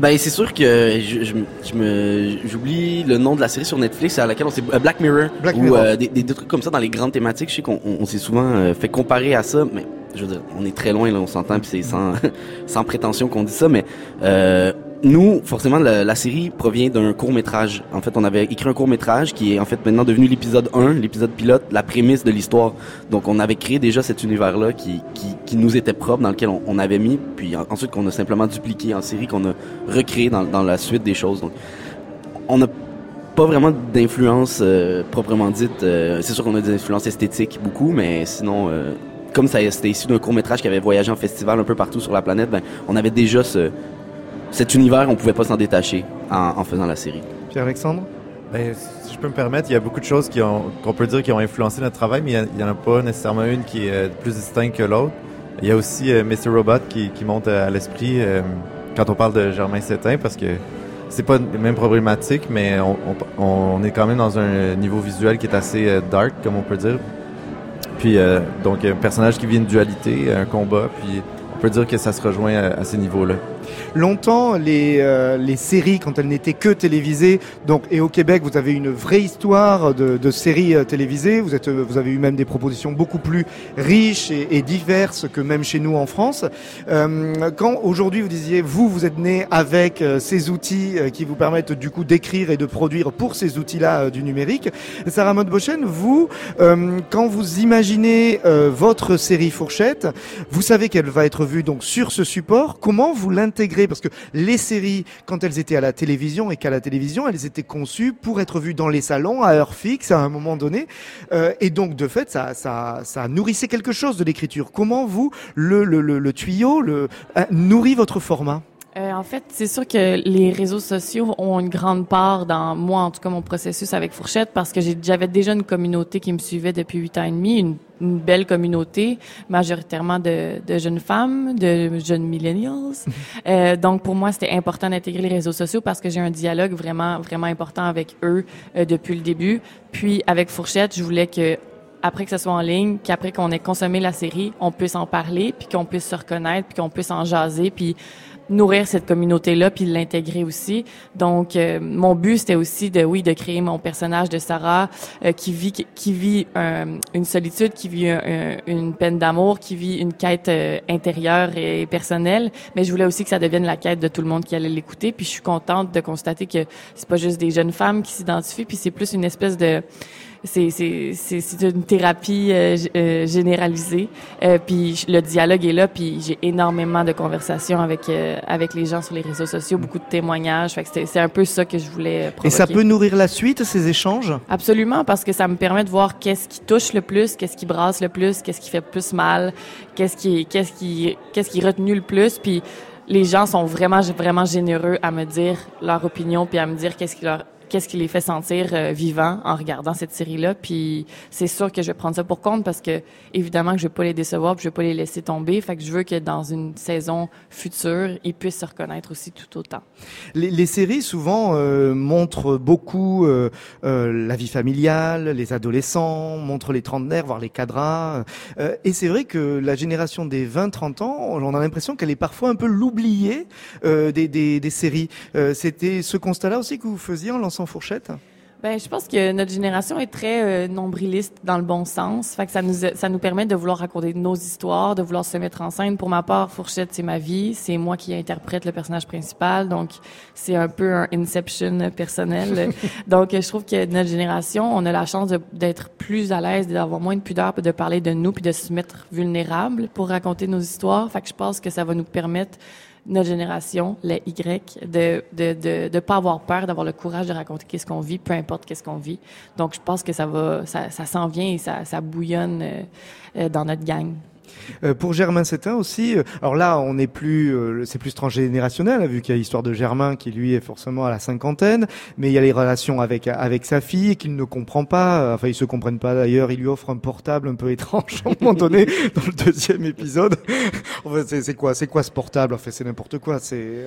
Ben 0.00 0.16
c'est 0.16 0.30
sûr 0.30 0.54
que 0.54 0.98
je, 0.98 1.24
je, 1.24 1.34
je 1.62 1.74
me 1.74 2.38
j'oublie 2.46 3.04
le 3.04 3.18
nom 3.18 3.34
de 3.36 3.40
la 3.40 3.48
série 3.48 3.66
sur 3.66 3.76
Netflix 3.76 4.18
à 4.18 4.26
laquelle 4.26 4.46
on 4.46 4.50
s'est 4.50 4.62
euh, 4.72 4.78
Black 4.78 4.98
Mirror 5.00 5.28
Black 5.42 5.56
ou 5.56 5.76
euh, 5.76 5.94
des, 5.94 6.08
des, 6.08 6.22
des 6.22 6.34
trucs 6.34 6.48
comme 6.48 6.62
ça 6.62 6.70
dans 6.70 6.78
les 6.78 6.88
grandes 6.88 7.12
thématiques. 7.12 7.50
Je 7.50 7.56
sais 7.56 7.62
qu'on 7.62 7.80
on, 7.84 7.98
on 8.00 8.06
s'est 8.06 8.18
souvent 8.18 8.50
euh, 8.54 8.72
fait 8.72 8.88
comparer 8.88 9.34
à 9.34 9.42
ça, 9.42 9.66
mais 9.70 9.84
je 10.14 10.22
veux 10.22 10.26
dire, 10.32 10.40
on 10.58 10.64
est 10.64 10.74
très 10.74 10.92
loin 10.92 11.10
là, 11.12 11.18
on 11.20 11.26
s'entend 11.26 11.60
puis 11.60 11.68
c'est 11.70 11.82
sans 11.82 12.14
sans 12.66 12.82
prétention 12.82 13.28
qu'on 13.28 13.44
dit 13.44 13.52
ça, 13.52 13.68
mais 13.68 13.84
euh, 14.22 14.72
nous, 15.02 15.40
forcément, 15.44 15.78
la, 15.78 16.14
série 16.14 16.50
provient 16.50 16.90
d'un 16.90 17.12
court 17.12 17.32
métrage. 17.32 17.82
En 17.92 18.00
fait, 18.02 18.16
on 18.16 18.24
avait 18.24 18.44
écrit 18.44 18.68
un 18.68 18.74
court 18.74 18.88
métrage 18.88 19.32
qui 19.32 19.54
est 19.54 19.58
en 19.58 19.64
fait 19.64 19.84
maintenant 19.86 20.04
devenu 20.04 20.26
l'épisode 20.26 20.68
1, 20.74 20.94
l'épisode 20.94 21.30
pilote, 21.30 21.62
la 21.70 21.82
prémisse 21.82 22.22
de 22.22 22.30
l'histoire. 22.30 22.74
Donc, 23.10 23.26
on 23.26 23.38
avait 23.38 23.54
créé 23.54 23.78
déjà 23.78 24.02
cet 24.02 24.22
univers-là 24.22 24.72
qui, 24.72 25.00
qui, 25.14 25.36
qui 25.46 25.56
nous 25.56 25.76
était 25.76 25.94
propre, 25.94 26.22
dans 26.22 26.30
lequel 26.30 26.50
on, 26.50 26.60
on 26.66 26.78
avait 26.78 26.98
mis, 26.98 27.18
puis 27.36 27.56
en- 27.56 27.66
ensuite 27.70 27.90
qu'on 27.90 28.06
a 28.06 28.10
simplement 28.10 28.46
dupliqué 28.46 28.94
en 28.94 29.00
série, 29.00 29.26
qu'on 29.26 29.44
a 29.46 29.54
recréé 29.88 30.28
dans, 30.28 30.44
dans 30.44 30.62
la 30.62 30.76
suite 30.76 31.02
des 31.02 31.14
choses. 31.14 31.40
Donc, 31.40 31.52
on 32.48 32.58
n'a 32.58 32.66
pas 33.36 33.46
vraiment 33.46 33.70
d'influence 33.70 34.58
euh, 34.60 35.02
proprement 35.10 35.50
dite. 35.50 35.82
Euh, 35.82 36.20
c'est 36.20 36.34
sûr 36.34 36.44
qu'on 36.44 36.56
a 36.56 36.60
des 36.60 36.74
influences 36.74 37.06
esthétiques 37.06 37.58
beaucoup, 37.62 37.90
mais 37.90 38.26
sinon, 38.26 38.68
euh, 38.68 38.92
comme 39.32 39.46
ça 39.46 39.58
c'était 39.70 39.90
issu 39.90 40.08
d'un 40.08 40.18
court 40.18 40.34
métrage 40.34 40.60
qui 40.60 40.68
avait 40.68 40.80
voyagé 40.80 41.10
en 41.10 41.16
festival 41.16 41.58
un 41.58 41.64
peu 41.64 41.74
partout 41.74 42.00
sur 42.00 42.12
la 42.12 42.20
planète, 42.20 42.50
ben, 42.50 42.60
on 42.88 42.96
avait 42.96 43.10
déjà 43.10 43.44
ce, 43.44 43.70
cet 44.50 44.74
univers, 44.74 45.08
on 45.08 45.16
pouvait 45.16 45.32
pas 45.32 45.44
s'en 45.44 45.56
détacher 45.56 46.04
en, 46.30 46.54
en 46.56 46.64
faisant 46.64 46.86
la 46.86 46.96
série. 46.96 47.22
Pierre-Alexandre? 47.50 48.02
Ben, 48.52 48.74
si 48.74 49.14
je 49.14 49.18
peux 49.18 49.28
me 49.28 49.32
permettre, 49.32 49.70
il 49.70 49.74
y 49.74 49.76
a 49.76 49.80
beaucoup 49.80 50.00
de 50.00 50.04
choses 50.04 50.28
qu'on 50.28 50.92
peut 50.92 51.06
dire 51.06 51.22
qui 51.22 51.30
ont 51.30 51.38
influencé 51.38 51.80
notre 51.80 51.96
travail, 51.96 52.20
mais 52.24 52.32
il 52.32 52.56
n'y 52.56 52.64
en 52.64 52.68
a 52.68 52.74
pas 52.74 53.00
nécessairement 53.02 53.44
une 53.44 53.62
qui 53.62 53.86
est 53.86 53.92
euh, 53.92 54.08
plus 54.08 54.34
distincte 54.34 54.76
que 54.76 54.82
l'autre. 54.82 55.12
Il 55.62 55.68
y 55.68 55.70
a 55.70 55.76
aussi 55.76 56.12
euh, 56.12 56.24
Mr. 56.24 56.48
Robot 56.48 56.80
qui, 56.88 57.10
qui 57.10 57.24
monte 57.24 57.46
à 57.46 57.70
l'esprit 57.70 58.20
euh, 58.20 58.40
quand 58.96 59.08
on 59.08 59.14
parle 59.14 59.34
de 59.34 59.52
Germain 59.52 59.80
Sétain, 59.80 60.18
parce 60.18 60.36
que 60.36 60.46
c'est 61.10 61.22
pas 61.24 61.38
les 61.38 61.58
mêmes 61.58 61.74
problématiques, 61.74 62.48
mais 62.50 62.80
on, 62.80 62.96
on, 63.38 63.44
on 63.44 63.84
est 63.84 63.90
quand 63.90 64.06
même 64.06 64.18
dans 64.18 64.38
un 64.38 64.74
niveau 64.74 64.98
visuel 64.98 65.38
qui 65.38 65.46
est 65.46 65.54
assez 65.54 65.88
euh, 65.88 66.00
dark, 66.10 66.32
comme 66.42 66.56
on 66.56 66.62
peut 66.62 66.76
dire. 66.76 66.98
Puis, 67.98 68.16
euh, 68.16 68.40
donc, 68.64 68.84
un 68.84 68.94
personnage 68.94 69.38
qui 69.38 69.46
vit 69.46 69.58
une 69.58 69.66
dualité, 69.66 70.32
un 70.32 70.44
combat, 70.44 70.88
puis 71.00 71.22
on 71.54 71.58
peut 71.60 71.70
dire 71.70 71.86
que 71.86 71.98
ça 71.98 72.12
se 72.12 72.22
rejoint 72.22 72.54
à, 72.54 72.80
à 72.80 72.84
ces 72.84 72.96
niveaux-là. 72.96 73.34
Longtemps, 73.94 74.56
les, 74.56 74.98
euh, 75.00 75.36
les 75.36 75.56
séries, 75.56 75.98
quand 75.98 76.18
elles 76.18 76.28
n'étaient 76.28 76.52
que 76.52 76.70
télévisées, 76.70 77.40
donc 77.66 77.84
et 77.90 78.00
au 78.00 78.08
Québec, 78.08 78.42
vous 78.44 78.56
avez 78.56 78.72
une 78.72 78.90
vraie 78.90 79.20
histoire 79.20 79.94
de, 79.94 80.16
de 80.16 80.30
séries 80.30 80.74
euh, 80.74 80.84
télévisées. 80.84 81.40
Vous 81.40 81.54
êtes, 81.54 81.68
euh, 81.68 81.84
vous 81.86 81.98
avez 81.98 82.10
eu 82.10 82.18
même 82.18 82.36
des 82.36 82.44
propositions 82.44 82.92
beaucoup 82.92 83.18
plus 83.18 83.44
riches 83.76 84.30
et, 84.30 84.62
diverses 84.62 85.26
que 85.32 85.40
même 85.40 85.64
chez 85.64 85.80
nous 85.80 85.96
en 85.96 86.06
France. 86.06 86.44
Euh, 86.88 87.50
quand 87.56 87.80
aujourd'hui 87.82 88.20
vous 88.20 88.28
disiez, 88.28 88.62
vous, 88.62 88.88
vous 88.88 89.04
êtes 89.04 89.18
né 89.18 89.46
avec 89.50 90.02
euh, 90.02 90.20
ces 90.20 90.50
outils 90.50 90.96
qui 91.12 91.24
vous 91.24 91.34
permettent 91.34 91.72
du 91.72 91.90
coup 91.90 92.04
d'écrire 92.04 92.50
et 92.50 92.56
de 92.56 92.66
produire 92.66 93.12
pour 93.12 93.34
ces 93.34 93.58
outils-là 93.58 94.10
du 94.10 94.22
numérique. 94.22 94.68
Sarah 95.06 95.34
Maud-Bochen, 95.34 95.84
vous, 95.84 96.28
euh, 96.60 97.00
quand 97.10 97.26
vous 97.26 97.60
imaginez 97.60 98.40
votre 98.44 99.16
série 99.16 99.50
Fourchette, 99.50 100.08
vous 100.50 100.62
savez 100.62 100.88
qu'elle 100.88 101.08
va 101.08 101.24
être 101.26 101.44
vue 101.44 101.62
donc 101.62 101.82
sur 101.84 102.12
ce 102.12 102.24
support. 102.24 102.78
Comment 102.80 103.12
vous 103.12 103.30
Parce 103.68 104.00
que 104.00 104.08
les 104.32 104.58
séries, 104.58 105.04
quand 105.26 105.44
elles 105.44 105.58
étaient 105.58 105.76
à 105.76 105.80
la 105.80 105.92
télévision 105.92 106.50
et 106.50 106.56
qu'à 106.56 106.70
la 106.70 106.80
télévision, 106.80 107.28
elles 107.28 107.44
étaient 107.44 107.62
conçues 107.62 108.12
pour 108.12 108.40
être 108.40 108.60
vues 108.60 108.74
dans 108.74 108.88
les 108.88 109.00
salons 109.00 109.42
à 109.42 109.52
heure 109.52 109.74
fixe 109.74 110.10
à 110.10 110.18
un 110.18 110.28
moment 110.28 110.56
donné. 110.56 110.86
Euh, 111.32 111.52
et 111.60 111.70
donc, 111.70 111.96
de 111.96 112.08
fait, 112.08 112.30
ça, 112.30 112.54
ça, 112.54 113.00
ça 113.04 113.28
nourrissait 113.28 113.68
quelque 113.68 113.92
chose 113.92 114.16
de 114.16 114.24
l'écriture. 114.24 114.72
Comment 114.72 115.06
vous, 115.06 115.30
le, 115.54 115.84
le, 115.84 116.00
le, 116.00 116.32
tuyau, 116.32 116.80
le, 116.80 117.08
euh, 117.36 117.44
nourrit 117.50 117.94
votre 117.94 118.20
format? 118.20 118.62
Euh, 118.96 119.12
en 119.12 119.22
fait, 119.22 119.44
c'est 119.48 119.68
sûr 119.68 119.86
que 119.86 120.20
les 120.28 120.50
réseaux 120.50 120.80
sociaux 120.80 121.34
ont 121.38 121.60
une 121.60 121.68
grande 121.68 122.08
part 122.08 122.44
dans 122.44 122.74
moi, 122.74 123.02
en 123.02 123.10
tout 123.12 123.20
cas 123.20 123.28
mon 123.28 123.42
processus 123.42 123.94
avec 123.94 124.12
Fourchette, 124.12 124.50
parce 124.52 124.72
que 124.72 124.80
j'avais 125.02 125.28
déjà 125.28 125.52
une 125.52 125.62
communauté 125.62 126.18
qui 126.18 126.32
me 126.32 126.38
suivait 126.38 126.72
depuis 126.72 126.98
huit 126.98 127.16
ans 127.16 127.22
et 127.22 127.30
demi, 127.30 127.60
une, 127.60 127.76
une 128.00 128.18
belle 128.18 128.46
communauté, 128.46 129.18
majoritairement 129.48 130.18
de, 130.18 130.60
de 130.66 130.78
jeunes 130.78 131.00
femmes, 131.00 131.54
de 131.58 131.98
jeunes 131.98 132.24
millennials. 132.24 132.94
Euh, 133.46 133.74
donc 133.76 134.02
pour 134.02 134.14
moi, 134.14 134.32
c'était 134.32 134.50
important 134.50 134.90
d'intégrer 134.90 135.22
les 135.22 135.28
réseaux 135.28 135.52
sociaux 135.52 135.80
parce 135.80 136.00
que 136.00 136.10
j'ai 136.10 136.20
un 136.20 136.30
dialogue 136.30 136.72
vraiment 136.72 137.20
vraiment 137.20 137.46
important 137.46 137.84
avec 137.84 138.16
eux 138.22 138.44
euh, 138.76 138.84
depuis 138.84 139.14
le 139.14 139.22
début. 139.22 139.60
Puis 139.92 140.22
avec 140.26 140.50
Fourchette, 140.50 140.96
je 140.96 141.02
voulais 141.02 141.26
que 141.26 141.56
après 142.02 142.24
que 142.24 142.30
ce 142.30 142.38
soit 142.38 142.52
en 142.52 142.60
ligne, 142.60 142.98
qu'après 143.02 143.32
qu'on 143.32 143.50
ait 143.50 143.58
consommé 143.58 144.00
la 144.00 144.12
série, 144.12 144.52
on 144.60 144.72
puisse 144.72 144.94
en 144.94 145.06
parler, 145.06 145.54
puis 145.56 145.68
qu'on 145.68 145.84
puisse 145.84 146.06
se 146.06 146.14
reconnaître, 146.14 146.68
puis 146.68 146.76
qu'on 146.76 146.88
puisse 146.88 147.10
en 147.10 147.24
jaser, 147.24 147.70
puis 147.70 147.96
nourrir 148.50 148.86
cette 148.86 149.06
communauté-là, 149.06 149.70
puis 149.70 149.86
l'intégrer 149.86 150.44
aussi. 150.44 150.84
Donc, 151.14 151.56
euh, 151.56 151.78
mon 151.80 152.14
but, 152.14 152.38
c'était 152.38 152.56
aussi 152.56 152.90
de, 152.90 153.02
oui, 153.04 153.22
de 153.22 153.32
créer 153.32 153.60
mon 153.62 153.78
personnage 153.78 154.28
de 154.28 154.38
Sarah 154.38 154.90
euh, 155.24 155.32
qui 155.32 155.52
vit 155.52 155.72
qui 155.94 156.12
vit 156.12 156.46
euh, 156.56 156.98
une 157.14 157.24
solitude, 157.24 157.72
qui 157.72 157.88
vit 157.88 158.08
un- 158.10 158.20
un- 158.26 158.56
une 158.66 158.92
peine 158.94 159.18
d'amour, 159.18 159.58
qui 159.60 159.76
vit 159.76 159.96
une 159.98 160.12
quête 160.12 160.48
euh, 160.48 160.78
intérieure 160.88 161.56
et 161.56 161.86
personnelle. 161.86 162.50
Mais 162.76 162.84
je 162.84 162.90
voulais 162.90 163.04
aussi 163.06 163.22
que 163.24 163.30
ça 163.30 163.38
devienne 163.38 163.64
la 163.64 163.76
quête 163.76 164.00
de 164.00 164.08
tout 164.08 164.20
le 164.20 164.28
monde 164.28 164.44
qui 164.44 164.54
allait 164.56 164.68
l'écouter. 164.68 165.12
Puis 165.12 165.24
je 165.24 165.30
suis 165.30 165.42
contente 165.42 165.94
de 165.94 166.00
constater 166.00 166.46
que 166.46 166.64
c'est 166.94 167.08
pas 167.08 167.16
juste 167.16 167.38
des 167.40 167.50
jeunes 167.50 167.72
femmes 167.72 168.02
qui 168.02 168.12
s'identifient, 168.12 168.64
puis 168.64 168.76
c'est 168.76 168.90
plus 168.90 169.12
une 169.12 169.24
espèce 169.24 169.56
de 169.56 169.82
c'est 170.42 170.72
une 171.62 171.82
thérapie 171.82 172.48
euh, 172.50 172.76
euh, 172.96 173.26
généralisée 173.26 174.08
euh, 174.42 174.58
puis 174.64 175.04
le 175.08 175.20
dialogue 175.20 175.64
est 175.66 175.72
là 175.72 175.86
puis 175.86 176.18
j'ai 176.20 176.38
énormément 176.42 177.04
de 177.04 177.12
conversations 177.12 177.78
avec 177.80 178.08
euh, 178.08 178.38
avec 178.46 178.72
les 178.74 178.86
gens 178.86 179.02
sur 179.02 179.14
les 179.14 179.20
réseaux 179.20 179.46
sociaux 179.46 179.76
beaucoup 179.76 179.98
de 179.98 180.04
témoignages 180.08 180.72
fait 180.72 180.84
que 180.84 181.04
c'est 181.06 181.20
un 181.20 181.28
peu 181.28 181.44
ça 181.44 181.64
que 181.64 181.76
je 181.78 181.90
voulais 181.90 182.28
euh, 182.28 182.30
Et 182.44 182.50
ça 182.50 182.66
provoquer. 182.66 182.74
peut 182.74 182.82
nourrir 182.88 183.16
la 183.16 183.28
suite, 183.28 183.64
ces 183.64 183.88
échanges? 183.88 184.32
Absolument, 184.48 185.04
parce 185.04 185.24
que 185.24 185.32
ça 185.32 185.46
me 185.46 185.56
permet 185.56 185.84
de 185.84 185.90
voir 185.90 186.18
qu'est-ce 186.18 186.48
qui 186.48 186.60
touche 186.60 186.92
le 186.94 187.02
plus, 187.02 187.36
qu'est-ce 187.36 187.56
qui 187.56 187.66
brasse 187.66 188.00
le 188.00 188.08
plus, 188.08 188.40
qu'est-ce 188.42 188.60
qui 188.60 188.70
fait 188.70 188.80
plus 188.80 189.12
mal, 189.12 189.52
qu'est-ce 189.94 190.16
qui, 190.16 190.46
qu'est-ce 190.46 190.72
qui, 190.72 191.16
qu'est-ce 191.32 191.50
qui 191.50 191.60
est 191.60 191.66
retenu 191.66 191.94
le 191.94 192.00
plus. 192.00 192.38
Puis 192.38 192.62
les 193.08 193.24
gens 193.24 193.44
sont 193.46 193.64
vraiment, 193.64 194.00
vraiment 194.16 194.44
généreux 194.44 194.98
à 195.02 195.10
me 195.10 195.24
dire 195.24 195.58
leur 195.82 196.04
opinion, 196.04 196.46
puis 196.46 196.58
à 196.58 196.66
me 196.66 196.76
dire 196.76 196.96
qu'est-ce 196.96 197.16
qui 197.16 197.24
leur 197.24 197.44
qu'est-ce 197.70 197.88
qui 197.88 197.96
les 197.96 198.08
fait 198.08 198.20
sentir 198.20 198.70
euh, 198.72 198.92
vivants 198.92 199.40
en 199.44 199.54
regardant 199.54 199.94
cette 199.94 200.12
série-là. 200.12 200.54
Puis 200.54 201.06
c'est 201.30 201.46
sûr 201.46 201.72
que 201.72 201.80
je 201.80 201.86
vais 201.86 201.94
prendre 201.94 202.16
ça 202.16 202.24
pour 202.24 202.40
compte 202.40 202.64
parce 202.64 202.82
que 202.82 203.00
évidemment 203.32 203.72
que 203.72 203.78
je 203.78 203.84
vais 203.84 203.94
pas 203.94 204.04
les 204.04 204.12
décevoir, 204.12 204.56
puis 204.56 204.64
je 204.64 204.68
vais 204.68 204.74
pas 204.74 204.82
les 204.82 204.92
laisser 204.92 205.22
tomber. 205.22 205.60
Fait 205.60 205.76
que 205.76 205.82
je 205.82 205.92
veux 205.92 206.02
que 206.02 206.18
dans 206.18 206.42
une 206.42 206.76
saison 206.76 207.28
future, 207.48 208.18
ils 208.24 208.34
puissent 208.34 208.58
se 208.58 208.66
reconnaître 208.66 209.12
aussi 209.12 209.32
tout 209.32 209.56
autant. 209.56 209.82
Les, 210.34 210.66
séries 210.66 211.02
souvent 211.02 211.54
euh, 211.54 211.94
montrent 211.94 212.58
beaucoup 212.58 213.24
euh, 213.24 213.50
la 213.82 214.36
vie 214.36 214.48
familiale, 214.48 215.28
les 215.30 215.52
adolescents, 215.52 216.36
montrent 216.38 216.72
les 216.72 216.82
trentenaires, 216.82 217.24
voire 217.24 217.38
les 217.38 217.48
cadras. 217.48 218.24
Et 218.84 218.92
c'est 218.92 219.08
vrai 219.08 219.24
que 219.24 219.58
la 219.58 219.76
génération 219.76 220.26
des 220.26 220.46
20-30 220.46 221.02
ans, 221.02 221.16
on 221.30 221.54
a 221.54 221.60
l'impression 221.60 221.94
qu'elle 221.96 222.10
est 222.10 222.16
parfois 222.16 222.48
un 222.50 222.56
peu 222.56 222.66
l'oubliée 222.66 223.46
des, 223.82 224.70
séries. 224.70 225.08
C'était 225.54 226.02
ce 226.02 226.16
constat-là 226.16 226.58
aussi 226.58 226.78
que 226.78 226.86
vous 226.86 226.98
faisiez 226.98 227.30
en 227.30 227.38
lançant 227.38 227.59
Fourchette? 227.66 228.12
Ben, 228.62 228.78
je 228.78 228.88
pense 228.88 229.08
que 229.08 229.32
notre 229.32 229.50
génération 229.50 229.98
est 229.98 230.06
très 230.06 230.42
euh, 230.42 230.68
nombriliste 230.68 231.38
dans 231.44 231.56
le 231.56 231.62
bon 231.62 231.86
sens. 231.86 232.34
Fait 232.34 232.44
que 232.44 232.52
ça 232.52 232.60
nous 232.60 232.74
ça 232.94 233.08
nous 233.08 233.18
permet 233.18 233.46
de 233.46 233.54
vouloir 233.54 233.78
raconter 233.78 234.12
nos 234.12 234.34
histoires, 234.34 234.94
de 234.94 235.00
vouloir 235.00 235.24
se 235.24 235.38
mettre 235.38 235.62
en 235.62 235.70
scène. 235.70 235.96
Pour 235.96 236.10
ma 236.10 236.22
part, 236.22 236.50
Fourchette, 236.50 236.90
c'est 236.92 237.02
ma 237.02 237.16
vie, 237.16 237.54
c'est 237.54 237.78
moi 237.78 237.96
qui 237.96 238.12
interprète 238.14 238.66
le 238.66 238.72
personnage 238.72 239.06
principal, 239.06 239.70
donc 239.70 239.92
c'est 240.34 240.56
un 240.56 240.68
peu 240.68 240.92
un 240.92 241.08
inception 241.10 241.90
personnel. 241.90 242.74
donc 243.06 243.30
je 243.32 243.48
trouve 243.48 243.64
que 243.64 243.86
notre 243.86 244.10
génération, 244.10 244.76
on 244.76 244.84
a 244.84 244.92
la 244.92 245.06
chance 245.06 245.32
d'être 245.54 245.88
plus 245.88 246.30
à 246.30 246.42
l'aise, 246.42 246.68
d'avoir 246.68 247.00
moins 247.00 247.16
de 247.16 247.22
pudeur, 247.22 247.54
de 247.54 247.70
parler 247.70 248.02
de 248.02 248.12
nous, 248.12 248.32
puis 248.32 248.42
de 248.42 248.52
se 248.52 248.74
mettre 248.74 249.06
vulnérable 249.10 249.88
pour 249.88 250.10
raconter 250.10 250.46
nos 250.46 250.60
histoires. 250.60 251.10
Fait 251.10 251.22
que 251.22 251.28
je 251.28 251.34
pense 251.34 251.60
que 251.60 251.70
ça 251.70 251.84
va 251.84 251.94
nous 251.94 252.04
permettre 252.04 252.58
notre 253.06 253.28
génération, 253.28 253.96
les 254.02 254.22
Y, 254.26 254.78
de 254.86 255.24
de 255.32 255.52
de, 255.54 255.88
de 255.88 256.00
pas 256.00 256.16
avoir 256.16 256.40
peur, 256.40 256.66
d'avoir 256.66 256.84
le 256.84 256.92
courage 256.92 257.26
de 257.26 257.32
raconter 257.32 257.66
qu'est-ce 257.68 257.86
qu'on 257.86 258.00
vit, 258.00 258.18
peu 258.18 258.32
importe 258.32 258.66
qu'est-ce 258.66 258.82
qu'on 258.82 258.96
vit. 258.96 259.18
Donc 259.56 259.74
je 259.74 259.80
pense 259.84 260.02
que 260.02 260.12
ça 260.12 260.26
va, 260.26 260.66
ça, 260.66 260.90
ça 260.90 261.06
s'en 261.06 261.26
vient 261.26 261.48
et 261.48 261.58
ça, 261.58 261.84
ça 261.84 262.00
bouillonne 262.00 262.62
euh, 262.62 262.82
euh, 263.36 263.48
dans 263.48 263.64
notre 263.64 263.84
gang. 263.84 264.14
Euh, 264.84 264.94
pour 264.94 265.12
Germain 265.12 265.44
Sétain 265.44 265.74
aussi, 265.74 266.16
euh, 266.16 266.22
alors 266.42 266.54
là, 266.54 266.78
on 266.78 266.94
n'est 266.94 267.06
plus, 267.06 267.54
euh, 267.54 267.84
c'est 267.84 267.98
plus 267.98 268.14
transgénérationnel, 268.14 269.02
hein, 269.02 269.06
vu 269.06 269.20
qu'il 269.20 269.34
y 269.34 269.36
a 269.36 269.38
l'histoire 269.38 269.62
de 269.62 269.72
Germain 269.72 270.16
qui 270.16 270.30
lui 270.30 270.54
est 270.54 270.60
forcément 270.64 271.04
à 271.06 271.10
la 271.10 271.18
cinquantaine, 271.18 271.86
mais 272.18 272.28
il 272.30 272.32
y 272.32 272.38
a 272.38 272.40
les 272.40 272.52
relations 272.52 273.00
avec 273.00 273.26
avec 273.28 273.64
sa 273.66 273.80
fille 273.80 274.16
qu'il 274.16 274.36
ne 274.36 274.44
comprend 274.44 274.84
pas. 274.84 275.34
Enfin, 275.34 275.48
ils 275.48 275.54
se 275.54 275.64
comprennent 275.64 275.98
pas 275.98 276.14
d'ailleurs. 276.14 276.50
Il 276.52 276.60
lui 276.60 276.66
offre 276.68 276.90
un 276.90 276.96
portable 276.96 277.48
un 277.48 277.54
peu 277.54 277.70
étrange 277.70 278.22
à 278.24 278.30
un 278.30 278.32
moment 278.40 278.54
donné 278.54 278.86
dans 279.14 279.22
le 279.26 279.44
deuxième 279.44 279.84
épisode. 279.84 280.36
Enfin, 281.04 281.22
c'est 281.26 281.54
quoi, 281.54 281.74
c'est 281.74 281.86
quoi 281.86 282.02
ce 282.02 282.10
portable? 282.10 282.54
Enfin, 282.54 282.70
c'est 282.70 282.84
n'importe 282.84 283.18
quoi. 283.18 283.38
C'est, 283.38 283.86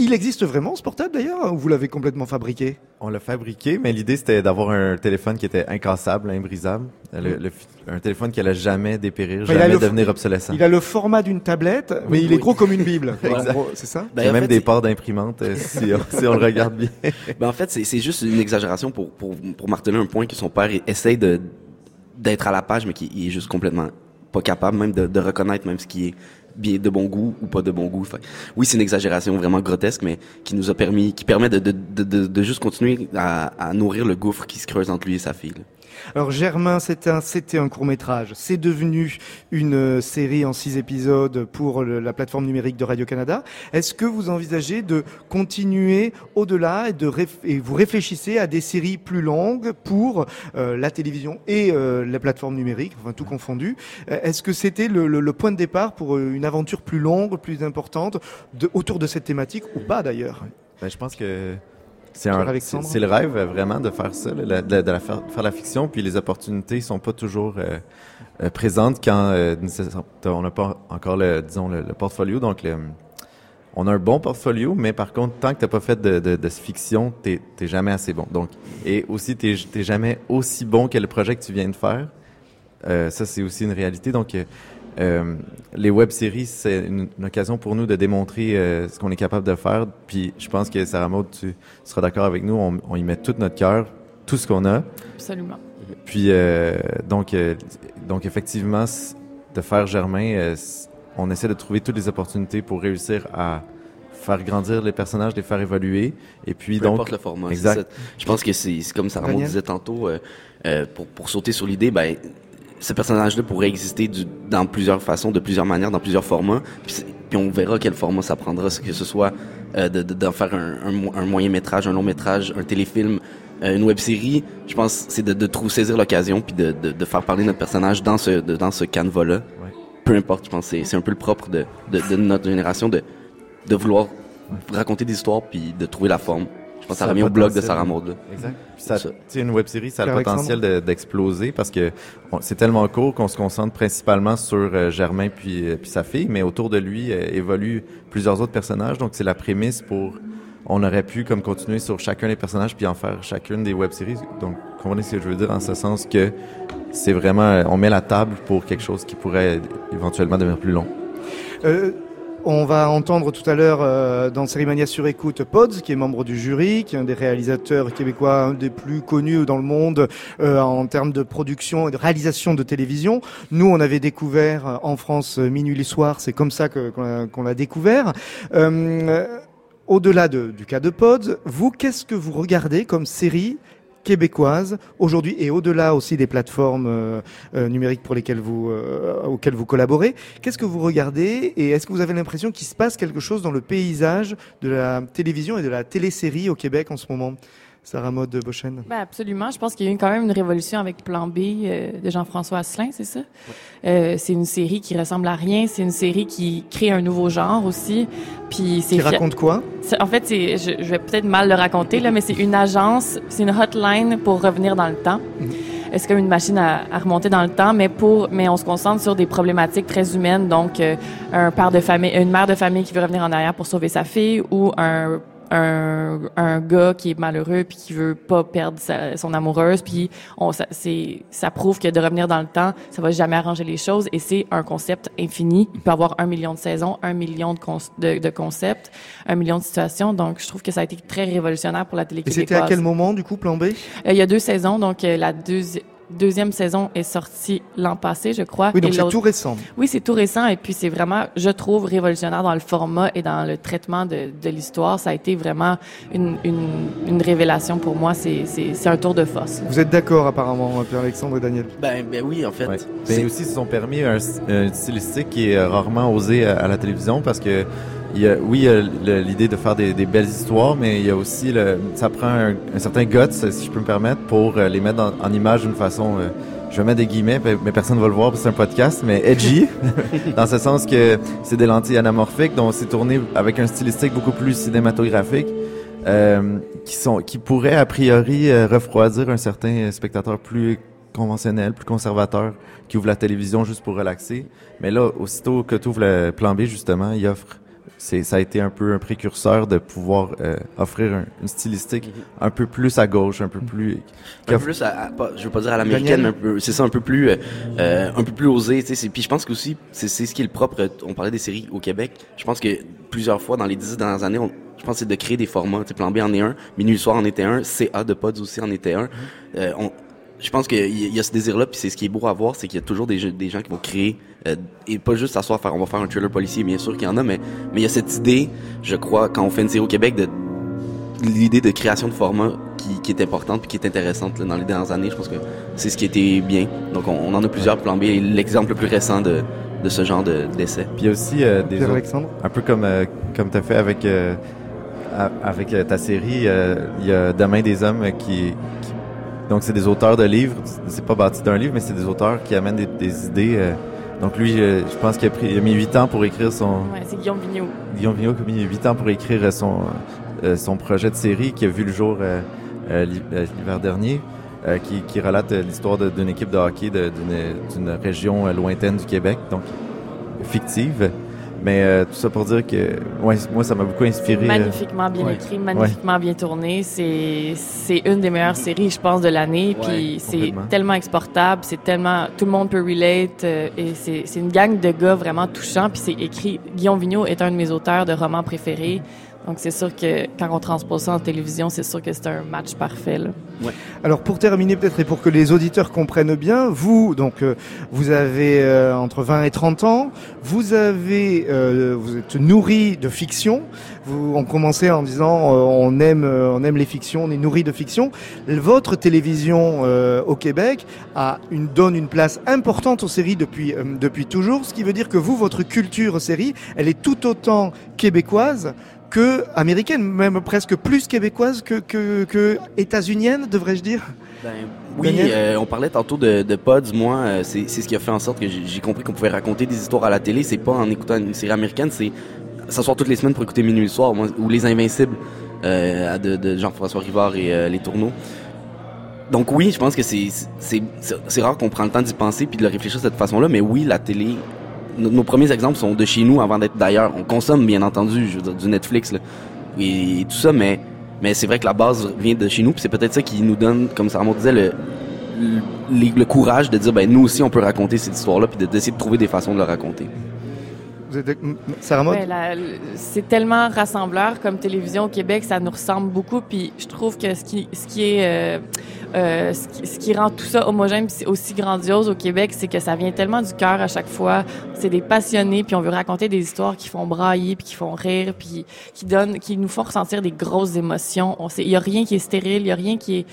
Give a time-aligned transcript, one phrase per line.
[0.00, 2.76] il existe vraiment ce portable d'ailleurs, ou vous l'avez complètement fabriqué?
[3.00, 7.50] On l'a fabriqué, mais l'idée c'était d'avoir un téléphone qui était incassable, imbrisable, Le- le
[7.50, 10.52] fi- un téléphone qui allait jamais dépérir, Enfin, il a le- devenir obsolescent.
[10.54, 12.40] Il a le format d'une tablette, mais il est Oui.
[12.40, 13.16] gros comme une bible.
[13.74, 14.06] C'est ça?
[14.16, 16.76] Il y a même fait, des ports d'imprimante euh, si, on, si on le regarde
[16.76, 16.88] bien.
[17.40, 20.48] Ben, en fait, c'est juste une exagération pour, pour, pour marteler un point que son
[20.48, 21.40] père essaye de
[22.18, 23.88] d'être à la page, mais qui il est juste complètement
[24.30, 26.14] pas capable même de, de reconnaître même ce qui est
[26.56, 28.06] bien de bon goût ou pas de bon goût.
[28.56, 31.72] Oui, c'est une exagération vraiment grotesque, mais qui nous a permis, qui permet de, de,
[31.72, 35.16] de, de, de juste continuer à, à nourrir le gouffre qui se creuse entre lui
[35.16, 35.52] et sa fille.
[35.56, 35.64] là.
[36.14, 38.32] Alors Germain, c'était un, court métrage.
[38.34, 39.18] C'est devenu
[39.50, 43.44] une euh, série en six épisodes pour la plateforme numérique de Radio Canada.
[43.72, 46.86] Est-ce que vous envisagez de continuer au-delà
[47.44, 52.18] et vous réfléchissez à des séries plus longues pour euh, la télévision et euh, la
[52.20, 53.76] plateforme numérique, enfin tout confondu?
[54.08, 58.18] Est-ce que c'était le, point de départ pour une aventure plus longue, plus importante
[58.74, 60.44] autour de cette thématique ou pas d'ailleurs?
[60.80, 61.54] Ben, je pense que
[62.12, 65.52] c'est le rêve euh, vraiment de faire ça, là, de, de la faire, faire la
[65.52, 65.88] fiction.
[65.88, 67.78] Puis les opportunités sont pas toujours euh,
[68.42, 69.56] euh, présentes quand euh,
[70.24, 72.38] on n'a pas encore le, disons, le, le portfolio.
[72.40, 72.76] Donc, le-
[73.74, 76.36] on a un bon portfolio, mais par contre, tant que t'as pas fait de, de,
[76.36, 78.26] de fiction, t'es t'es jamais assez bon.
[78.30, 78.50] Donc,
[78.84, 82.08] et aussi, t'es t'es jamais aussi bon que le projet que tu viens de faire.
[82.86, 84.12] Euh, ça, c'est aussi une réalité.
[84.12, 84.36] Donc,
[85.00, 85.36] euh,
[85.74, 89.46] les web-séries, c'est une, une occasion pour nous de démontrer euh, ce qu'on est capable
[89.46, 89.86] de faire.
[90.06, 92.54] Puis, je pense que Sarah Maud, tu seras d'accord avec nous.
[92.54, 93.86] On, on y met tout notre cœur,
[94.26, 94.82] tout ce qu'on a.
[95.14, 95.58] Absolument.
[96.04, 96.76] Puis, euh,
[97.08, 97.54] donc, euh,
[98.08, 98.84] donc, effectivement,
[99.54, 100.56] de faire Germain, euh,
[101.16, 103.62] on essaie de trouver toutes les opportunités pour réussir à
[104.12, 106.14] faire grandir les personnages, les faire évoluer.
[106.46, 107.50] Et puis, Peu donc, importe le format.
[107.50, 107.90] Exact.
[107.90, 107.96] ça.
[108.18, 110.18] Je pense que c'est comme Sarah Maud disait tantôt, euh,
[110.66, 112.16] euh, pour, pour sauter sur l'idée, ben,
[112.82, 116.62] ce personnage-là pourrait exister du, dans plusieurs façons, de plusieurs manières, dans plusieurs formats.
[116.84, 116.96] Puis,
[117.30, 119.32] puis on verra quel format ça prendra, que ce soit
[119.76, 122.62] euh, de- de- d'en faire un, un, mo- un moyen métrage, un long métrage, un
[122.64, 123.20] téléfilm,
[123.62, 124.42] euh, une web série.
[124.66, 127.58] Je pense c'est de, de trop saisir l'occasion puis de, de, de faire parler notre
[127.58, 129.36] personnage dans ce de- dans ce canevas-là.
[129.36, 129.72] Ouais.
[130.04, 132.88] Peu importe, je pense c'est c'est un peu le propre de, de, de notre génération
[132.88, 133.02] de
[133.68, 134.08] de vouloir
[134.72, 136.46] raconter des histoires puis de trouver la forme.
[136.82, 137.60] Je pense que ça revient au blog de.
[137.60, 138.16] Sarah Maud.
[138.32, 138.54] Exact.
[139.28, 141.90] Sais, une web série, ça a le potentiel de- d'exploser parce que
[142.40, 146.26] c'est tellement court qu'on se concentre principalement sur euh, Germain puis, euh, puis sa fille,
[146.28, 148.98] mais autour de lui euh, évoluent plusieurs autres personnages.
[148.98, 150.14] Donc c'est la prémisse pour.
[150.66, 153.92] On aurait pu comme continuer sur chacun des personnages puis en faire chacune des web
[153.92, 154.16] séries.
[154.40, 156.32] Donc comprenez ce que je veux dire en ce sens que
[156.92, 159.60] c'est vraiment on met la table pour quelque chose qui pourrait
[159.92, 160.86] éventuellement devenir plus long.
[161.64, 161.92] Euh,
[162.44, 166.24] on va entendre tout à l'heure euh, dans Cérimania sur écoute Pods, qui est membre
[166.24, 170.08] du jury, qui est un des réalisateurs québécois, un des plus connus dans le monde
[170.40, 173.20] euh, en termes de production et de réalisation de télévision.
[173.50, 177.42] Nous, on avait découvert euh, en France euh, Minuit les soirs, c'est comme ça qu'on
[177.42, 178.12] l'a- découvert.
[179.88, 183.58] Au-delà de- du cas de Pods, vous, qu'est-ce que vous regardez comme série
[184.04, 187.20] québécoise aujourd'hui et au-delà aussi des plateformes euh,
[187.54, 190.14] euh, numériques pour lesquelles vous euh, auxquelles vous collaborez.
[190.40, 193.42] Qu'est-ce que vous regardez et est-ce que vous avez l'impression qu'il se passe quelque chose
[193.42, 197.34] dans le paysage de la télévision et de la télésérie au Québec en ce moment?
[197.84, 198.84] Sarah Maud Bochen.
[198.88, 199.50] Ben absolument.
[199.50, 202.10] Je pense qu'il y a eu quand même une révolution avec Plan B euh, de
[202.10, 203.20] Jean-François Asselin, c'est ça?
[203.84, 205.66] Euh, c'est une série qui ressemble à rien.
[205.66, 208.06] C'est une série qui crée un nouveau genre aussi.
[208.50, 209.62] Puis c'est Qui raconte quoi?
[210.00, 213.18] En fait, c'est, je, je vais peut-être mal le raconter là, mais c'est une agence,
[213.28, 215.20] c'est une hotline pour revenir dans le temps.
[215.94, 218.64] C'est comme une machine à, à remonter dans le temps, mais pour, mais on se
[218.64, 220.48] concentre sur des problématiques très humaines.
[220.48, 220.96] Donc, euh,
[221.32, 223.88] un père de famille, une mère de famille qui veut revenir en arrière pour sauver
[223.88, 225.20] sa fille, ou un
[225.54, 230.10] un, un gars qui est malheureux puis qui veut pas perdre sa- son amoureuse puis
[230.38, 233.64] on ça, c'est ça prouve que de revenir dans le temps ça va jamais arranger
[233.64, 235.68] les choses et c'est un concept infini.
[235.74, 237.60] Il peut avoir un million de saisons un million de,
[237.98, 238.90] de, de concepts
[239.26, 240.12] un million de situations.
[240.14, 242.62] Donc je trouve que ça a été très révolutionnaire pour la télé Et c'était à
[242.66, 243.64] quel moment du coup Plan B?
[243.64, 243.72] Euh,
[244.06, 244.78] il y a deux saisons.
[244.78, 245.82] Donc euh, la deuxi-
[246.18, 249.56] deuxième saison est sortie l'an passé je crois Oui, donc c'est tout récent.
[249.76, 253.22] oui, c'est tout récent et puis c'est vraiment, je trouve, révolutionnaire dans le format et
[253.22, 254.98] dans le traitement de, de l'histoire.
[255.00, 255.76] Ça a été vraiment
[256.12, 258.14] une, une, une révélation pour moi.
[258.14, 258.44] C'est,
[258.86, 259.62] un tour de force.
[259.68, 261.66] Vous êtes d'accord apparemment, Pierre-Alexandre et Daniel?
[261.80, 262.66] Ben, ben oui, en fait.
[262.66, 262.76] Ouais.
[263.04, 266.58] c'est- Mais aussi, ils se sont permis un, un stylistique qui est rarement osé à,
[266.58, 267.64] à la télévision parce que
[268.14, 268.68] il y a, oui,
[269.04, 272.28] l'idée de faire des, des belles histoires, mais il y a aussi le, ça prend
[272.28, 275.32] un, un certain guts, si je peux me permettre, pour euh, les mettre en, en
[275.32, 276.28] image d'une façon, euh,
[276.70, 278.66] je vais mettre des guillemets, mais personne ne va le voir parce que c'est un
[278.66, 279.66] podcast, mais edgy,
[280.36, 284.32] dans ce sens que c'est des lentilles anamorphiques, donc c'est tourné avec un stylistique beaucoup
[284.32, 285.48] plus cinématographique,
[286.06, 290.78] euh, qui sont, qui pourrait a priori euh, refroidir un certain spectateur plus
[291.14, 292.54] conventionnel, plus conservateur,
[292.88, 294.46] qui ouvre la télévision juste pour relaxer.
[294.80, 297.60] Mais là, aussitôt que tu ouvres le plan B, justement, il offre
[298.04, 302.10] c'est ça a été un peu un précurseur de pouvoir euh, offrir un- une stylistique
[302.40, 303.98] un peu plus à gauche, un peu plus
[304.46, 306.72] qui un peu plus, à, à- pas- je veux pas dire à l'américaine, mais c'est
[306.72, 307.36] ça, un peu plus, euh,
[307.78, 308.80] euh, un peu plus osé.
[308.82, 310.88] tu sais, c'est- Puis je pense qu'aussi, c'est c'est ce qui est le propre.
[311.06, 312.10] On parlait des séries au Québec.
[312.36, 312.68] Je pense que
[313.10, 315.84] plusieurs fois dans les dix dernières années, on- je pense c'est de créer des formats.
[315.84, 318.60] Tu Plan B en est un, Minuit soir en était un, CA de Pods aussi
[318.60, 319.08] en était un.
[319.56, 319.92] Euh, on-
[320.40, 322.08] je pense qu'il y, a- il y a ce désir-là, puis c'est ce qui est
[322.08, 324.56] beau à voir, c'est qu'il y a toujours des, des gens qui vont créer, euh,
[324.86, 327.10] et pas juste s'asseoir faire, on va faire un thriller policier, bien sûr qu'il y
[327.10, 327.38] en a, mais
[327.72, 328.48] mais il y a cette idée,
[328.82, 330.26] je crois, quand on fait une série au Québec, de
[331.24, 334.56] l'idée de création de format qui, qui est importante puis qui est intéressante là, dans
[334.56, 335.08] les dernières années.
[335.10, 335.36] Je pense que
[335.76, 336.66] c'est ce qui était bien.
[336.92, 338.02] Donc on, on en a plusieurs plan B.
[338.20, 339.42] L'exemple le plus récent de,
[339.84, 340.82] de ce genre de- d'essai.
[340.96, 341.92] Puis il y a aussi euh, des autres-
[342.42, 343.04] un peu comme euh,
[343.36, 344.34] comme t'as fait avec euh,
[345.44, 348.92] avec euh, ta série, euh, il y a Demain des hommes qui, qui-
[349.48, 350.56] donc c'est des auteurs de livres.
[350.88, 353.56] C'est pas bâti d'un livre, mais c'est des auteurs qui amènent des, des idées.
[354.22, 354.26] Euh.
[354.26, 356.52] donc lui, euh, je pense qu'il a, pris, il a mis huit ans pour écrire
[356.52, 357.68] son Ouais, c'est Guillaume Vigneault.
[357.96, 359.80] Guillaume Vigneault qui a mis huit ans pour écrire son
[360.44, 362.40] euh, son projet de série qui a vu le jour euh,
[362.90, 364.20] euh, l'hi- euh, l'hiver dernier.
[364.66, 369.04] euh, qui, qui relate euh, l'histoire d'une équipe de hockey d'une région euh, lointaine du
[369.06, 369.62] Québec, donc
[370.44, 371.10] fictive.
[371.64, 374.44] Mais euh, tout ça pour dire que ouais, moi, ça m'a beaucoup inspiré.
[374.44, 375.34] euh, Magnifiquement bien ouais.
[375.34, 376.82] écrit, magnifiquement bien tourné.
[376.82, 379.76] C'est c'est une des meilleures séries, je pense, de l'année.
[379.80, 383.44] Ouais, Puis c'est tellement exportable, c'est tellement tout le monde peut relate.
[383.44, 385.88] euh, et c'est c'est une gang de gars vraiment touchants.
[385.88, 386.58] Puis c'est écrit.
[386.74, 389.00] Guillaume Vigneault est un de mes auteurs de romans préférés.
[389.46, 392.42] Donc c'est sûr que quand on transpose ça en télévision, c'est sûr que c'est un
[392.42, 393.18] match parfait.
[393.18, 393.30] Là.
[394.04, 397.54] Alors pour terminer peut-être et pour que les auditeurs comprennent bien, vous donc euh,
[397.90, 400.12] vous avez euh, entre 20 et 30 ans,
[400.42, 403.62] vous avez euh, vous êtes nourri de fiction.
[404.04, 407.72] Vous on commençait en disant on aime on aime les fictions, on est nourri de
[407.72, 408.10] fiction.
[408.48, 409.82] Votre télévision
[410.26, 414.82] au Québec a une donne une place importante aux séries depuis depuis toujours, ce qui
[414.82, 418.74] veut dire que vous votre culture série, elle est tout autant québécoise
[419.12, 424.00] que américaine, même presque plus québécoise que, que, que états-unienne, devrais-je dire
[424.42, 424.52] Ben,
[424.98, 426.94] oui, euh, on parlait tantôt de, de Pods.
[426.94, 429.66] Moi, euh, c'est ce qui a fait en sorte que j'ai compris qu'on pouvait raconter
[429.66, 430.42] des histoires à la télé.
[430.42, 432.10] C'est pas en écoutant une série américaine, c'est
[432.68, 435.16] s'asseoir toutes les semaines pour écouter Minuit le soir ou Les Invincibles
[435.62, 438.12] euh, de, de Jean-François Rivard et euh, Les Tourneaux.
[439.30, 442.62] Donc oui, je pense que c'est rare qu'on prend le temps d'y penser puis de
[442.62, 443.48] le réfléchir de cette façon-là.
[443.48, 444.36] Mais oui, la télé.
[444.98, 447.12] Nos, nos premiers exemples sont de chez nous avant d'être d'ailleurs.
[447.16, 449.18] On consomme bien entendu, je veux dire, du Netflix là,
[449.78, 450.80] et, tout ça, mais
[451.22, 452.72] mais c'est vrai que la base vient de chez nous.
[452.72, 454.72] Puis c'est peut-être ça qui nous donne, comme Sarah Maud disait, le,
[455.40, 458.66] le, le courage de dire ben nous aussi on peut raconter cette histoire-là puis de-
[458.66, 460.06] d'essayer de trouver des façons de le raconter.
[462.10, 462.54] Ouais, la-
[462.96, 466.40] c'est tellement rassembleur comme télévision au Québec, ça nous ressemble beaucoup.
[466.40, 468.58] Puis je trouve que ce qui, ce qui est, euh,
[469.14, 472.80] euh, ce, qui, ce qui rend tout ça homogène aussi grandiose au Québec, c'est que
[472.80, 474.44] ça vient tellement du cœur à chaque fois.
[474.74, 477.94] C'est des passionnés, puis on veut raconter des histoires qui font brailler, puis qui font
[477.94, 481.36] rire, puis qui donnent, qui nous font ressentir des grosses émotions.
[481.58, 483.26] Il y a rien qui est stérile, il y a rien qui est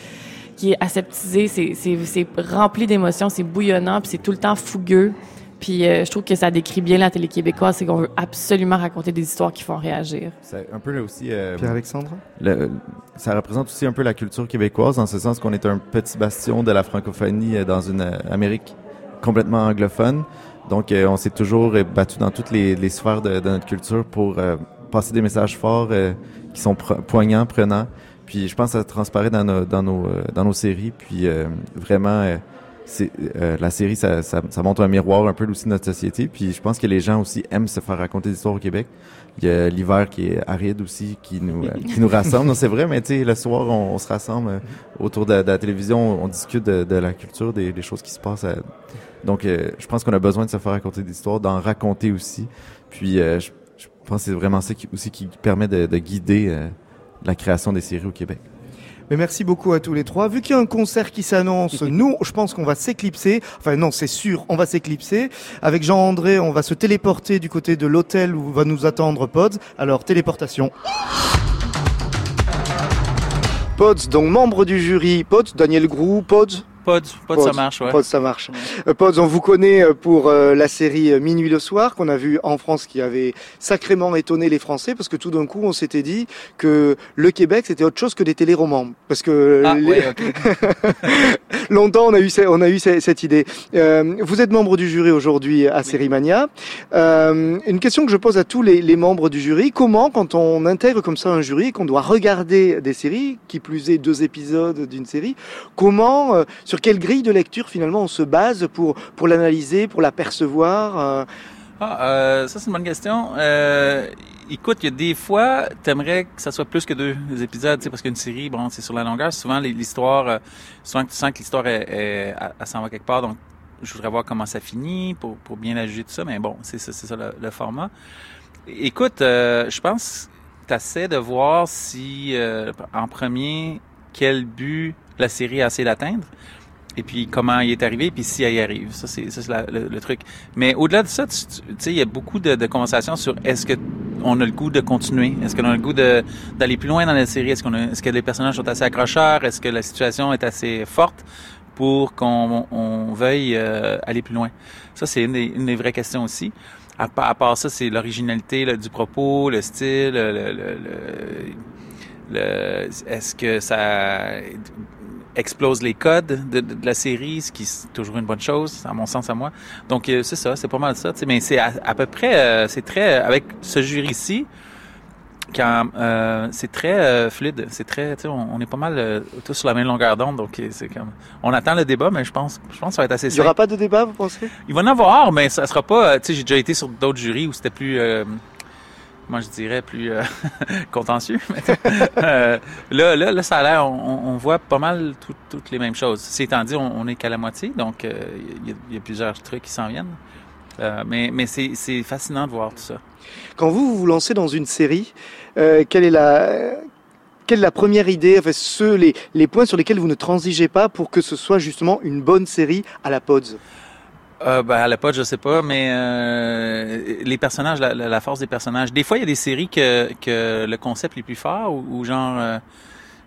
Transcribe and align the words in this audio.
qui 0.60 0.74
est 0.74 0.78
aseptisé, 0.82 1.48
c'est 1.48 2.28
rempli 2.38 2.86
d'émotions, 2.86 3.30
c'est 3.30 3.44
bouillonnant, 3.44 4.02
puis 4.02 4.10
c'est 4.10 4.22
tout 4.22 4.32
le 4.32 4.38
temps 4.38 4.56
fougueux. 4.56 5.14
Puis 5.60 5.86
euh, 5.86 6.06
je 6.06 6.12
trouve 6.12 6.24
que 6.24 6.36
ça 6.36 6.52
décrit 6.52 6.82
bien 6.82 6.98
la 6.98 7.10
télé 7.10 7.28
québécoise, 7.28 7.76
c'est 7.78 7.86
qu'on 7.86 7.98
veut 7.98 8.10
absolument 8.16 8.78
raconter 8.78 9.12
des 9.12 9.22
histoires 9.24 9.52
qui 9.52 9.64
font 9.64 9.78
réagir. 9.78 10.32
C'est 10.42 10.68
un 10.72 10.80
peu 10.80 10.92
là 10.92 11.02
aussi. 11.02 11.28
euh, 11.32 11.58
Pierre-Alexandre? 11.58 12.12
le- 12.40 12.70
ça 13.18 13.36
représente 13.36 13.68
aussi 13.68 13.86
un 13.86 13.92
peu 13.92 14.02
la 14.02 14.14
culture 14.14 14.48
québécoise, 14.48 14.96
dans 14.96 15.06
ce 15.06 15.20
sens 15.20 15.40
qu'on 15.40 15.52
est 15.52 15.66
un 15.66 15.78
petit 15.78 16.18
bastion 16.18 16.64
de 16.64 16.72
la 16.72 16.84
francophonie 16.84 17.58
euh, 17.58 17.66
dans 17.66 17.82
une 17.82 18.00
euh, 18.02 18.12
Amérique 18.32 18.74
complètement 19.22 19.66
anglophone. 19.66 20.24
Donc, 20.70 20.92
euh, 20.92 21.08
on 21.08 21.18
s'est 21.18 21.30
toujours 21.32 21.74
euh, 21.76 21.84
battu 21.84 22.18
dans 22.20 22.32
toutes 22.32 22.52
les, 22.52 22.76
les 22.76 22.90
sphères 22.90 23.22
de, 23.22 23.40
de 23.42 23.50
notre 23.50 23.66
culture 23.66 24.06
pour 24.06 24.40
euh, 24.40 24.56
passer 24.92 25.12
des 25.14 25.22
messages 25.22 25.58
forts 25.58 25.90
euh, 25.92 26.14
qui 26.54 26.62
sont 26.62 26.76
poignants, 26.76 27.46
prenants. 27.46 27.88
Puis, 28.26 28.48
je 28.48 28.56
pense 28.56 28.72
que 28.72 28.78
ça 28.78 28.84
transparaît 28.86 29.30
dans 29.32 29.44
nos, 29.44 29.66
dans 29.66 29.84
nos, 29.84 30.06
euh, 30.06 30.24
dans 30.34 30.46
nos 30.46 30.54
séries. 30.54 30.94
Puis, 30.98 31.28
euh, 31.28 31.48
vraiment, 31.76 32.22
euh, 32.22 32.38
euh, 33.36 33.58
la 33.60 33.70
série, 33.70 33.96
ça, 33.96 34.22
ça, 34.22 34.42
ça 34.50 34.64
montre 34.64 34.82
un 34.82 34.88
miroir 34.88 35.28
un 35.28 35.34
peu 35.34 35.46
aussi 35.50 35.66
de 35.66 35.70
notre 35.70 35.86
société. 35.86 36.28
Puis, 36.28 36.54
je 36.54 36.62
pense 36.62 36.80
que 36.80 36.88
les 36.88 37.00
gens 37.00 37.22
aussi 37.22 37.44
aiment 37.52 37.68
se 37.68 37.80
faire 37.80 37.98
raconter 37.98 38.30
des 38.30 38.36
histoires 38.36 38.56
au 38.56 38.60
Québec. 38.60 38.88
Il 39.38 39.48
y 39.48 39.52
a 39.52 39.70
l'hiver 39.70 40.10
qui 40.10 40.28
est 40.28 40.42
aride 40.48 40.82
aussi, 40.82 41.18
qui 41.22 41.40
nous, 41.42 41.66
euh, 41.66 41.72
qui 41.88 42.00
nous 42.00 42.08
rassemble. 42.08 42.48
Non, 42.48 42.54
c'est 42.54 42.68
vrai, 42.68 42.88
mais 42.88 43.02
tu 43.02 43.20
sais, 43.20 43.24
le 43.24 43.36
soir, 43.36 43.68
on, 43.70 43.98
se 43.98 44.08
rassemble 44.08 44.50
euh, 44.50 44.60
autour 45.00 45.26
de, 45.26 45.34
la 45.34 45.58
télévision, 45.58 46.24
on, 46.24 46.28
discute 46.28 46.64
de, 46.66 46.96
la 46.96 47.14
culture, 47.14 47.54
des, 47.54 47.82
choses 47.82 48.02
qui 48.02 48.12
se 48.12 48.20
passent. 48.20 48.46
Donc, 49.24 49.44
je 49.44 49.88
pense 49.88 50.04
qu'on 50.04 50.14
a 50.14 50.20
besoin 50.20 50.46
de 50.46 50.50
se 50.50 50.58
faire 50.58 50.72
raconter 50.74 51.04
des 51.04 51.12
histoires, 51.12 51.40
d'en 51.40 51.60
raconter 51.60 52.12
aussi. 52.12 52.48
Puis, 52.90 53.18
je, 53.18 53.50
pense 54.06 54.24
que 54.24 54.32
c'est 54.32 54.38
vraiment 54.38 54.62
ça 54.62 54.74
qui, 54.74 54.90
aussi 54.92 55.12
qui 55.12 55.30
permet 55.42 55.68
de, 55.68 55.86
de 55.86 55.98
guider 55.98 56.70
la 57.24 57.36
création 57.36 57.72
des 57.72 57.82
séries 57.82 58.08
au 58.08 58.12
Québec. 58.12 58.40
Mais 59.10 59.18
merci 59.18 59.44
beaucoup 59.44 59.74
à 59.74 59.80
tous 59.80 59.94
les 59.94 60.04
trois. 60.04 60.28
Vu 60.28 60.42
qu'il 60.42 60.56
y 60.56 60.60
a 60.60 60.62
un 60.62 60.66
concert 60.66 61.12
qui 61.12 61.24
s'annonce, 61.24 61.82
nous, 61.84 62.16
je 62.22 62.32
pense 62.32 62.54
qu'on 62.54 62.64
va 62.64 62.76
s'éclipser. 62.76 63.42
Enfin 63.58 63.76
non, 63.76 63.92
c'est 63.92 64.08
sûr, 64.08 64.46
on 64.50 64.56
va 64.56 64.66
s'éclipser. 64.66 65.30
Avec 65.62 65.84
Jean-André, 65.84 66.40
on 66.40 66.52
va 66.52 66.62
se 66.62 66.74
téléporter 66.74 67.40
du 67.40 67.50
côté 67.50 67.76
de 67.76 67.88
l'hôtel 67.88 68.36
où 68.36 68.52
va 68.52 68.66
nous 68.66 68.86
attendre 68.86 69.28
Pods. 69.28 69.58
Alors, 69.78 70.04
téléportation. 70.04 70.72
Pods, 73.78 74.10
donc 74.12 74.30
membre 74.30 74.66
du 74.66 74.80
jury. 74.80 75.24
Pods, 75.24 75.54
Daniel 75.56 75.88
Grou, 75.88 76.22
Pods. 76.22 76.64
Pods, 76.86 77.02
Pods, 77.28 77.44
ça 77.44 77.52
marche, 77.54 77.82
ouais. 77.82 77.92
Pods, 77.92 78.04
ça 78.04 78.20
marche. 78.20 78.50
Euh, 78.88 78.94
Pods, 78.94 79.20
on 79.20 79.26
vous 79.28 79.42
connaît 79.42 79.84
euh, 79.84 79.94
pour 79.94 80.28
euh, 80.30 80.56
la 80.56 80.68
série 80.68 81.20
Minuit 81.20 81.50
le 81.50 81.60
soir 81.60 81.96
qu'on 81.96 82.08
a 82.08 82.18
vu 82.18 82.40
en 82.44 82.58
France 82.58 82.88
qui 82.88 83.02
avait 83.02 83.34
sacrément 83.60 84.16
étonné 84.16 84.50
les 84.50 84.60
Français 84.60 84.96
parce 84.96 85.08
que 85.10 85.18
tout 85.18 85.30
d'un 85.32 85.46
coup 85.46 85.60
on 85.64 85.74
s'était 85.74 86.02
dit 86.04 86.26
que 86.58 86.96
le 87.16 87.32
Québec 87.32 87.66
c'était 87.68 87.84
autre 87.84 88.00
chose 88.00 88.16
que 88.16 88.24
des 88.24 88.34
téléromans 88.36 88.94
parce 89.08 89.22
que 89.22 89.62
Ah, 89.66 89.76
les- 89.76 89.86
ouais, 89.86 90.04
longtemps 91.70 92.08
on 92.08 92.14
a 92.14 92.20
eu 92.20 92.30
on 92.48 92.62
a 92.62 92.70
eu 92.70 92.80
ce- 92.80 93.00
cette 93.00 93.24
idée. 93.24 93.46
Euh, 93.76 94.16
vous 94.22 94.42
êtes 94.42 94.52
membre 94.52 94.78
du 94.78 94.90
jury 94.90 95.12
aujourd'hui 95.12 95.68
à 95.68 95.84
Sérimania. 95.84 96.48
Euh, 96.94 97.60
une 97.68 97.80
question 97.80 98.06
que 98.06 98.12
je 98.12 98.18
pose 98.18 98.38
à 98.38 98.44
tous 98.44 98.62
les, 98.62 98.82
les 98.82 98.96
membres 98.96 99.30
du 99.30 99.40
jury 99.40 99.72
comment 99.72 100.10
quand 100.10 100.36
on 100.36 100.66
intègre 100.66 101.02
comme 101.02 101.18
ça 101.18 101.30
un 101.30 101.42
jury 101.42 101.72
qu'on 101.72 101.86
doit 101.86 102.02
regarder 102.02 102.82
des 102.82 102.94
séries 102.94 103.38
qui 103.48 103.60
plus 103.60 103.90
est 103.90 103.98
deux 103.98 104.24
épisodes 104.24 104.88
d'une 104.88 105.06
série 105.06 105.36
comment 105.76 106.36
sur 106.70 106.82
quelle 106.82 107.00
grille 107.00 107.24
de 107.24 107.32
lecture 107.32 107.68
finalement 107.68 108.04
on 108.04 108.08
se 108.08 108.22
base 108.22 108.68
pour 108.72 108.94
pour 109.16 109.28
l'analyser 109.28 109.88
pour 109.88 110.04
la 110.04 110.12
percevoir 110.12 111.00
euh, 111.00 111.26
Ah, 111.80 112.06
euh, 112.06 112.48
ça 112.48 112.60
c'est 112.60 112.68
une 112.68 112.74
bonne 112.74 112.84
question. 112.84 113.32
Euh, 113.38 114.08
écoute, 114.52 114.78
il 114.82 114.86
y 114.86 114.94
a 114.94 114.96
des 114.96 115.16
fois, 115.16 115.68
t'aimerais 115.82 116.26
que 116.26 116.42
ça 116.42 116.52
soit 116.52 116.66
plus 116.66 116.86
que 116.86 116.94
deux 116.94 117.16
épisodes, 117.42 117.82
parce 117.90 118.02
qu'une 118.04 118.16
série, 118.16 118.50
bon, 118.52 118.70
c'est 118.70 118.82
sur 118.82 118.94
la 118.94 119.04
longueur. 119.04 119.32
Souvent, 119.34 119.60
l'histoire, 119.60 120.28
euh, 120.28 120.38
souvent 120.84 121.06
que 121.06 121.10
tu 121.10 121.16
sens 121.16 121.32
que 121.32 121.40
l'histoire 121.40 121.66
est, 121.66 121.86
est- 121.90 122.66
s'en 122.66 122.82
va 122.82 122.90
quelque 122.90 123.06
part, 123.06 123.22
donc 123.22 123.38
je 123.82 123.92
voudrais 123.94 124.10
voir 124.10 124.24
comment 124.26 124.46
ça 124.46 124.60
finit 124.60 125.16
pour, 125.16 125.38
pour 125.38 125.56
bien 125.58 125.74
la 125.74 125.88
juger 125.88 126.04
tout 126.04 126.12
ça, 126.12 126.26
mais 126.26 126.38
bon, 126.38 126.58
c'est 126.62 126.78
ça, 126.78 126.92
c'est 126.92 127.08
ça 127.08 127.16
le, 127.16 127.50
format. 127.50 127.90
Écoute, 128.68 129.22
euh, 129.22 129.70
je 129.70 129.80
pense 129.80 130.30
que 130.68 130.76
tu 130.76 131.08
de 131.08 131.18
voir 131.18 131.68
si, 131.68 132.36
en 132.94 133.08
premier, 133.08 133.82
quel 134.14 134.46
but 134.46 134.94
la 135.18 135.30
série 135.30 135.62
a 135.62 135.68
essayé 135.68 135.86
d'atteindre 135.86 136.26
et 136.98 137.04
puis 137.04 137.28
comment 137.28 137.60
il 137.60 137.72
est 137.72 137.84
arrivé, 137.84 138.12
puis 138.12 138.24
si 138.24 138.44
elle 138.44 138.54
y 138.56 138.60
arrive. 138.62 138.92
Ça, 138.92 139.08
c'est 139.08 139.30
ça, 139.32 139.42
c'est 139.42 139.72
le, 139.72 140.00
truc. 140.00 140.20
Mais 140.56 140.74
au-delà 140.76 141.04
de 141.04 141.08
ça, 141.08 141.26
tu 141.28 141.36
sais, 141.78 141.92
il 141.92 141.98
y 141.98 142.02
a 142.02 142.06
beaucoup 142.06 142.40
de, 142.40 142.56
de 142.56 142.66
conversations 142.68 143.16
sur 143.16 143.36
est-ce 143.44 143.66
que 143.66 143.74
on 144.24 144.42
a 144.42 144.46
le 144.46 144.52
goût 144.52 144.70
de 144.70 144.82
continuer, 144.82 145.34
est-ce 145.44 145.56
qu'on 145.56 145.64
a 145.64 145.72
le 145.74 145.82
goût 145.82 145.94
de 145.94 146.24
d'aller 146.58 146.76
plus 146.78 146.90
loin 146.90 147.06
dans 147.06 147.14
la 147.14 147.26
série, 147.26 147.52
est-ce 147.52 147.64
qu'on 147.64 147.74
a- 147.74 147.84
est-ce 147.92 148.04
que 148.04 148.10
les 148.10 148.22
personnages 148.22 148.56
sont 148.56 148.68
assez 148.68 148.84
accrocheurs, 148.84 149.44
est-ce 149.46 149.62
que 149.62 149.70
la 149.70 149.82
situation 149.82 150.34
est 150.34 150.44
assez 150.44 150.84
forte 150.86 151.24
pour 151.76 152.14
qu'on 152.16 152.66
on 152.72 153.14
veuille 153.14 153.56
euh, 153.56 153.98
aller 154.04 154.22
plus 154.22 154.34
loin? 154.36 154.50
Ça, 154.96 155.06
c'est 155.06 155.24
une 155.24 155.32
des, 155.34 155.46
une 155.46 155.66
des 155.68 155.76
vraies 155.78 155.94
questions 155.94 156.24
aussi. 156.26 156.52
À 156.98 157.34
part 157.34 157.58
ça, 157.58 157.70
c'est 157.70 157.90
l'originalité 157.90 158.66
là, 158.66 158.76
du 158.76 158.90
propos, 158.90 159.50
le 159.50 159.62
style, 159.62 160.12
le, 160.16 160.34
le, 160.34 160.52
le- 160.52 161.54
le- 162.32 162.90
est-ce 163.08 163.36
que 163.36 163.62
ça 163.62 163.78
explose 165.40 165.82
les 165.82 165.94
codes 165.94 166.50
de, 166.52 166.60
de- 166.60 166.74
de 166.76 166.86
la 166.86 166.94
série, 166.94 167.42
ce 167.42 167.52
qui 167.52 167.64
est 167.64 167.88
toujours 167.94 168.18
une 168.18 168.26
bonne 168.26 168.42
chose, 168.42 168.84
à 168.86 168.94
mon 168.94 169.06
sens, 169.06 169.30
à 169.30 169.34
moi. 169.34 169.52
Donc, 169.88 170.08
euh, 170.10 170.22
c'est 170.24 170.36
ça, 170.36 170.56
c'est 170.56 170.68
pas 170.68 170.78
mal 170.80 170.96
ça. 170.96 171.12
Mais 171.26 171.40
c'est 171.40 171.58
à, 171.58 171.72
à 171.84 171.96
peu 171.96 172.06
près, 172.06 172.36
euh, 172.36 172.68
c'est 172.68 172.84
très, 172.86 173.14
avec 173.16 173.44
ce 173.62 173.82
jury-ci, 173.82 174.46
quand 175.56 175.88
euh, 175.98 176.48
c'est 176.52 176.72
très 176.72 176.94
euh, 176.94 177.30
fluide, 177.32 177.66
c'est 177.70 177.84
très, 177.84 178.16
tu 178.16 178.22
sais, 178.24 178.28
on, 178.28 178.54
on 178.54 178.62
est 178.62 178.68
pas 178.70 178.78
mal 178.78 178.94
euh, 179.00 179.22
tous 179.44 179.56
sur 179.56 179.68
la 179.68 179.74
même 179.74 179.88
longueur 179.88 180.16
d'onde, 180.16 180.36
donc 180.36 180.60
euh, 180.60 180.68
c'est 180.70 180.88
comme, 180.90 181.10
on 181.42 181.52
attend 181.54 181.74
le 181.74 181.86
débat, 181.86 182.12
mais 182.12 182.24
je 182.24 182.32
pense, 182.32 182.62
je 182.72 182.78
pense 182.78 182.90
que 182.90 182.96
ça 182.98 183.02
va 183.02 183.06
être 183.06 183.14
assez 183.14 183.34
il 183.34 183.38
y 183.38 183.42
aura 183.42 183.56
pas 183.56 183.66
de 183.66 183.76
débat 183.76 184.06
vous 184.06 184.14
pensez? 184.14 184.48
Il 184.68 184.76
va 184.76 184.82
en 184.82 184.86
avoir, 184.88 185.32
mais 185.32 185.50
ça 185.50 185.66
sera 185.66 185.82
pas, 185.82 186.08
euh, 186.14 186.20
tu 186.20 186.28
sais, 186.28 186.34
j'ai 186.36 186.44
déjà 186.44 186.58
été 186.58 186.76
sur 186.76 186.88
d'autres 186.88 187.18
jurys 187.18 187.48
où 187.48 187.54
c'était 187.54 187.72
plus, 187.72 187.98
euh, 188.00 188.26
moi 189.30 189.42
je 189.42 189.48
dirais 189.50 189.82
plus 189.82 190.12
euh, 190.12 190.22
contentieux. 190.92 191.40
Euh, 192.18 192.58
là, 192.92 193.16
là, 193.16 193.44
ça 193.44 193.58
a 193.58 193.64
l'air, 193.64 193.86
on, 193.88 194.38
voit 194.38 194.60
pas 194.60 194.80
mal 194.80 195.14
tout- 195.20 195.34
toutes 195.50 195.72
les 195.72 195.80
mêmes 195.80 195.96
choses. 195.96 196.20
C'est 196.20 196.44
étant 196.46 196.64
dit, 196.64 196.76
on, 196.76 197.00
on 197.00 197.08
est 197.08 197.16
qu'à 197.16 197.30
la 197.30 197.38
moitié, 197.38 197.72
donc 197.76 198.04
euh, 198.06 198.12
il 198.66 198.94
y, 198.94 198.98
a- 198.98 199.02
plusieurs 199.02 199.42
trucs 199.42 199.64
qui 199.64 199.72
s'en 199.72 199.88
viennent. 199.88 200.16
Mais 201.06 201.46
c'est 201.48 202.04
fascinant 202.04 202.48
de 202.48 202.52
voir 202.52 202.70
tout 202.72 202.78
ça. 202.78 203.00
quand 203.56 203.70
vous 203.70 203.98
vous 203.98 204.06
lancez 204.06 204.34
dans 204.34 204.48
une 204.48 204.66
série 204.66 205.14
quelle 205.56 206.04
est 206.04 206.10
la 206.10 206.72
quelle 207.48 207.60
est 207.60 207.64
la 207.64 207.72
première 207.72 208.08
idée, 208.08 208.38
enfin, 208.38 208.52
ceux, 208.54 208.94
les, 208.94 209.16
les 209.34 209.48
points 209.48 209.66
sur 209.66 209.76
lesquels 209.76 210.00
vous 210.00 210.08
ne 210.08 210.14
transigez 210.14 210.68
pas 210.68 210.88
pour 210.88 211.10
que 211.10 211.20
ce 211.20 211.36
soit 211.36 211.58
justement 211.58 212.00
une 212.04 212.22
bonne 212.22 212.46
série 212.46 212.84
à 213.04 213.10
la 213.10 213.20
Pods? 213.20 213.58
Euh, 214.42 214.64
ben, 214.64 214.76
à 214.76 214.88
la 214.88 214.98
pote, 214.98 215.16
je 215.16 215.24
sais 215.24 215.38
pas, 215.38 215.62
mais 215.62 215.90
euh, 215.92 217.16
les 217.24 217.38
personnages, 217.38 217.80
la, 217.80 218.22
force 218.22 218.40
des 218.40 218.48
personnages. 218.48 218.94
Des 218.94 219.04
fois, 219.04 219.18
il 219.18 219.22
y 219.22 219.24
a 219.24 219.26
des 219.26 219.36
séries 219.36 219.68
que, 219.68 220.10
que 220.22 220.66
le 220.66 220.78
concept 220.78 221.18
est 221.18 221.24
plus 221.24 221.36
fort 221.36 221.74
ou, 221.74 222.06
genre 222.06 222.38
euh, 222.40 222.60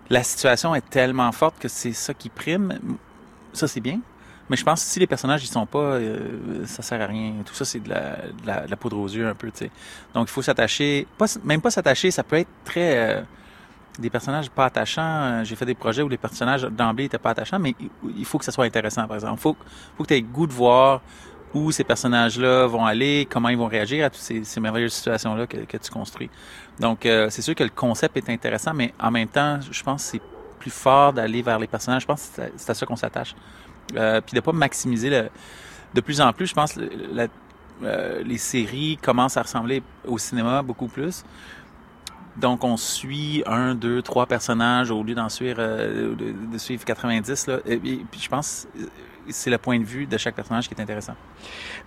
la 0.09 0.23
situation 0.23 0.73
est 0.73 0.89
tellement 0.89 1.31
forte 1.31 1.59
que 1.59 1.67
c'est 1.67 1.93
ça 1.93 2.13
qui 2.13 2.29
prime. 2.29 2.79
Ça, 3.53 3.67
c'est 3.67 3.79
bien. 3.79 3.99
Mais 4.49 4.57
je 4.57 4.63
pense 4.63 4.83
que 4.83 4.89
si 4.89 4.99
les 4.99 5.07
personnages 5.07 5.43
ils 5.43 5.47
sont 5.47 5.65
pas, 5.65 5.79
euh, 5.79 6.65
ça 6.65 6.81
sert 6.81 7.01
à 7.01 7.05
rien. 7.05 7.33
Tout 7.45 7.53
ça, 7.53 7.63
c'est 7.63 7.79
de 7.79 7.89
la, 7.89 8.17
de 8.17 8.47
la, 8.47 8.65
la 8.67 8.75
poudre 8.75 8.97
aux 8.97 9.07
yeux 9.07 9.27
un 9.27 9.35
peu, 9.35 9.51
tu 9.51 9.59
sais. 9.59 9.71
Donc, 10.13 10.27
il 10.29 10.31
faut 10.31 10.41
s'attacher. 10.41 11.07
Pas, 11.17 11.27
même 11.43 11.61
pas 11.61 11.71
s'attacher, 11.71 12.11
ça 12.11 12.23
peut 12.23 12.37
être 12.37 12.49
très 12.65 12.97
euh, 12.97 13.21
des 13.99 14.09
personnages 14.09 14.49
pas 14.49 14.65
attachants. 14.65 15.01
Euh, 15.03 15.43
J'ai 15.43 15.55
fait 15.55 15.65
des 15.65 15.75
projets 15.75 16.01
où 16.01 16.09
les 16.09 16.17
personnages 16.17 16.63
d'emblée 16.63 17.05
étaient 17.05 17.17
pas 17.19 17.31
attachants, 17.31 17.59
mais 17.59 17.75
il- 17.79 17.89
il 18.17 18.25
faut 18.25 18.37
que 18.39 18.45
ça 18.45 18.51
soit 18.51 18.65
intéressant, 18.65 19.05
par 19.07 19.15
exemple. 19.15 19.39
Faut, 19.39 19.55
faut 19.97 20.03
que 20.03 20.07
tu 20.07 20.15
aies 20.15 20.21
le 20.21 20.27
goût 20.27 20.47
de 20.47 20.53
voir 20.53 21.01
où 21.53 21.71
ces 21.71 21.83
personnages-là 21.83 22.65
vont 22.65 22.83
aller, 22.85 23.27
comment 23.29 23.49
ils 23.49 23.57
vont 23.57 23.67
réagir 23.67 24.05
à 24.05 24.09
toutes 24.09 24.21
ces, 24.21 24.59
merveilleuses 24.59 24.93
situations-là 24.93 25.45
que, 25.45 25.57
que 25.57 25.77
tu 25.77 25.91
construis. 25.91 26.29
Donc, 26.79 27.05
euh, 27.05 27.29
c'est 27.29 27.43
sûr 27.43 27.53
que 27.53 27.63
le 27.63 27.69
concept 27.69 28.17
est 28.17 28.29
intéressant, 28.29 28.73
mais 28.73 28.93
en 28.99 29.11
même 29.11 29.27
temps, 29.27 29.59
je 29.69 29.83
pense 29.83 30.03
que 30.03 30.09
c'est 30.13 30.21
plus 30.59 30.71
fort 30.71 31.13
d'aller 31.13 31.43
vers 31.43 31.59
les 31.59 31.67
personnages. 31.67 32.01
Je 32.01 32.07
pense 32.07 32.31
que 32.35 32.41
c'est 32.57 32.69
à- 32.71 32.73
ça 32.73 32.85
qu'on 32.87 32.95
s'attache. 32.95 33.35
Euh, 33.95 34.21
puis 34.21 34.33
de 34.35 34.39
pas 34.39 34.51
maximiser 34.53 35.09
le... 35.11 35.29
De 35.93 36.01
plus 36.01 36.19
en 36.21 36.33
plus, 36.33 36.47
je 36.47 36.55
pense, 36.55 36.75
la- 36.75 37.27
euh, 37.83 38.23
les 38.23 38.37
séries 38.39 38.97
commencent 38.97 39.37
à 39.37 39.43
ressembler 39.43 39.83
au 40.07 40.17
cinéma 40.17 40.63
beaucoup 40.63 40.87
plus. 40.87 41.23
Donc, 42.37 42.63
on 42.63 42.77
suit 42.77 43.43
un, 43.45 43.75
deux, 43.75 44.01
trois 44.01 44.25
personnages 44.25 44.89
au 44.89 45.03
lieu 45.03 45.13
d'en 45.13 45.29
suivre, 45.29 45.57
euh, 45.59 46.15
de, 46.15 46.33
de 46.51 46.57
suivre 46.57 46.83
90. 46.83 47.47
Là. 47.47 47.59
Et, 47.65 47.77
puis, 47.77 48.19
je 48.19 48.29
pense 48.29 48.67
que 48.75 48.83
c'est 49.29 49.49
le 49.49 49.57
point 49.57 49.79
de 49.79 49.85
vue 49.85 50.05
de 50.05 50.17
chaque 50.17 50.35
personnage 50.35 50.67
qui 50.67 50.73
est 50.73 50.81
intéressant. 50.81 51.15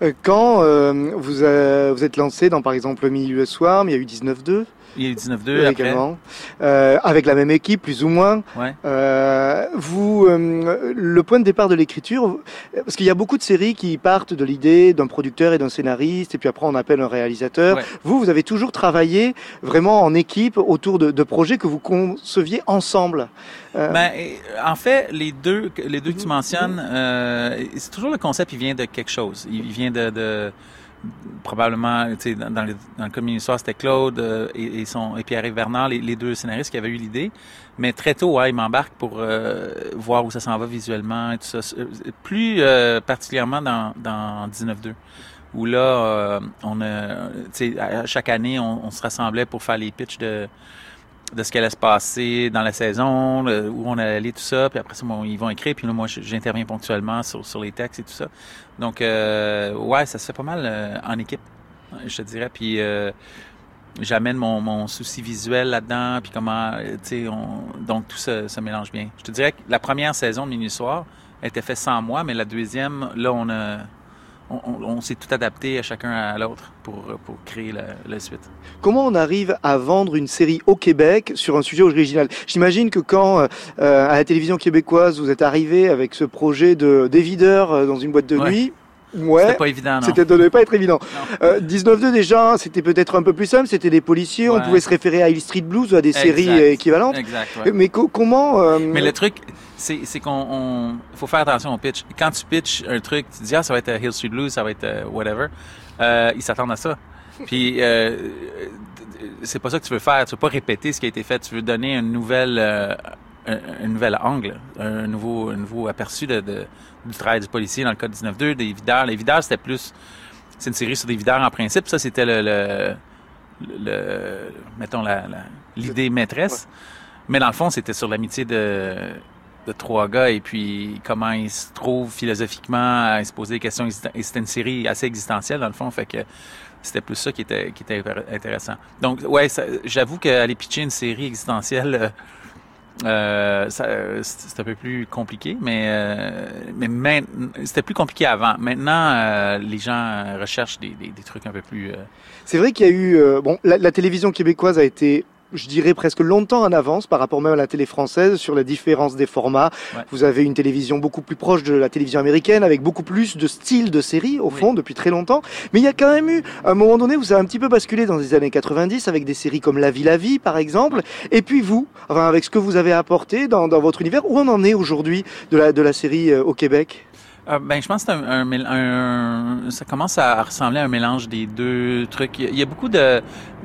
Euh, 0.02 0.12
Quand 0.22 0.62
euh, 0.62 1.12
vous, 1.16 1.42
euh, 1.42 1.92
vous 1.94 2.04
êtes 2.04 2.16
lancé 2.16 2.48
dans 2.48 2.62
par 2.62 2.72
exemple 2.72 3.08
Milieu 3.10 3.36
le 3.36 3.46
soir, 3.46 3.84
mais 3.84 3.92
il 3.92 3.94
y 3.96 3.98
a 3.98 4.02
eu 4.02 4.06
19-2 4.06 4.64
Il 4.96 5.04
y 5.04 5.06
a 5.06 5.10
eu 5.10 5.14
19-2 5.14 5.48
euh, 5.48 5.60
après. 5.68 5.72
également, 5.72 6.18
euh, 6.60 6.98
avec 7.02 7.26
la 7.26 7.34
même 7.34 7.50
équipe 7.50 7.82
plus 7.82 8.02
ou 8.04 8.08
moins. 8.08 8.42
Ouais. 8.56 8.74
Euh, 8.84 9.66
vous, 9.74 10.26
euh, 10.28 10.92
le 10.94 11.22
point 11.22 11.38
de 11.38 11.44
départ 11.44 11.68
de 11.68 11.74
l'écriture, 11.74 12.38
parce 12.74 12.96
qu'il 12.96 13.06
y 13.06 13.10
a 13.10 13.14
beaucoup 13.14 13.38
de 13.38 13.42
séries 13.42 13.74
qui 13.74 13.96
partent 13.98 14.34
de 14.34 14.44
l'idée 14.44 14.92
d'un 14.94 15.06
producteur 15.06 15.52
et 15.52 15.58
d'un 15.58 15.68
scénariste, 15.68 16.34
et 16.34 16.38
puis 16.38 16.48
après 16.48 16.66
on 16.66 16.74
appelle 16.74 17.00
un 17.00 17.08
réalisateur. 17.08 17.76
Ouais. 17.76 17.82
Vous, 18.04 18.18
vous 18.18 18.28
avez 18.30 18.42
toujours 18.42 18.72
travaillé 18.72 19.34
vraiment 19.62 20.02
en 20.02 20.14
équipe 20.14 20.56
autour 20.58 20.98
de, 20.98 21.10
de 21.10 21.22
projets 21.22 21.58
que 21.58 21.66
vous 21.66 21.78
conceviez 21.78 22.62
ensemble. 22.66 23.28
Euh, 23.76 23.92
Ben, 23.92 24.10
en 24.64 24.74
fait, 24.76 25.08
les 25.12 25.32
deux, 25.32 25.70
les 25.86 26.00
deux 26.00 26.12
que 26.12 26.20
tu 26.20 26.26
mentionnes, 26.26 26.82
euh, 26.90 27.62
c'est 27.76 27.90
toujours 27.90 28.10
le 28.10 28.16
concept, 28.18 28.52
il 28.52 28.58
vient 28.58 28.74
de 28.74 28.86
quelque 28.86 29.10
chose. 29.10 29.46
Il, 29.50 29.66
il 29.66 29.72
vient 29.72 29.90
de, 29.90 30.10
de 30.10 30.52
probablement, 31.42 32.06
dans, 32.08 32.50
dans 32.50 32.64
le, 32.64 32.74
de 33.08 33.20
Mini-Soir, 33.20 33.58
c'était 33.58 33.74
Claude 33.74 34.18
euh, 34.18 34.48
et, 34.54 34.84
son 34.84 35.16
et 35.16 35.24
Pierre 35.24 35.50
Bernard, 35.52 35.88
les, 35.88 36.16
deux 36.16 36.34
scénaristes 36.34 36.70
qui 36.70 36.78
avaient 36.78 36.88
eu 36.88 36.96
l'idée. 36.96 37.30
Mais 37.78 37.92
très 37.92 38.14
tôt, 38.14 38.36
ouais, 38.36 38.50
ils 38.50 38.54
m'embarquent 38.54 38.94
pour 38.94 39.18
euh, 39.18 39.72
voir 39.94 40.24
où 40.24 40.30
ça 40.30 40.40
s'en 40.40 40.56
va 40.58 40.66
visuellement 40.66 41.32
et 41.32 41.38
tout 41.38 41.44
ça. 41.44 41.60
Euh, 41.78 41.86
Plus 42.22 42.60
particulièrement 43.06 43.62
dans, 43.62 43.92
dans 43.96 44.48
19-2 44.48 44.94
où 45.54 45.64
là, 45.64 46.40
on 46.62 46.80
a, 46.82 48.04
chaque 48.04 48.28
année, 48.28 48.58
on, 48.58 48.84
on 48.84 48.90
se 48.90 49.00
rassemblait 49.00 49.46
pour 49.46 49.62
faire 49.62 49.78
les 49.78 49.90
pitchs 49.90 50.18
de 50.18 50.48
de 51.34 51.42
ce 51.42 51.50
qui 51.50 51.58
allait 51.58 51.70
se 51.70 51.76
passer 51.76 52.50
dans 52.50 52.62
la 52.62 52.72
saison, 52.72 53.44
où 53.46 53.82
on 53.86 53.98
allait 53.98 54.16
aller, 54.16 54.32
tout 54.32 54.40
ça. 54.40 54.70
Puis 54.70 54.78
après 54.78 54.94
ça, 54.94 55.04
ils 55.24 55.38
vont 55.38 55.50
écrire. 55.50 55.74
Puis 55.74 55.86
là, 55.86 55.92
moi, 55.92 56.06
j'interviens 56.06 56.64
ponctuellement 56.64 57.22
sur, 57.22 57.44
sur 57.44 57.60
les 57.60 57.72
textes 57.72 58.00
et 58.00 58.02
tout 58.04 58.12
ça. 58.12 58.28
Donc, 58.78 59.00
euh, 59.00 59.74
ouais, 59.74 60.06
ça 60.06 60.18
se 60.18 60.26
fait 60.26 60.32
pas 60.32 60.42
mal 60.42 60.62
euh, 60.64 60.98
en 61.04 61.18
équipe, 61.18 61.40
je 62.06 62.16
te 62.16 62.22
dirais. 62.22 62.50
Puis 62.52 62.80
euh, 62.80 63.10
j'amène 64.00 64.36
mon, 64.36 64.60
mon 64.60 64.86
souci 64.86 65.20
visuel 65.20 65.70
là-dedans. 65.70 66.20
Puis 66.22 66.30
comment, 66.32 66.72
euh, 66.74 66.92
tu 67.02 67.24
sais, 67.24 67.28
on- 67.28 67.64
donc 67.80 68.06
tout 68.08 68.18
se, 68.18 68.46
se 68.46 68.60
mélange 68.60 68.92
bien. 68.92 69.08
Je 69.18 69.24
te 69.24 69.30
dirais 69.32 69.52
que 69.52 69.58
la 69.68 69.78
première 69.80 70.14
saison 70.14 70.44
de 70.46 70.50
Minusoir 70.50 71.06
était 71.42 71.62
faite 71.62 71.78
sans 71.78 72.00
moi, 72.02 72.22
mais 72.24 72.34
la 72.34 72.44
deuxième, 72.44 73.10
là, 73.16 73.32
on 73.32 73.48
a... 73.50 73.78
On, 74.48 74.56
on- 74.64 74.84
on 74.84 75.00
s'est 75.00 75.16
tout 75.16 75.32
adapté 75.34 75.78
à 75.78 75.82
chacun 75.82 76.10
à 76.10 76.38
l'autre 76.38 76.70
pour, 76.84 76.94
pour 77.24 77.34
créer 77.44 77.72
la, 77.72 77.82
la 78.08 78.20
suite. 78.20 78.40
Comment 78.80 79.04
on 79.04 79.14
arrive 79.16 79.56
à 79.64 79.76
vendre 79.76 80.14
une 80.14 80.28
série 80.28 80.60
au 80.66 80.76
Québec 80.76 81.32
sur 81.34 81.56
un 81.56 81.62
sujet 81.62 81.82
original? 81.82 82.28
J'imagine 82.46 82.90
que 82.90 83.00
quand 83.00 83.40
euh, 83.40 83.48
à 83.78 84.14
la 84.14 84.24
télévision 84.24 84.56
québécoise 84.56 85.18
vous 85.20 85.30
êtes 85.30 85.42
arrivé 85.42 85.88
avec 85.88 86.14
ce 86.14 86.24
projet 86.24 86.76
de 86.76 87.08
d'évideur 87.10 87.72
euh, 87.72 87.86
dans 87.86 87.98
une 87.98 88.12
boîte 88.12 88.26
de 88.26 88.36
Ouais. 88.36 88.50
nuit, 88.50 88.72
Ouais. 89.16 89.42
C'était 89.46 89.54
pas 89.56 89.68
évident. 89.68 90.00
C'était 90.02 90.24
de 90.26 90.36
ne 90.36 90.48
pas 90.48 90.60
être 90.60 90.74
évident. 90.74 90.98
Euh, 91.42 91.58
19-2 91.60 92.12
déjà, 92.12 92.56
c'était 92.58 92.82
peut-être 92.82 93.14
un 93.14 93.22
peu 93.22 93.32
plus 93.32 93.46
simple, 93.46 93.66
c'était 93.66 93.88
des 93.88 94.02
policiers, 94.02 94.50
on 94.50 94.60
pouvait 94.60 94.80
se 94.80 94.90
référer 94.90 95.22
à 95.22 95.30
Hill 95.30 95.40
Street 95.40 95.62
Blues 95.62 95.92
ou 95.92 95.96
à 95.96 96.02
des 96.02 96.10
Exact. 96.10 96.22
séries 96.24 96.48
euh, 96.50 96.72
équivalentes. 96.72 97.16
Exact, 97.16 97.48
ouais. 97.64 97.72
Mais 97.72 97.88
co- 97.88 98.08
comment... 98.08 98.60
euh, 98.60 98.78
Mais 98.78 99.00
le 99.00 99.12
truc, 99.12 99.36
c'est 99.76 100.04
c'est 100.04 100.20
qu'on 100.20 100.46
on- 100.50 100.96
faut 101.14 101.26
faire 101.26 101.40
attention 101.40 101.72
au 101.74 101.78
pitch. 101.78 102.04
Quand 102.18 102.30
tu 102.30 102.44
pitches 102.46 102.82
un 102.88 102.98
truc, 103.00 103.26
tu 103.36 103.42
dis 103.44 103.54
ah 103.54 103.62
ça 103.62 103.72
va 103.72 103.78
être 103.78 103.88
euh, 103.88 103.98
Hill 103.98 104.12
Street 104.12 104.28
Blues, 104.28 104.52
ça 104.52 104.62
va 104.62 104.70
être 104.70 104.84
euh, 104.84 105.04
whatever. 105.04 105.46
Euh, 106.00 106.32
ils 106.34 106.42
s'attendent 106.42 106.72
à 106.72 106.76
ça. 106.76 106.96
Puis 107.46 107.76
euh, 107.82 108.30
c'est 109.42 109.58
pas 109.58 109.70
ça 109.70 109.78
que 109.78 109.84
tu 109.84 109.92
veux 109.92 109.98
faire. 109.98 110.24
Tu 110.24 110.30
veux 110.32 110.36
pas 110.38 110.48
répéter 110.48 110.92
ce 110.92 111.00
qui 111.00 111.06
a 111.06 111.08
été 111.08 111.22
fait. 111.22 111.38
Tu 111.40 111.54
veux 111.54 111.62
donner 111.62 111.96
une 111.96 112.10
nouvelle 112.12 112.58
euh, 112.58 112.94
un, 113.46 113.58
un 113.84 113.86
nouvel 113.88 114.18
angle, 114.20 114.58
un 114.78 115.06
nouveau 115.06 115.50
un 115.50 115.56
nouveau 115.56 115.88
aperçu 115.88 116.26
de, 116.26 116.40
de- 116.40 116.66
du 117.04 117.14
travail 117.16 117.40
du 117.40 117.46
policier 117.48 117.84
dans 117.84 117.90
le 117.90 117.96
cas 117.96 118.08
de 118.08 118.14
19-2, 118.14 118.54
des 118.54 118.72
videurs. 118.72 119.06
Les 119.06 119.14
videurs 119.16 119.42
c'était 119.42 119.56
plus 119.58 119.92
c'est 120.58 120.70
une 120.70 120.74
série 120.74 120.96
sur 120.96 121.06
des 121.06 121.16
videurs 121.16 121.40
en 121.40 121.50
principe. 121.50 121.86
Ça 121.88 121.98
c'était 121.98 122.24
le, 122.24 122.40
le, 122.40 122.94
le- 123.84 124.52
mettons 124.78 125.02
la 125.02 125.26
la- 125.28 125.44
l'idée 125.76 126.08
maîtresse. 126.10 126.66
Mais 127.28 127.38
dans 127.40 127.48
le 127.48 127.52
fond, 127.52 127.70
c'était 127.70 127.92
sur 127.92 128.06
l'amitié 128.08 128.44
de, 128.44 128.94
de 129.66 129.72
trois 129.72 130.08
gars 130.08 130.30
et 130.30 130.40
puis 130.40 131.00
comment 131.04 131.32
ils 131.32 131.50
se 131.50 131.72
trouvent 131.72 132.12
philosophiquement 132.12 133.06
à 133.06 133.24
se 133.24 133.32
poser 133.32 133.54
des 133.54 133.60
questions. 133.60 133.86
Et 134.14 134.22
c'était 134.22 134.38
une 134.38 134.46
série 134.46 134.88
assez 134.88 135.06
existentielle 135.06 135.60
dans 135.60 135.66
le 135.66 135.72
fond, 135.72 135.90
fait 135.90 136.06
que 136.06 136.18
c'était 136.82 137.00
plus 137.00 137.16
ça 137.16 137.32
qui 137.32 137.42
était, 137.42 137.72
qui 137.72 137.82
était 137.82 138.02
intéressant. 138.32 138.74
Donc, 139.00 139.20
ouais, 139.26 139.48
j'avoue 139.84 140.18
qu'aller 140.18 140.54
pitcher 140.54 140.82
une 140.82 140.90
série 140.90 141.26
existentielle, 141.26 142.12
euh, 143.04 143.68
euh, 143.80 144.20
c'est 144.22 144.60
un 144.60 144.64
peu 144.64 144.74
plus 144.74 145.06
compliqué, 145.06 145.56
mais, 145.60 145.84
euh, 145.86 146.48
mais 146.74 147.22
c'était 147.64 147.82
plus 147.82 147.94
compliqué 147.94 148.24
avant. 148.24 148.54
Maintenant, 148.58 149.12
euh, 149.14 149.58
les 149.58 149.78
gens 149.78 150.38
recherchent 150.40 150.78
des, 150.78 150.94
des, 150.94 151.22
trucs 151.22 151.46
un 151.46 151.52
peu 151.52 151.60
plus... 151.60 151.92
C'est 152.44 152.58
vrai 152.58 152.72
qu'il 152.72 152.86
y 152.86 152.88
a 152.88 152.92
eu... 152.92 153.40
bon, 153.42 153.58
la 153.64 153.92
télévision 153.92 154.30
québécoise 154.32 154.78
a 154.78 154.84
été 154.84 155.24
je 155.52 155.68
dirais 155.68 155.94
presque 155.94 156.20
longtemps 156.20 156.62
en 156.62 156.72
avance 156.72 157.06
par 157.06 157.18
rapport 157.18 157.40
même 157.40 157.52
à 157.52 157.56
la 157.56 157.66
télé 157.66 157.86
française 157.86 158.36
sur 158.36 158.54
la 158.54 158.64
différence 158.64 159.16
des 159.16 159.26
formats. 159.26 159.70
Ouais. 159.94 160.02
Vous 160.10 160.24
avez 160.24 160.42
une 160.42 160.54
télévision 160.54 160.98
beaucoup 160.98 161.22
plus 161.22 161.36
proche 161.36 161.62
de 161.62 161.74
la 161.74 161.88
télévision 161.88 162.20
américaine 162.20 162.62
avec 162.62 162.82
beaucoup 162.82 163.02
plus 163.02 163.36
de 163.36 163.46
styles 163.46 163.90
de 163.90 164.00
séries 164.00 164.40
au 164.40 164.50
fond 164.50 164.74
depuis 164.74 164.94
très 164.94 165.10
longtemps. 165.10 165.42
Mais 165.72 165.80
il 165.80 165.84
y 165.84 165.88
a 165.88 165.92
quand 165.92 166.12
même 166.12 166.28
eu 166.28 166.42
à 166.64 166.70
un 166.70 166.74
moment 166.74 166.98
donné 166.98 167.16
vous 167.16 167.32
avez 167.32 167.40
un 167.40 167.44
petit 167.44 167.58
peu 167.58 167.68
basculé 167.68 168.06
dans 168.06 168.16
les 168.16 168.34
années 168.34 168.50
90 168.50 169.08
avec 169.08 169.24
des 169.24 169.34
séries 169.34 169.60
comme 169.60 169.78
La 169.78 169.90
vie 169.90 170.02
la 170.02 170.16
vie 170.16 170.38
par 170.38 170.56
exemple. 170.56 171.02
Et 171.30 171.42
puis 171.42 171.60
vous, 171.60 171.86
enfin 172.08 172.28
avec 172.28 172.44
ce 172.44 172.50
que 172.50 172.58
vous 172.58 172.76
avez 172.76 172.92
apporté 172.92 173.48
dans, 173.48 173.68
dans 173.68 173.80
votre 173.80 174.00
univers, 174.00 174.28
où 174.28 174.38
on 174.38 174.48
en 174.48 174.64
est 174.64 174.74
aujourd'hui 174.74 175.24
de 175.50 175.56
la 175.56 175.72
de 175.72 175.82
la 175.82 175.92
série 175.92 176.30
euh, 176.30 176.42
au 176.42 176.54
Québec? 176.54 177.06
Euh, 177.48 177.60
ben, 177.60 177.80
je 177.80 177.86
pense 177.86 178.04
que 178.04 178.10
c'est 178.12 178.18
un, 178.18 178.50
un 178.52 178.66
un- 179.66 179.70
ça 179.70 179.84
commence 179.84 180.18
à 180.18 180.42
ressembler 180.42 180.80
à 180.80 180.84
un 180.84 180.88
mélange 180.88 181.28
des 181.28 181.46
deux 181.46 182.06
trucs. 182.10 182.38
Il 182.40 182.56
y 182.58 182.62
a, 182.62 182.66
beaucoup 182.66 182.88
de. 182.88 183.22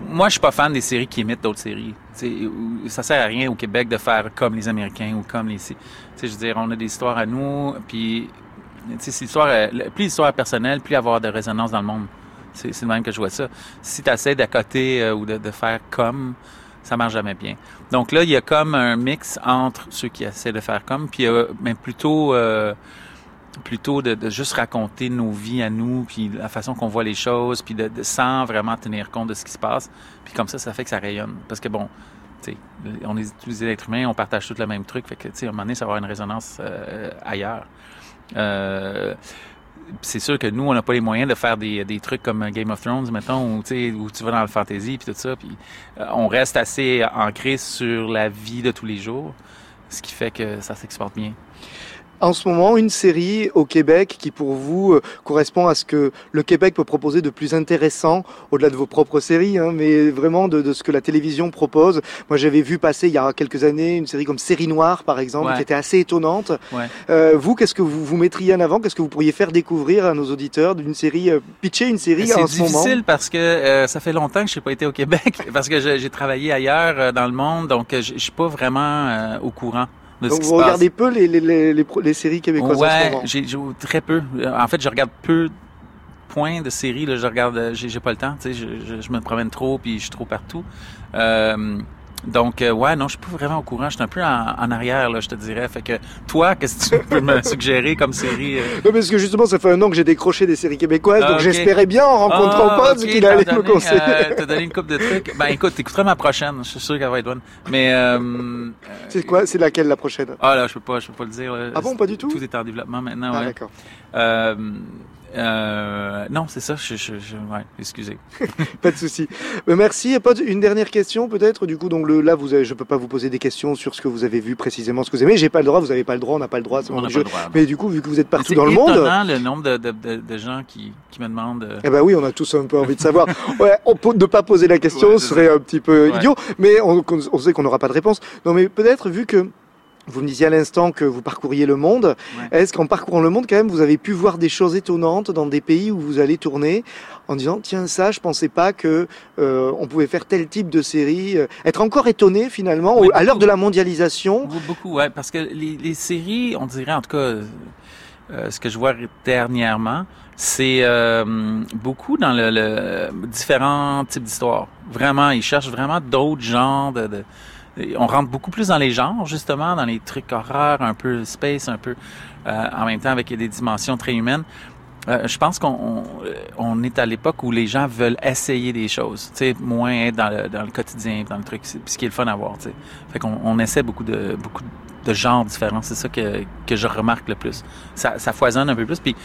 Moi, 0.08 0.28
je 0.28 0.34
suis 0.34 0.40
pas 0.40 0.52
fan 0.52 0.72
des 0.72 0.82
séries 0.82 1.08
qui 1.08 1.22
imitent 1.22 1.42
d'autres 1.42 1.60
séries. 1.60 1.96
Tu 2.14 2.20
sais, 2.20 2.46
où- 2.46 2.88
ça 2.88 3.02
sert 3.02 3.22
à 3.24 3.26
rien 3.26 3.50
au 3.50 3.56
Québec 3.56 3.88
de 3.90 3.98
faire 3.98 4.30
comme 4.36 4.56
les 4.56 4.68
Américains 4.68 5.16
ou 5.16 5.24
comme 5.28 5.48
les. 5.48 5.56
Tu 5.58 5.76
sais, 6.16 6.28
je 6.28 6.32
veux 6.34 6.38
dire, 6.38 6.56
on 6.58 6.70
a 6.70 6.76
des 6.76 6.86
histoires 6.86 7.18
à 7.18 7.26
nous, 7.26 7.74
puis 7.88 8.30
c'est 9.00 9.20
l'histoire. 9.22 9.48
euh, 9.50 9.68
Plus 9.96 10.04
l'histoire 10.06 10.30
est 10.30 10.34
personnelle, 10.34 10.82
plus 10.82 10.96
avoir 10.96 11.20
de 11.20 11.28
résonance 11.30 11.72
dans 11.72 11.82
le 11.82 11.88
monde. 11.88 12.06
C'est 12.54 12.74
c'est 12.74 12.86
le 12.86 12.90
même 12.94 13.02
que 13.04 13.12
je 13.12 13.18
vois 13.18 13.30
ça. 13.32 13.48
Si 13.82 14.04
tu 14.04 14.10
essaies 14.12 14.36
d'accoter 14.36 15.02
euh, 15.02 15.16
ou 15.16 15.26
de, 15.26 15.38
de 15.38 15.52
faire 15.52 15.80
comme, 15.90 16.36
ça 16.84 16.98
marche 16.98 17.14
jamais 17.14 17.34
bien. 17.34 17.56
Donc 17.92 18.12
là, 18.12 18.22
il 18.24 18.30
y 18.30 18.36
a 18.36 18.42
comme 18.42 18.76
un 18.76 18.96
mix 18.96 19.40
entre 19.44 19.88
ceux 19.90 20.10
qui 20.10 20.24
essaient 20.24 20.52
de 20.52 20.60
faire 20.60 20.86
comme, 20.86 21.10
puis 21.10 21.26
euh, 21.26 21.48
mais 21.62 21.74
plutôt. 21.74 22.36
Plutôt 23.64 24.02
de, 24.02 24.16
de 24.16 24.30
juste 24.30 24.54
raconter 24.54 25.10
nos 25.10 25.32
vies 25.32 25.62
à 25.62 25.70
nous, 25.70 26.06
puis 26.08 26.30
la 26.30 26.48
façon 26.50 26.74
qu'on 26.74 26.88
voit 26.88 27.04
les 27.04 27.14
choses, 27.16 27.62
puis 27.62 27.76
de, 27.76 27.88
de- 27.90 28.04
sans 28.04 28.46
vraiment 28.46 28.78
tenir 28.78 29.12
compte 29.12 29.28
de 29.28 29.34
ce 29.34 29.44
qui 29.44 29.52
se 29.52 29.58
passe. 29.58 29.90
Puis 30.24 30.34
comme 30.34 30.48
ça, 30.48 30.58
ça 30.58 30.74
fait 30.74 30.84
que 30.84 30.90
ça 30.90 31.00
rayonne. 31.00 31.36
Parce 31.48 31.60
que 31.60 31.68
bon, 31.68 31.90
tu 32.42 32.52
sais, 32.52 32.58
on 33.06 33.18
est 33.18 33.34
tous 33.44 33.60
des 33.60 33.68
êtres 33.68 33.88
humains, 33.90 34.08
on 34.08 34.14
partage 34.14 34.48
tous 34.48 34.58
le 34.58 34.68
même 34.68 34.86
truc, 34.86 35.08
fait 35.08 35.16
que 35.16 35.28
tu 35.28 35.36
sais, 35.36 35.46
à 35.46 35.50
un 35.50 35.52
moment 35.52 35.64
donné, 35.64 35.76
ça 35.76 35.86
va 35.86 35.92
avoir 35.92 36.04
une 36.04 36.10
résonance 36.10 36.58
euh, 36.60 37.12
ailleurs. 37.24 37.66
Euh, 38.36 39.14
c'est 40.02 40.20
sûr 40.20 40.40
que 40.40 40.48
nous, 40.48 40.64
on 40.64 40.74
n'a 40.74 40.82
pas 40.82 40.94
les 40.94 41.02
moyens 41.02 41.30
de 41.30 41.36
faire 41.36 41.58
des, 41.58 41.84
des 41.84 42.00
trucs 42.00 42.24
comme 42.24 42.50
Game 42.52 42.70
of 42.72 42.80
Thrones, 42.80 43.12
mettons, 43.12 43.44
où, 43.44 43.58
où 43.60 44.12
tu 44.12 44.24
vas 44.24 44.32
dans 44.32 44.42
le 44.42 44.48
fantasy 44.48 44.98
puis 44.98 45.14
tout 45.14 45.20
ça. 45.20 45.36
Puis 45.36 45.58
euh, 46.00 46.06
on 46.14 46.28
reste 46.30 46.56
assez 46.56 47.04
ancré 47.14 47.58
sur 47.58 48.10
la 48.10 48.30
vie 48.30 48.62
de 48.62 48.72
tous 48.72 48.86
les 48.86 48.98
jours, 48.98 49.34
ce 49.90 50.02
qui 50.02 50.14
fait 50.14 50.32
que 50.32 50.62
ça 50.62 50.76
s'exporte 50.76 51.16
bien. 51.16 51.34
En 52.22 52.34
ce 52.34 52.48
moment 52.48 52.78
une 52.78 52.90
série 52.90 53.50
au 53.56 53.66
Québec 53.66 54.16
qui 54.20 54.32
pour 54.32 54.54
vous 54.54 54.94
euh, 54.94 55.02
correspond 55.24 55.68
à 55.68 55.76
ce 55.76 55.86
que 55.86 56.12
le 56.32 56.44
Québec 56.44 56.74
peut 56.76 56.84
proposer 56.84 57.22
de 57.22 57.30
plus 57.30 57.54
intéressant 57.54 58.24
au-delà 58.52 58.70
de 58.70 58.76
vos 58.76 58.86
propres 58.86 59.20
séries, 59.20 59.58
hein, 59.58 59.72
mais 59.74 60.10
vraiment 60.10 60.48
de, 60.48 60.62
de 60.62 60.74
ce 60.74 60.84
que 60.84 60.92
la 60.92 61.02
télévision 61.02 61.50
propose. 61.52 62.02
Moi 62.30 62.38
j'avais 62.38 62.62
vu 62.62 62.78
passer 62.78 63.08
il 63.08 63.14
y 63.14 63.18
a 63.18 63.34
quelques 63.34 63.64
années 63.64 63.98
une 63.98 64.08
série 64.08 64.26
comme 64.26 64.38
Série 64.40 64.68
Noire 64.68 65.04
par 65.04 65.20
exemple 65.20 65.48
Ouais. 65.50 65.56
qui 65.56 65.62
était 65.64 65.74
assez 65.74 66.00
étonnante. 66.00 66.52
Ouais. 66.72 66.86
Euh, 67.10 67.34
vous 67.36 67.56
qu'est-ce 67.56 67.74
que 67.74 67.82
vous 67.82 68.06
vous 68.06 68.18
mettriez 68.18 68.54
en 68.54 68.60
avant? 68.60 68.80
Qu'est-ce 68.80 68.96
que 68.96 69.02
vous 69.02 69.08
pourriez 69.10 69.32
faire 69.32 69.52
découvrir 69.52 70.06
à 70.06 70.14
nos 70.14 70.30
auditeurs 70.32 70.76
d'une 70.76 70.94
série 70.94 71.30
euh, 71.32 71.40
pitcher 71.62 71.88
une 71.88 71.98
série 71.98 72.32
en 72.34 72.46
C'est 72.48 72.58
ce 72.58 72.58
moment? 72.62 72.70
difficile 72.84 73.04
parce 73.04 73.30
que 73.30 73.38
euh, 73.38 73.88
ça 73.88 74.00
fait 74.00 74.14
longtemps 74.14 74.46
que 74.46 74.52
je 74.52 74.60
n'ai 74.60 74.64
pas 74.64 74.72
été 74.72 74.86
au 74.86 74.92
Québec, 74.92 75.40
parce 75.54 75.68
que 75.68 75.80
j'ai 75.98 76.10
travaillé 76.10 76.52
ailleurs 76.52 77.12
dans 77.14 77.26
le 77.26 77.32
monde, 77.32 77.68
donc 77.68 77.88
je 77.92 78.02
je 78.02 78.18
suis 78.20 78.32
pas 78.32 78.48
vraiment 78.48 79.38
au 79.42 79.50
courant 79.50 79.86
de 80.22 80.30
ce 80.30 80.30
Donc 80.30 80.42
qui 80.42 80.46
vous 80.48 80.52
se 80.52 80.56
passe. 80.56 80.66
regardez 80.66 80.90
peu 80.90 81.10
les, 81.10 81.28
les, 81.28 81.40
les, 81.74 81.86
les, 82.04 82.14
séries 82.14 82.42
québécoises 82.42 82.78
Ouais, 82.78 83.12
j'ai 83.26 83.44
très 83.80 84.02
peu. 84.02 84.22
Euh, 84.38 84.54
En 84.58 84.68
fait, 84.68 84.82
je 84.82 84.90
regarde 84.90 85.10
peu 85.22 85.48
de 85.48 85.54
points 86.30 86.62
de 86.62 86.70
séries. 86.70 87.06
Là, 87.06 87.16
je 87.18 87.26
regarde, 87.28 87.58
euh, 87.58 87.74
j'ai 87.74 87.90
j'ai 87.90 88.00
pas 88.00 88.12
le 88.12 88.18
temps. 88.18 88.36
Tu 88.40 88.54
sais, 88.54 88.54
je, 88.54 88.68
je, 88.86 89.02
je 89.02 89.12
me 89.12 89.20
promène 89.20 89.50
trop 89.50 89.78
puis 89.78 89.96
je 89.96 90.02
suis 90.02 90.10
trop 90.10 90.26
partout. 90.26 90.64
Euh, 91.16 91.80
donc, 92.26 92.62
euh, 92.62 92.72
ouais, 92.72 92.96
non, 92.96 93.08
je 93.08 93.18
suis 93.18 93.20
pas 93.20 93.36
vraiment 93.38 93.58
au 93.58 93.62
courant. 93.64 93.90
Je 93.90 93.96
suis 93.96 94.04
un 94.04 94.08
peu 94.08 94.22
en, 94.24 94.56
en 94.58 94.72
arrière, 94.72 95.10
là, 95.10 95.20
je 95.20 95.28
te 95.28 95.36
dirais. 95.36 95.68
Fait 95.68 95.82
que 95.82 95.94
toi, 96.28 96.56
qu'est-ce 96.56 96.90
que 96.92 96.98
tu 96.98 97.06
peux 97.10 97.22
me 97.22 97.42
suggérer 97.42 97.96
comme 97.96 98.14
série 98.14 98.60
euh? 98.60 98.64
Non, 98.86 98.92
parce 98.92 99.10
que 99.10 99.18
justement, 99.18 99.46
ça 99.46 99.58
fait 99.60 99.72
un 99.72 99.82
an 99.82 99.90
que 99.90 99.96
j'ai 99.96 100.04
décroché 100.04 100.46
des 100.46 100.56
séries 100.56 100.78
québécoises, 100.78 101.24
Ah, 101.26 101.30
donc 101.32 101.38
ok. 101.38 101.44
j'espérais 101.44 101.86
bien 101.86 102.06
en 102.06 102.28
rencontrant 102.28 102.68
Ah, 102.72 102.78
Pod 102.78 103.00
ok, 103.04 103.10
qu'il 103.10 103.26
allait 103.26 103.40
me 103.40 103.56
donné, 103.56 103.70
conseiller. 103.70 104.02
euh, 104.08 104.34
T'as 104.38 104.46
donné 104.46 104.64
une 104.64 104.72
coupe 104.74 104.88
de 104.88 104.98
trucs. 104.98 105.36
Ben 105.38 105.48
écoute, 105.48 105.74
t'écouteras 105.76 106.04
ma 106.04 106.16
prochaine. 106.16 106.56
Je 106.64 106.70
suis 106.70 106.80
sûr 106.80 107.00
qu'elle 107.00 107.10
va 107.10 107.20
être 107.20 107.26
bonne. 107.26 107.42
Mais 107.70 107.94
euh, 107.94 108.70
C'est 109.10 109.24
quoi? 109.26 109.46
C'est 109.46 109.58
laquelle 109.58 109.88
la 109.88 109.98
prochaine? 109.98 110.28
Ah 110.42 110.56
là, 110.56 110.68
je 110.68 110.74
peux 110.76 110.80
pas, 110.80 111.00
je 111.00 111.08
peux 111.08 111.14
pas 111.14 111.24
le 111.26 111.32
dire. 111.32 111.54
là. 111.54 111.72
Ah 111.76 111.82
bon, 111.82 111.96
pas 111.96 112.06
du 112.08 112.18
tout? 112.18 112.30
Tout 112.30 112.44
est 112.44 112.54
en 112.56 112.64
développement 112.64 113.02
maintenant. 113.02 113.32
Ah, 113.34 113.40
ouais. 113.40 113.46
d'accord. 113.48 113.72
Euh, 115.36 116.26
non, 116.30 116.46
c'est 116.48 116.60
ça. 116.60 116.76
Je, 116.76 116.96
je, 116.96 117.14
je- 117.20 117.36
ouais, 117.36 117.66
excusez. 117.80 118.18
Pas 118.82 118.92
de 118.92 118.98
souci. 118.98 119.28
Merci. 119.68 120.20
Pod, 120.20 120.40
une 120.40 120.60
dernière 120.60 120.90
question 120.90 121.28
peut-être. 121.30 121.66
Du 121.66 121.78
coup, 121.78 121.90
donc 121.90 122.08
le, 122.08 122.22
là, 122.22 122.36
vous 122.36 122.54
avez, 122.54 122.66
je 122.66 122.74
peux 122.74 122.86
pas 122.86 122.98
vous 122.98 123.08
poser 123.08 123.30
des 123.30 123.40
questions 123.40 123.76
sur 123.76 123.96
ce 123.96 124.02
que 124.02 124.08
vous 124.08 124.24
avez 124.24 124.40
vu 124.40 124.56
précisément, 124.56 125.04
ce 125.04 125.12
que 125.12 125.18
vous 125.18 125.24
aimez. 125.24 125.38
J'ai 125.38 125.50
pas 125.50 125.60
le 125.60 125.66
droit. 125.66 125.80
Vous 125.80 125.92
avez 125.92 126.04
pas 126.04 126.14
le 126.14 126.20
droit. 126.20 126.36
On 126.36 126.40
n'a 126.40 126.48
pas 126.48 126.58
le 126.58 126.64
droit. 126.64 126.82
On 126.90 127.02
pas 127.02 127.08
le 127.08 127.24
droit. 127.24 127.40
Mais 127.56 127.66
du 127.66 127.78
coup, 127.78 127.88
vu 127.90 128.02
que 128.02 128.08
vous 128.10 128.20
êtes 128.20 128.28
partout 128.30 128.54
dans 128.54 128.66
le 128.66 128.72
monde. 128.72 128.92
étonnant, 128.92 129.24
le 129.24 129.38
nombre 129.40 129.64
de, 129.64 129.78
de, 129.78 129.92
de, 129.92 130.16
de 130.18 130.38
gens 130.38 130.62
qui, 130.68 130.92
qui 131.12 131.22
me 131.22 131.28
demandent. 131.28 131.64
euh, 131.64 131.80
Eh 131.84 131.90
ben 131.90 132.02
oui, 132.02 132.16
on 132.16 132.24
a 132.24 132.32
tous 132.32 132.54
un 132.56 132.66
peu 132.66 132.78
envie 132.78 132.96
de 132.96 133.02
savoir. 133.02 133.28
Ouais, 133.60 133.78
on 133.86 133.96
peut 133.96 134.14
ne 134.14 134.26
pas 134.26 134.44
poser 134.44 134.68
la 134.68 134.80
question 134.80 135.10
Ouais, 135.10 135.18
serait 135.20 135.50
un 135.50 135.60
petit 135.60 135.80
peu 135.80 136.10
Ouais. 136.10 136.18
idiot, 136.18 136.36
mais 136.58 136.82
on, 136.82 137.04
on 137.32 137.38
sait 137.38 137.54
qu'on 137.54 137.64
n'aura 137.64 137.80
pas 137.80 137.88
de 137.88 137.94
réponse. 137.94 138.20
Non, 138.46 138.54
mais 138.54 138.70
peut-être 138.70 139.10
vu 139.10 139.26
que 139.26 139.48
vous 140.12 140.22
me 140.22 140.28
disiez 140.28 140.48
à 140.48 140.50
l'instant 140.50 140.92
que 140.92 141.06
vous 141.06 141.22
parcouriez 141.22 141.66
le 141.66 141.76
monde, 141.76 142.16
est-ce 142.52 142.74
qu'en 142.74 142.86
parcourant 142.88 143.22
le 143.22 143.30
monde, 143.30 143.46
quand 143.50 143.56
même, 143.56 143.70
vous 143.70 143.82
avez 143.82 143.98
pu 143.98 144.12
voir 144.12 144.38
des 144.38 144.50
choses 144.50 144.76
étonnantes 144.76 145.32
dans 145.32 145.46
des 145.46 145.62
pays 145.62 145.92
où 145.92 146.00
vous 146.00 146.20
allez 146.20 146.38
tourner, 146.38 146.84
en 147.28 147.36
disant 147.36 147.60
tiens 147.62 147.88
ça, 147.88 148.12
je 148.12 148.20
pensais 148.20 148.50
pas 148.50 148.74
que 148.74 149.08
euh, 149.40 149.72
on 149.80 149.88
pouvait 149.88 150.08
faire 150.08 150.26
tel 150.26 150.48
type 150.48 150.70
de 150.70 150.82
série, 150.82 151.38
euh, 151.38 151.48
être 151.66 151.82
encore 151.82 152.08
étonné 152.08 152.50
finalement 152.50 153.00
Oui, 153.00 153.10
à 153.14 153.24
l'heure 153.24 153.40
de 153.40 153.46
la 153.46 153.56
mondialisation? 153.56 154.48
Beaucoup, 154.68 154.94
ouais, 154.94 155.10
parce 155.10 155.32
que 155.32 155.38
les, 155.38 155.78
les 155.78 155.94
séries, 155.94 156.56
on 156.60 156.66
dirait 156.66 156.94
en 156.94 157.02
tout 157.02 157.12
cas, 157.12 157.18
euh, 157.18 158.50
ce 158.50 158.60
que 158.60 158.70
je 158.70 158.78
vois 158.78 158.94
dernièrement, 159.26 160.06
c'est 160.36 160.80
euh, 160.82 161.62
beaucoup 161.76 162.18
dans 162.18 162.34
le, 162.34 162.50
le 162.50 163.28
différents 163.28 164.04
types 164.06 164.24
d'histoires. 164.24 164.68
Vraiment, 164.92 165.30
ils 165.32 165.44
cherchent 165.44 165.70
vraiment 165.70 166.00
d'autres 166.00 166.42
genres 166.42 166.92
de, 166.94 167.08
de- 167.08 167.24
on 167.98 168.08
rentre 168.08 168.30
beaucoup 168.30 168.52
plus 168.52 168.68
dans 168.68 168.78
les 168.78 168.92
genres, 168.92 169.26
justement, 169.26 169.76
dans 169.76 169.86
les 169.86 170.00
trucs 170.00 170.32
horreurs, 170.32 170.82
un 170.82 170.94
peu 170.94 171.24
space, 171.26 171.68
un 171.68 171.78
peu 171.78 171.96
euh, 172.48 172.68
en 172.76 172.86
même 172.86 173.00
temps 173.00 173.12
avec 173.12 173.34
des 173.34 173.48
dimensions 173.48 173.98
très 173.98 174.14
humaines. 174.14 174.44
Euh, 175.08 175.28
je 175.28 175.38
pense 175.38 175.58
qu'on 175.58 176.04
on, 176.58 176.78
euh, 176.78 176.84
est 176.84 177.00
à 177.00 177.08
l'époque 177.08 177.42
où 177.42 177.52
les 177.52 177.66
gens 177.66 177.88
veulent 177.88 178.18
essayer 178.22 178.72
des 178.72 178.88
choses, 178.88 179.32
tu 179.32 179.38
sais, 179.38 179.56
moins 179.60 179.92
être 179.94 180.16
dans 180.16 180.30
le, 180.30 180.48
dans 180.48 180.62
le 180.62 180.70
quotidien, 180.70 181.24
dans 181.28 181.38
le 181.38 181.44
truc, 181.44 181.62
ce 181.64 181.98
qui 181.98 182.06
est 182.06 182.08
le 182.08 182.14
fun 182.14 182.28
à 182.28 182.36
voir, 182.36 182.58
tu 182.58 182.66
sais. 182.66 182.74
Fait 183.12 183.18
qu'on 183.18 183.40
on 183.44 183.58
essaie 183.58 183.82
beaucoup 183.82 184.04
de 184.04 184.38
beaucoup 184.42 184.64
de 185.04 185.14
genres 185.14 185.44
différents, 185.46 185.82
c'est 185.82 185.96
ça 185.96 186.08
que, 186.08 186.44
que 186.68 186.76
je 186.76 186.86
remarque 186.86 187.28
le 187.28 187.34
plus. 187.34 187.64
Ça, 187.96 188.20
ça 188.20 188.32
foisonne 188.32 188.70
un 188.70 188.76
peu 188.76 188.86
plus, 188.86 189.00
puis 189.00 189.16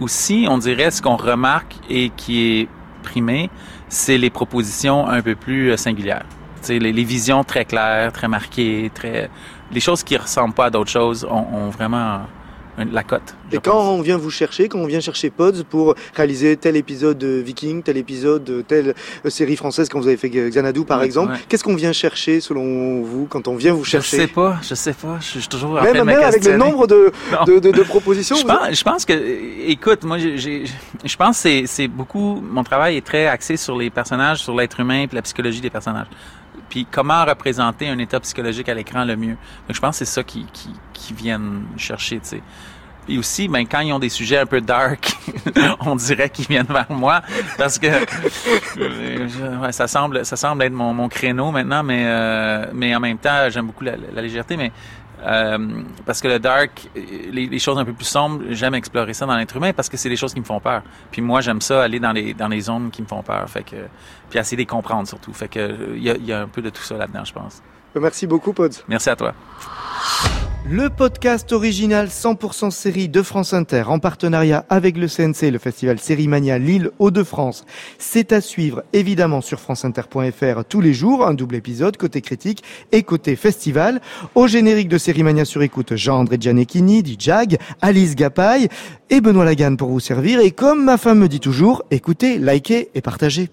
aussi, 0.00 0.46
on 0.48 0.56
dirait 0.56 0.90
ce 0.90 1.02
qu'on 1.02 1.16
remarque 1.16 1.76
et 1.90 2.08
qui 2.10 2.60
est 2.60 2.68
primé, 3.02 3.50
c'est 3.88 4.16
les 4.16 4.30
propositions 4.30 5.06
un 5.06 5.20
peu 5.20 5.34
plus 5.34 5.70
euh, 5.70 5.76
singulières. 5.76 6.24
Les, 6.68 6.78
les 6.80 7.04
visions 7.04 7.44
très 7.44 7.64
claires, 7.64 8.12
très 8.12 8.28
marquées, 8.28 8.90
très 8.94 9.30
les 9.72 9.80
choses 9.80 10.02
qui 10.04 10.16
ressemblent 10.16 10.54
pas 10.54 10.66
à 10.66 10.70
d'autres 10.70 10.90
choses 10.90 11.24
ont, 11.28 11.46
ont 11.52 11.70
vraiment 11.70 12.20
la 12.92 13.02
cote. 13.02 13.34
je 13.50 13.56
Et 13.56 13.58
quand 13.60 13.80
on 13.80 14.02
vient 14.02 14.18
vous 14.18 14.30
chercher, 14.30 14.68
quand 14.68 14.78
on 14.78 14.86
vient 14.86 15.00
chercher 15.00 15.30
Pods 15.30 15.64
pour 15.68 15.94
réaliser 16.14 16.58
tel 16.58 16.76
épisode 16.76 17.16
de 17.16 17.38
Viking, 17.44 17.82
tel 17.82 17.96
épisode 17.96 18.44
de 18.44 18.60
telle 18.60 18.94
euh, 19.24 19.30
série 19.30 19.56
française 19.56 19.88
quand 19.88 19.98
vous 19.98 20.08
avez 20.08 20.18
fait 20.18 20.28
Xanadu 20.28 20.84
par 20.84 21.02
exemple, 21.02 21.32
ouais. 21.32 21.38
qu'est-ce 21.48 21.64
qu'on 21.64 21.74
vient 21.74 21.92
chercher 21.94 22.38
selon 22.40 23.00
vous 23.02 23.26
quand 23.30 23.48
on 23.48 23.56
vient 23.56 23.72
vous 23.72 23.82
Je 23.82 23.90
chercher 23.92 24.16
sais 24.18 24.26
pas, 24.26 24.58
je 24.62 24.74
sais 24.74 24.92
pas. 24.92 25.16
Je 25.20 25.38
suis 25.40 25.48
toujours 25.48 25.70
en 25.70 25.82
Même, 25.82 26.04
même 26.04 26.20
avec 26.22 26.44
le 26.44 26.58
nombre 26.58 26.86
de, 26.86 27.10
de, 27.46 27.58
de- 27.60 27.70
de 27.72 27.82
propositions 27.82 28.36
Je 28.36 28.42
vous- 28.42 28.46
pense, 28.48 28.78
je 28.78 28.84
pense 28.84 29.04
que, 29.06 29.14
écoute, 29.66 30.04
moi, 30.04 30.18
je 30.18 31.16
pense 31.16 31.38
c'est- 31.38 31.64
c'est 31.66 31.88
beaucoup, 31.88 32.42
mon 32.42 32.62
travail 32.62 32.98
est 32.98 33.06
très 33.06 33.26
axé 33.26 33.56
sur 33.56 33.76
les 33.78 33.88
personnages, 33.88 34.40
sur 34.42 34.54
l'être 34.54 34.78
humain, 34.78 35.06
puis 35.08 35.16
la 35.16 35.22
psychologie 35.22 35.62
des 35.62 35.70
personnages. 35.70 36.08
Puis 36.68 36.86
comment 36.90 37.24
représenter 37.24 37.88
un 37.88 37.98
état 37.98 38.20
psychologique 38.20 38.68
à 38.68 38.74
l'écran 38.74 39.04
le 39.04 39.16
mieux? 39.16 39.36
Donc, 39.66 39.74
je 39.74 39.80
pense 39.80 39.98
que 39.98 40.04
c'est 40.04 40.12
ça 40.12 40.22
qui, 40.22 40.46
qui, 40.52 40.70
qui 40.92 41.14
viennent 41.14 41.64
chercher, 41.76 42.20
tu 42.20 42.28
sais. 42.28 42.42
Puis 43.06 43.18
aussi, 43.18 43.46
ben, 43.46 43.64
quand 43.68 43.80
ils 43.80 43.92
ont 43.92 44.00
des 44.00 44.08
sujets 44.08 44.38
un 44.38 44.46
peu 44.46 44.60
dark, 44.60 45.16
on 45.80 45.94
dirait 45.94 46.28
qu'ils 46.28 46.48
viennent 46.48 46.66
vers 46.66 46.90
moi 46.90 47.22
parce 47.56 47.78
que 47.78 47.86
euh, 47.86 49.58
ouais, 49.62 49.70
ça 49.70 49.86
semble, 49.86 50.26
ça 50.26 50.34
semble 50.34 50.64
être 50.64 50.72
mon, 50.72 50.92
mon 50.92 51.08
créneau 51.08 51.52
maintenant, 51.52 51.84
mais 51.84 52.02
euh, 52.04 52.66
mais 52.74 52.96
en 52.96 53.00
même 53.00 53.18
temps, 53.18 53.48
j'aime 53.48 53.66
beaucoup 53.66 53.84
la, 53.84 53.92
la 54.12 54.22
légèreté, 54.22 54.56
mais 54.56 54.72
euh, 55.26 55.82
parce 56.04 56.20
que 56.20 56.28
le 56.28 56.38
dark, 56.38 56.88
les, 56.94 57.58
choses 57.58 57.78
un 57.78 57.84
peu 57.84 57.92
plus 57.92 58.04
sombres, 58.06 58.44
j'aime 58.50 58.74
explorer 58.74 59.12
ça 59.12 59.26
dans 59.26 59.36
l'être 59.36 59.56
humain 59.56 59.72
parce 59.72 59.88
que 59.88 59.96
c'est 59.96 60.08
des 60.08 60.16
choses 60.16 60.32
qui 60.32 60.40
me 60.40 60.44
font 60.44 60.60
peur. 60.60 60.82
Puis 61.10 61.20
moi, 61.20 61.40
j'aime 61.40 61.60
ça 61.60 61.82
aller 61.82 61.98
dans 61.98 62.12
les 62.12 62.32
dans 62.32 62.48
les 62.48 62.60
zones 62.60 62.90
qui 62.90 63.02
me 63.02 63.06
font 63.06 63.22
peur, 63.22 63.48
fait 63.50 63.64
que 63.64 63.76
puis 64.30 64.38
essayer 64.38 64.56
de 64.56 64.62
les 64.62 64.66
comprendre 64.66 65.08
surtout. 65.08 65.32
Fait 65.32 65.48
que 65.48 65.58
euh, 65.58 65.94
il 65.96 66.02
y 66.02 66.10
a, 66.10 66.16
y 66.16 66.32
a 66.32 66.42
un 66.42 66.48
peu 66.48 66.62
de 66.62 66.70
tout 66.70 66.82
ça 66.82 66.96
là-dedans, 66.96 67.24
je 67.24 67.32
pense. 67.32 67.62
Merci 68.00 68.26
beaucoup 68.26 68.52
Pods. 68.52 68.82
Merci 68.88 69.10
à 69.10 69.16
toi. 69.16 69.34
Le 70.68 70.90
podcast 70.90 71.52
original 71.52 72.08
100% 72.08 72.72
série 72.72 73.08
de 73.08 73.22
France 73.22 73.54
Inter 73.54 73.84
en 73.86 74.00
partenariat 74.00 74.66
avec 74.68 74.96
le 74.96 75.06
CNC, 75.06 75.52
le 75.52 75.58
festival 75.58 76.00
Série 76.00 76.26
Mania 76.26 76.58
Lille 76.58 76.90
Hauts-de-France. 76.98 77.64
C'est 77.98 78.32
à 78.32 78.40
suivre 78.40 78.82
évidemment 78.92 79.42
sur 79.42 79.60
franceinter.fr 79.60 80.64
tous 80.68 80.80
les 80.80 80.92
jours, 80.92 81.24
un 81.24 81.34
double 81.34 81.54
épisode 81.54 81.96
côté 81.96 82.20
critique 82.20 82.64
et 82.90 83.04
côté 83.04 83.36
festival. 83.36 84.00
Au 84.34 84.48
générique 84.48 84.88
de 84.88 84.98
Série 84.98 85.22
Mania 85.22 85.44
sur 85.44 85.62
écoute, 85.62 85.94
Jean-André 85.94 86.36
Gianecchini, 86.40 87.04
dit 87.04 87.16
Jag, 87.16 87.58
Alice 87.80 88.16
Gapaille 88.16 88.68
et 89.08 89.20
Benoît 89.20 89.44
Lagan 89.44 89.76
pour 89.76 89.90
vous 89.90 90.00
servir. 90.00 90.40
Et 90.40 90.50
comme 90.50 90.84
ma 90.84 90.96
femme 90.96 91.20
me 91.20 91.28
dit 91.28 91.38
toujours, 91.38 91.84
écoutez, 91.92 92.38
likez 92.38 92.90
et 92.96 93.02
partagez. 93.02 93.50